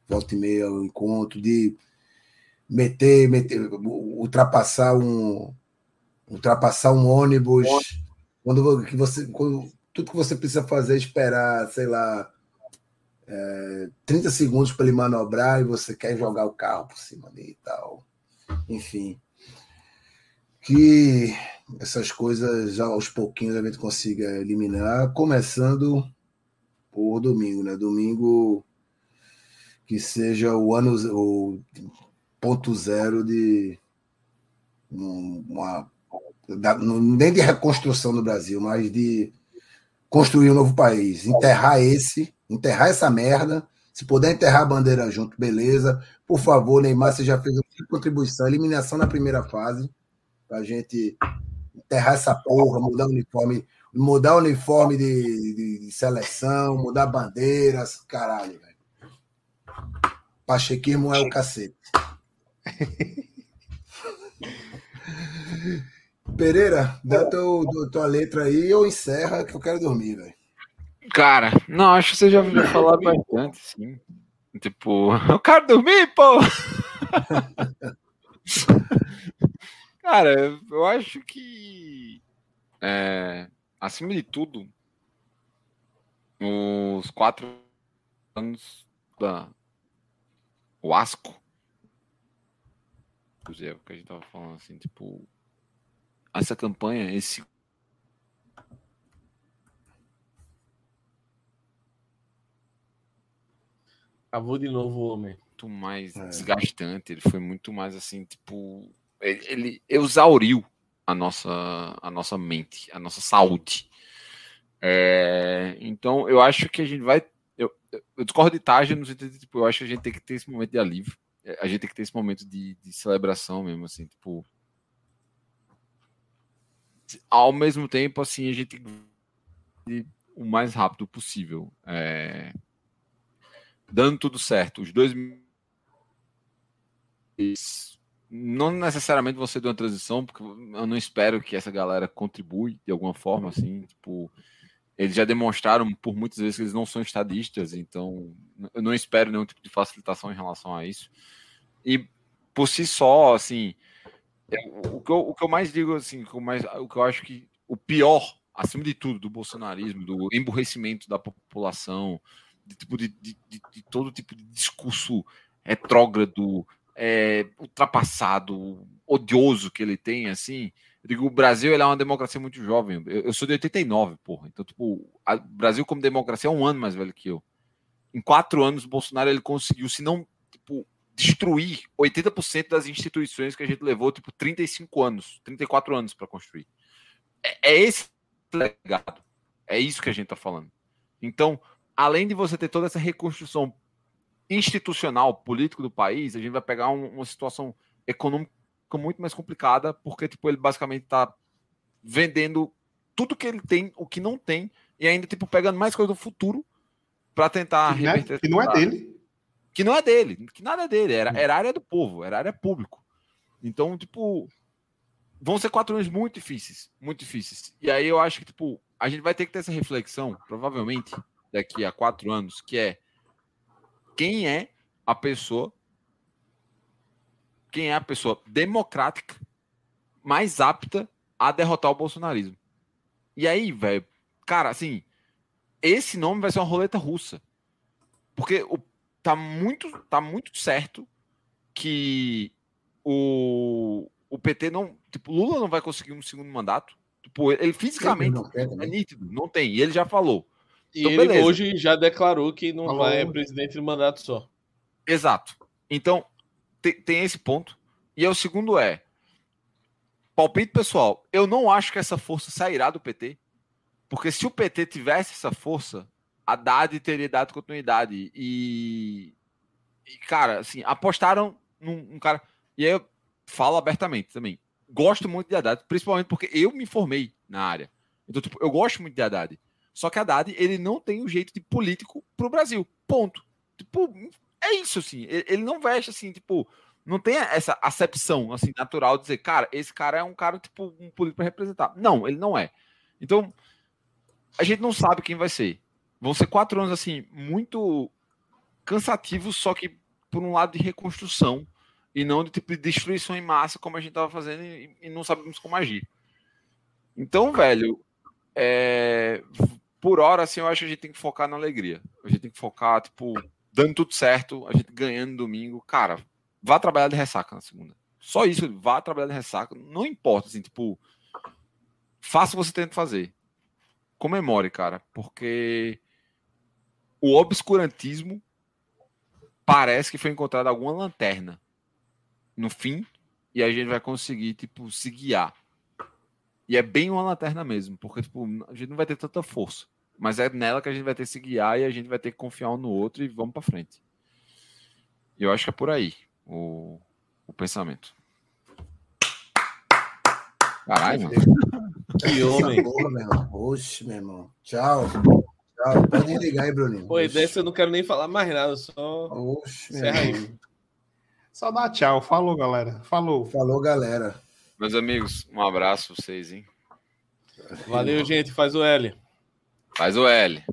volta 0.08 0.34
e 0.34 0.38
meia 0.38 0.70
o 0.70 0.84
encontro, 0.84 1.40
de 1.40 1.76
meter, 2.68 3.28
meter, 3.28 3.68
ultrapassar 3.72 4.96
um 4.96 5.52
ultrapassar 6.26 6.92
um 6.92 7.06
ônibus, 7.06 7.66
quando 8.42 8.84
que 8.84 8.96
você 8.96 9.26
quando, 9.26 9.70
tudo 9.92 10.10
que 10.10 10.16
você 10.16 10.36
precisa 10.36 10.62
fazer 10.62 10.94
é 10.94 10.98
esperar, 10.98 11.70
sei 11.70 11.86
lá, 11.86 12.30
é, 13.26 13.88
30 14.06 14.30
segundos 14.30 14.72
para 14.72 14.86
ele 14.86 14.94
manobrar 14.94 15.60
e 15.60 15.64
você 15.64 15.94
quer 15.96 16.16
jogar 16.16 16.44
o 16.44 16.52
carro 16.52 16.88
por 16.88 16.98
cima 16.98 17.30
dele 17.30 17.52
e 17.52 17.64
tal. 17.64 18.04
Enfim. 18.68 19.20
Que 20.64 21.34
essas 21.78 22.10
coisas 22.10 22.74
já 22.74 22.84
aos 22.84 23.08
pouquinhos 23.08 23.56
a 23.56 23.62
gente 23.62 23.78
consiga 23.78 24.38
eliminar, 24.38 25.12
começando 25.12 26.04
por 26.90 27.20
domingo, 27.20 27.62
né? 27.62 27.76
Domingo 27.76 28.64
que 29.86 29.98
seja 29.98 30.56
o 30.56 30.74
ano 30.74 30.96
o 31.12 31.60
ponto 32.40 32.74
zero 32.74 33.22
de 33.22 33.78
uma 35.48 35.90
nem 36.48 37.32
de 37.32 37.40
reconstrução 37.40 38.12
do 38.12 38.22
Brasil, 38.22 38.60
mas 38.60 38.90
de 38.90 39.32
construir 40.08 40.50
um 40.50 40.54
novo 40.54 40.74
país, 40.74 41.26
enterrar 41.26 41.80
esse, 41.80 42.34
enterrar 42.48 42.88
essa 42.88 43.10
merda. 43.10 43.66
Se 43.92 44.04
puder 44.04 44.32
enterrar 44.32 44.62
a 44.62 44.66
bandeira 44.66 45.10
junto, 45.10 45.38
beleza. 45.38 46.02
Por 46.26 46.38
favor, 46.38 46.82
Neymar, 46.82 47.12
você 47.12 47.24
já 47.24 47.40
fez 47.40 47.54
uma 47.54 47.86
contribuição, 47.88 48.46
eliminação 48.46 48.98
na 48.98 49.06
primeira 49.06 49.42
fase, 49.42 49.90
para 50.54 50.60
a 50.60 50.64
gente 50.64 51.18
enterrar 51.74 52.14
essa 52.14 52.32
porra, 52.32 52.78
mudar 52.78 53.06
o 53.06 53.10
uniforme, 53.10 53.66
mudar 53.92 54.36
o 54.36 54.38
uniforme 54.38 54.96
de, 54.96 55.54
de, 55.54 55.80
de 55.80 55.90
seleção, 55.90 56.78
mudar 56.78 57.08
bandeiras, 57.08 57.96
caralho, 58.06 58.60
velho. 58.60 58.76
Pachequismo 60.46 61.12
é 61.12 61.18
o 61.18 61.28
cacete. 61.28 61.74
Pereira, 66.36 67.00
dá 67.02 67.24
teu, 67.24 67.64
tua 67.90 68.06
letra 68.06 68.44
aí 68.44 68.72
ou 68.72 68.86
encerra 68.86 69.44
que 69.44 69.56
eu 69.56 69.60
quero 69.60 69.80
dormir, 69.80 70.14
velho. 70.14 70.34
Cara, 71.12 71.50
não, 71.68 71.94
acho 71.94 72.12
que 72.12 72.18
você 72.18 72.30
já 72.30 72.40
ouviu 72.40 72.64
falar 72.68 72.96
bastante, 72.98 73.58
sim. 73.60 73.98
Tipo, 74.60 75.16
eu 75.28 75.40
quero 75.40 75.66
dormir, 75.66 76.14
pô! 76.14 76.38
Cara, 80.04 80.60
eu 80.70 80.84
acho 80.84 81.18
que, 81.22 82.22
é, 82.78 83.50
acima 83.80 84.12
de 84.12 84.22
tudo, 84.22 84.70
os 86.38 87.10
quatro 87.10 87.58
anos 88.36 88.86
da, 89.18 89.48
o 90.82 90.94
asco. 90.94 91.34
É 93.62 93.72
o 93.72 93.78
que 93.78 93.92
a 93.94 93.96
gente 93.96 94.06
tava 94.06 94.20
falando 94.26 94.56
assim, 94.56 94.76
tipo, 94.76 95.26
essa 96.34 96.54
campanha, 96.54 97.10
esse 97.10 97.42
Acabou 104.28 104.58
de 104.58 104.68
novo 104.68 105.00
o 105.00 105.08
homem. 105.08 105.38
Muito 105.46 105.66
mais 105.66 106.14
é. 106.14 106.28
desgastante, 106.28 107.10
ele 107.10 107.22
foi 107.22 107.40
muito 107.40 107.72
mais 107.72 107.96
assim, 107.96 108.26
tipo, 108.26 108.94
ele, 109.24 109.82
exauriu 109.88 110.64
a 111.06 111.14
nossa, 111.14 111.50
a 112.00 112.10
nossa 112.10 112.36
mente, 112.36 112.90
a 112.92 112.98
nossa 112.98 113.20
saúde. 113.20 113.90
É, 114.80 115.76
então, 115.80 116.28
eu 116.28 116.40
acho 116.40 116.68
que 116.68 116.82
a 116.82 116.84
gente 116.84 117.02
vai. 117.02 117.24
Eu, 117.56 117.70
eu 118.16 118.24
discordo 118.24 118.50
de 118.50 118.60
Taja 118.60 118.94
no 118.94 119.06
sentido 119.06 119.30
de, 119.30 119.38
tipo, 119.38 119.58
eu 119.58 119.66
acho 119.66 119.78
que 119.78 119.84
a 119.84 119.88
gente 119.88 120.02
tem 120.02 120.12
que 120.12 120.20
ter 120.20 120.34
esse 120.34 120.50
momento 120.50 120.70
de 120.70 120.78
alívio. 120.78 121.16
É, 121.42 121.58
a 121.60 121.66
gente 121.66 121.80
tem 121.80 121.88
que 121.88 121.94
ter 121.94 122.02
esse 122.02 122.14
momento 122.14 122.46
de, 122.46 122.74
de 122.76 122.92
celebração 122.92 123.64
mesmo, 123.64 123.84
assim, 123.84 124.06
tipo. 124.06 124.44
Ao 127.30 127.52
mesmo 127.52 127.88
tempo, 127.88 128.20
assim, 128.20 128.48
a 128.48 128.52
gente 128.52 128.82
o 130.34 130.44
mais 130.44 130.74
rápido 130.74 131.06
possível. 131.06 131.72
É... 131.86 132.52
Dando 133.90 134.18
tudo 134.18 134.38
certo. 134.38 134.82
Os 134.82 134.92
dois 134.92 135.14
não 138.36 138.72
necessariamente 138.72 139.38
você 139.38 139.60
deu 139.60 139.70
uma 139.70 139.76
transição, 139.76 140.26
porque 140.26 140.42
eu 140.42 140.86
não 140.88 140.96
espero 140.96 141.40
que 141.40 141.54
essa 141.54 141.70
galera 141.70 142.08
contribui 142.08 142.80
de 142.84 142.90
alguma 142.90 143.14
forma, 143.14 143.48
assim, 143.50 143.82
tipo, 143.82 144.28
eles 144.98 145.14
já 145.14 145.24
demonstraram 145.24 145.94
por 145.94 146.16
muitas 146.16 146.40
vezes 146.40 146.56
que 146.56 146.62
eles 146.62 146.72
não 146.72 146.84
são 146.84 147.00
estadistas, 147.00 147.74
então 147.74 148.34
eu 148.74 148.82
não 148.82 148.92
espero 148.92 149.30
nenhum 149.30 149.46
tipo 149.46 149.62
de 149.62 149.70
facilitação 149.70 150.32
em 150.32 150.34
relação 150.34 150.74
a 150.74 150.84
isso. 150.84 151.08
E 151.84 152.08
por 152.52 152.66
si 152.66 152.84
só, 152.84 153.34
assim, 153.34 153.72
o 154.92 155.00
que 155.00 155.12
eu, 155.12 155.28
o 155.28 155.32
que 155.32 155.44
eu 155.44 155.48
mais 155.48 155.72
digo, 155.72 155.94
assim, 155.94 156.24
o 156.24 156.26
que, 156.26 156.34
eu 156.34 156.40
mais, 156.40 156.64
o 156.64 156.88
que 156.88 156.96
eu 156.96 157.02
acho 157.04 157.22
que 157.22 157.48
o 157.68 157.76
pior, 157.76 158.36
acima 158.52 158.82
de 158.82 158.94
tudo, 158.94 159.20
do 159.20 159.30
bolsonarismo, 159.30 160.04
do 160.04 160.28
emburrecimento 160.32 161.08
da 161.08 161.20
população, 161.20 162.20
de, 162.66 162.74
tipo, 162.74 162.96
de, 162.96 163.08
de, 163.08 163.36
de 163.48 163.82
todo 163.92 164.10
tipo 164.10 164.34
de 164.34 164.42
discurso 164.42 165.24
retrógrado, 165.64 166.66
é, 166.94 167.46
ultrapassado, 167.58 168.86
odioso 169.06 169.70
que 169.70 169.82
ele 169.82 169.96
tem, 169.96 170.28
assim. 170.28 170.72
Eu 171.02 171.08
digo, 171.08 171.26
o 171.26 171.30
Brasil 171.30 171.72
ele 171.72 171.82
é 171.82 171.86
uma 171.86 171.96
democracia 171.96 172.40
muito 172.40 172.62
jovem. 172.62 173.02
Eu, 173.06 173.22
eu 173.22 173.32
sou 173.32 173.46
de 173.46 173.52
89, 173.52 174.16
porra. 174.22 174.48
Então, 174.48 174.64
tipo, 174.64 174.94
o 174.94 175.38
Brasil 175.48 175.84
como 175.84 176.00
democracia 176.00 176.48
é 176.48 176.52
um 176.52 176.64
ano 176.64 176.80
mais 176.80 176.94
velho 176.94 177.12
que 177.12 177.28
eu. 177.28 177.42
Em 178.12 178.20
quatro 178.20 178.62
anos, 178.62 178.84
o 178.84 178.88
Bolsonaro 178.88 179.28
ele 179.28 179.40
conseguiu, 179.40 179.88
se 179.88 180.02
não, 180.02 180.26
tipo, 180.50 180.86
destruir 181.14 181.82
80% 181.98 182.68
das 182.68 182.86
instituições 182.86 183.54
que 183.54 183.62
a 183.62 183.66
gente 183.66 183.82
levou, 183.82 184.12
tipo, 184.12 184.32
35 184.32 185.02
anos, 185.02 185.40
34 185.44 185.96
anos 185.96 186.14
para 186.14 186.26
construir. 186.26 186.66
É, 187.42 187.72
é 187.72 187.78
esse 187.78 188.08
legado. 188.52 189.22
É 189.66 189.78
isso 189.78 190.00
que 190.00 190.10
a 190.10 190.12
gente 190.12 190.28
tá 190.28 190.36
falando. 190.36 190.70
Então, 191.20 191.60
além 191.96 192.26
de 192.26 192.34
você 192.34 192.56
ter 192.56 192.68
toda 192.68 192.86
essa 192.86 192.98
reconstrução 192.98 193.74
institucional, 194.48 195.34
político 195.34 195.82
do 195.82 195.90
país, 195.90 196.36
a 196.36 196.40
gente 196.40 196.50
vai 196.50 196.60
pegar 196.60 196.88
um, 196.90 197.08
uma 197.14 197.24
situação 197.24 197.74
econômica 198.06 198.50
muito 198.94 199.20
mais 199.20 199.34
complicada, 199.34 199.92
porque 199.92 200.28
tipo, 200.28 200.48
ele 200.48 200.56
basicamente 200.56 201.04
está 201.04 201.32
vendendo 202.02 202.72
tudo 203.16 203.36
que 203.36 203.46
ele 203.46 203.60
tem, 203.60 203.92
o 203.96 204.06
que 204.06 204.20
não 204.20 204.38
tem, 204.38 204.70
e 204.98 205.08
ainda 205.08 205.26
tipo 205.26 205.46
pegando 205.46 205.78
mais 205.78 205.96
coisa 205.96 206.12
do 206.12 206.14
futuro 206.14 206.64
para 207.34 207.48
tentar 207.48 207.96
que, 207.96 208.02
não 208.02 208.12
é, 208.12 208.22
que 208.22 208.48
não 208.48 208.62
é 208.62 208.72
dele. 208.72 209.20
Que 209.72 209.84
não 209.84 209.96
é 209.96 210.02
dele, 210.02 210.46
que 210.52 210.62
nada 210.62 210.84
é 210.84 210.88
dele, 210.88 211.12
era, 211.12 211.30
era 211.30 211.56
área 211.56 211.72
do 211.72 211.80
povo, 211.80 212.22
era 212.22 212.38
área 212.38 212.52
público. 212.52 213.04
Então, 213.60 213.98
tipo, 213.98 214.48
vão 215.40 215.58
ser 215.58 215.70
quatro 215.70 215.96
anos 215.96 216.08
muito 216.08 216.34
difíceis, 216.34 216.90
muito 217.00 217.20
difíceis. 217.20 217.74
E 217.80 217.90
aí 217.90 218.06
eu 218.06 218.20
acho 218.20 218.38
que, 218.38 218.44
tipo, 218.44 218.80
a 219.00 219.08
gente 219.08 219.22
vai 219.22 219.34
ter 219.34 219.46
que 219.46 219.52
ter 219.52 219.58
essa 219.60 219.72
reflexão, 219.72 220.36
provavelmente, 220.46 221.14
daqui 221.52 221.84
a 221.84 221.90
quatro 221.90 222.30
anos, 222.30 222.60
que 222.60 222.78
é 222.78 222.98
quem 224.16 224.48
é 224.48 224.70
a 225.06 225.14
pessoa, 225.14 225.72
quem 227.70 227.88
é 227.88 227.94
a 227.94 228.00
pessoa 228.00 228.40
democrática 228.46 229.34
mais 230.22 230.60
apta 230.60 231.08
a 231.38 231.52
derrotar 231.52 231.90
o 231.90 231.94
bolsonarismo. 231.94 232.56
E 233.36 233.46
aí, 233.46 233.72
velho, 233.72 234.04
cara, 234.46 234.70
assim, 234.70 235.02
esse 235.82 236.16
nome 236.16 236.40
vai 236.40 236.50
ser 236.50 236.60
uma 236.60 236.64
roleta 236.64 236.96
russa. 236.96 237.42
Porque 238.34 238.62
o, 238.62 238.78
tá, 239.22 239.36
muito, 239.36 239.90
tá 240.08 240.20
muito 240.20 240.56
certo 240.56 241.06
que 241.74 242.52
o, 243.04 244.10
o 244.30 244.38
PT 244.38 244.70
não. 244.70 244.96
Tipo, 245.10 245.32
Lula 245.32 245.60
não 245.60 245.68
vai 245.68 245.82
conseguir 245.82 246.12
um 246.12 246.22
segundo 246.22 246.48
mandato. 246.48 246.96
Tipo, 247.22 247.52
ele 247.52 247.72
fisicamente 247.72 248.34
não 248.34 248.50
é 248.54 248.86
nítido, 248.86 249.26
não 249.30 249.48
tem. 249.48 249.72
E 249.74 249.82
ele 249.82 249.92
já 249.92 250.04
falou. 250.04 250.48
E 250.94 251.00
então, 251.00 251.12
ele 251.12 251.26
beleza. 251.26 251.46
hoje 251.46 251.76
já 251.76 251.96
declarou 251.96 252.52
que 252.52 252.72
não 252.72 252.86
Falou. 252.86 253.00
vai 253.00 253.26
presidente 253.26 253.72
de 253.72 253.80
mandato 253.80 254.20
só. 254.20 254.48
Exato. 255.06 255.56
Então, 255.90 256.24
tem, 256.80 256.92
tem 256.92 257.24
esse 257.24 257.38
ponto. 257.38 257.76
E 258.16 258.26
o 258.26 258.34
segundo 258.34 258.78
é, 258.78 259.02
palpite 260.36 260.72
pessoal, 260.72 261.26
eu 261.32 261.46
não 261.46 261.70
acho 261.70 261.92
que 261.92 261.98
essa 261.98 262.16
força 262.16 262.50
sairá 262.50 262.90
do 262.90 263.00
PT, 263.00 263.38
porque 264.08 264.30
se 264.30 264.46
o 264.46 264.50
PT 264.50 264.86
tivesse 264.86 265.32
essa 265.32 265.50
força, 265.52 266.08
a 266.46 266.52
Haddad 266.52 267.00
teria 267.00 267.28
dado 267.28 267.52
continuidade. 267.52 268.30
E, 268.34 269.34
e 270.06 270.18
cara, 270.28 270.60
assim, 270.60 270.82
apostaram 270.84 271.56
num, 271.80 272.04
num, 272.04 272.18
cara. 272.18 272.40
E 272.76 272.84
aí 272.84 272.92
eu 272.92 273.04
falo 273.46 273.76
abertamente 273.76 274.32
também. 274.32 274.58
Gosto 274.88 275.28
muito 275.28 275.48
de 275.48 275.56
Haddad, 275.56 275.84
principalmente 275.88 276.26
porque 276.26 276.48
eu 276.52 276.70
me 276.70 276.86
formei 276.86 277.32
na 277.48 277.62
área. 277.62 277.90
Então, 278.28 278.40
tipo, 278.40 278.58
eu 278.60 278.70
gosto 278.70 279.02
muito 279.02 279.14
de 279.14 279.22
Haddad. 279.22 279.58
Só 279.94 280.10
que 280.10 280.18
Haddad, 280.18 280.54
ele 280.58 280.76
não 280.76 281.00
tem 281.00 281.22
o 281.22 281.24
um 281.24 281.28
jeito 281.28 281.54
de 281.54 281.60
político 281.60 282.22
pro 282.36 282.50
Brasil. 282.50 282.86
Ponto. 283.06 283.42
Tipo, 283.78 284.12
é 284.60 284.74
isso, 284.74 284.98
assim. 284.98 285.24
Ele 285.28 285.62
não 285.62 285.80
veste 285.80 286.10
assim, 286.10 286.32
tipo, 286.32 286.68
não 287.06 287.18
tem 287.18 287.36
essa 287.36 287.78
acepção 287.80 288.52
assim 288.52 288.72
natural 288.76 289.16
de 289.16 289.22
dizer, 289.22 289.38
cara, 289.38 289.68
esse 289.70 289.92
cara 289.92 290.18
é 290.18 290.22
um 290.22 290.34
cara 290.34 290.58
tipo 290.58 290.94
um 290.98 291.10
político 291.10 291.36
para 291.36 291.44
representar. 291.44 291.92
Não, 291.96 292.26
ele 292.26 292.36
não 292.36 292.58
é. 292.58 292.70
Então, 293.20 293.52
a 294.58 294.64
gente 294.64 294.80
não 294.82 294.92
sabe 294.92 295.22
quem 295.22 295.36
vai 295.36 295.48
ser. 295.48 295.80
Vão 296.20 296.34
ser 296.34 296.46
quatro 296.46 296.80
anos 296.80 296.92
assim 296.92 297.26
muito 297.30 298.10
cansativos, 298.84 299.56
só 299.56 299.74
que 299.74 299.96
por 300.30 300.42
um 300.42 300.52
lado 300.52 300.76
de 300.76 300.82
reconstrução 300.82 301.66
e 302.14 302.24
não 302.24 302.42
de 302.42 302.50
tipo 302.50 302.72
de 302.72 302.78
destruição 302.78 303.36
em 303.36 303.40
massa 303.40 303.78
como 303.78 303.96
a 303.96 304.00
gente 304.00 304.10
estava 304.10 304.30
fazendo 304.30 304.62
e, 304.62 304.96
e, 305.02 305.10
não 305.10 305.22
sabemos 305.22 305.58
como 305.58 305.76
agir. 305.76 306.08
Então, 307.16 307.52
velho, 307.52 308.00
é, 308.54 309.42
por 310.04 310.20
hora, 310.20 310.42
assim, 310.42 310.60
eu 310.60 310.68
acho 310.68 310.80
que 310.80 310.84
a 310.84 310.88
gente 310.88 310.98
tem 310.98 311.12
que 311.12 311.18
focar 311.18 311.48
na 311.48 311.56
alegria. 311.56 311.98
A 312.22 312.28
gente 312.28 312.40
tem 312.40 312.50
que 312.50 312.58
focar, 312.58 313.00
tipo, 313.00 313.32
dando 313.72 313.94
tudo 313.94 314.12
certo, 314.12 314.68
a 314.68 314.76
gente 314.76 314.92
ganhando 314.92 315.34
domingo. 315.34 315.80
Cara, 315.80 316.22
vá 316.62 316.78
trabalhar 316.78 317.08
de 317.08 317.16
ressaca 317.16 317.54
na 317.54 317.62
segunda. 317.62 317.96
Só 318.20 318.44
isso, 318.44 318.70
vá 318.78 319.00
trabalhar 319.00 319.28
de 319.28 319.32
ressaca. 319.32 319.74
Não 319.74 320.04
importa, 320.04 320.48
assim, 320.48 320.60
tipo, 320.60 321.00
faça 322.20 322.54
o 322.54 322.60
que 322.60 322.66
você 322.66 322.72
tem 322.74 322.86
que 322.86 322.94
fazer. 322.94 323.32
Comemore, 324.18 324.68
cara, 324.68 325.00
porque 325.14 325.98
o 327.18 327.34
obscurantismo 327.34 328.42
parece 329.64 330.10
que 330.10 330.18
foi 330.18 330.30
encontrada 330.30 330.68
alguma 330.68 330.92
lanterna 330.92 331.58
no 332.54 332.68
fim 332.68 333.06
e 333.54 333.62
a 333.62 333.72
gente 333.72 333.88
vai 333.88 334.00
conseguir, 334.00 334.52
tipo, 334.52 334.90
se 334.90 335.10
guiar. 335.10 335.54
E 336.68 336.76
é 336.76 336.82
bem 336.82 337.08
uma 337.08 337.22
lanterna 337.22 337.64
mesmo, 337.64 337.96
porque 337.96 338.20
tipo, 338.20 338.46
a 338.68 338.74
gente 338.74 338.90
não 338.90 338.98
vai 338.98 339.06
ter 339.06 339.16
tanta 339.16 339.42
força. 339.42 339.86
Mas 340.18 340.38
é 340.38 340.48
nela 340.48 340.80
que 340.80 340.88
a 340.88 340.92
gente 340.92 341.02
vai 341.02 341.14
ter 341.14 341.24
que 341.24 341.28
se 341.28 341.40
guiar 341.40 341.78
e 341.78 341.84
a 341.84 341.90
gente 341.90 342.08
vai 342.08 342.18
ter 342.18 342.30
que 342.30 342.36
confiar 342.36 342.70
um 342.70 342.76
no 342.76 342.90
outro 342.90 343.24
e 343.24 343.28
vamos 343.28 343.52
para 343.52 343.62
frente. 343.62 344.02
E 345.38 345.42
eu 345.42 345.52
acho 345.52 345.64
que 345.64 345.70
é 345.70 345.72
por 345.72 345.90
aí 345.90 346.14
o, 346.46 347.00
o 347.46 347.52
pensamento. 347.52 348.14
Caralho, 350.86 351.22
mano. 351.22 351.34
Que 352.20 352.42
homem. 352.42 352.82
Oxe, 353.52 354.04
meu 354.04 354.16
irmão. 354.16 354.50
Tchau. 354.62 355.08
Tchau. 355.08 356.08
Pode 356.10 356.38
ligar 356.38 356.64
aí, 356.64 356.72
Bruninho. 356.72 357.06
Pô, 357.06 357.16
dessa 357.16 357.60
eu 357.60 357.64
não 357.64 357.72
quero 357.72 357.90
nem 357.90 358.04
falar 358.04 358.28
mais 358.28 358.48
nada, 358.52 358.76
só. 358.76 359.26
Oxe, 359.32 359.92
meu 359.94 360.04
irmão. 360.04 360.58
Só 361.52 361.70
dá 361.70 361.88
tchau. 361.88 362.20
Falou, 362.20 362.56
galera. 362.56 363.00
Falou. 363.04 363.46
Falou, 363.46 363.80
galera. 363.80 364.34
Meus 364.78 364.94
amigos, 364.94 365.48
um 365.52 365.62
abraço 365.62 366.08
pra 366.08 366.16
vocês, 366.22 366.52
hein? 366.52 366.66
Valeu, 367.86 368.24
gente. 368.24 368.52
Faz 368.52 368.74
o 368.74 368.82
L. 368.82 369.16
Faz 369.96 370.16
o 370.16 370.26
L. 370.28 370.64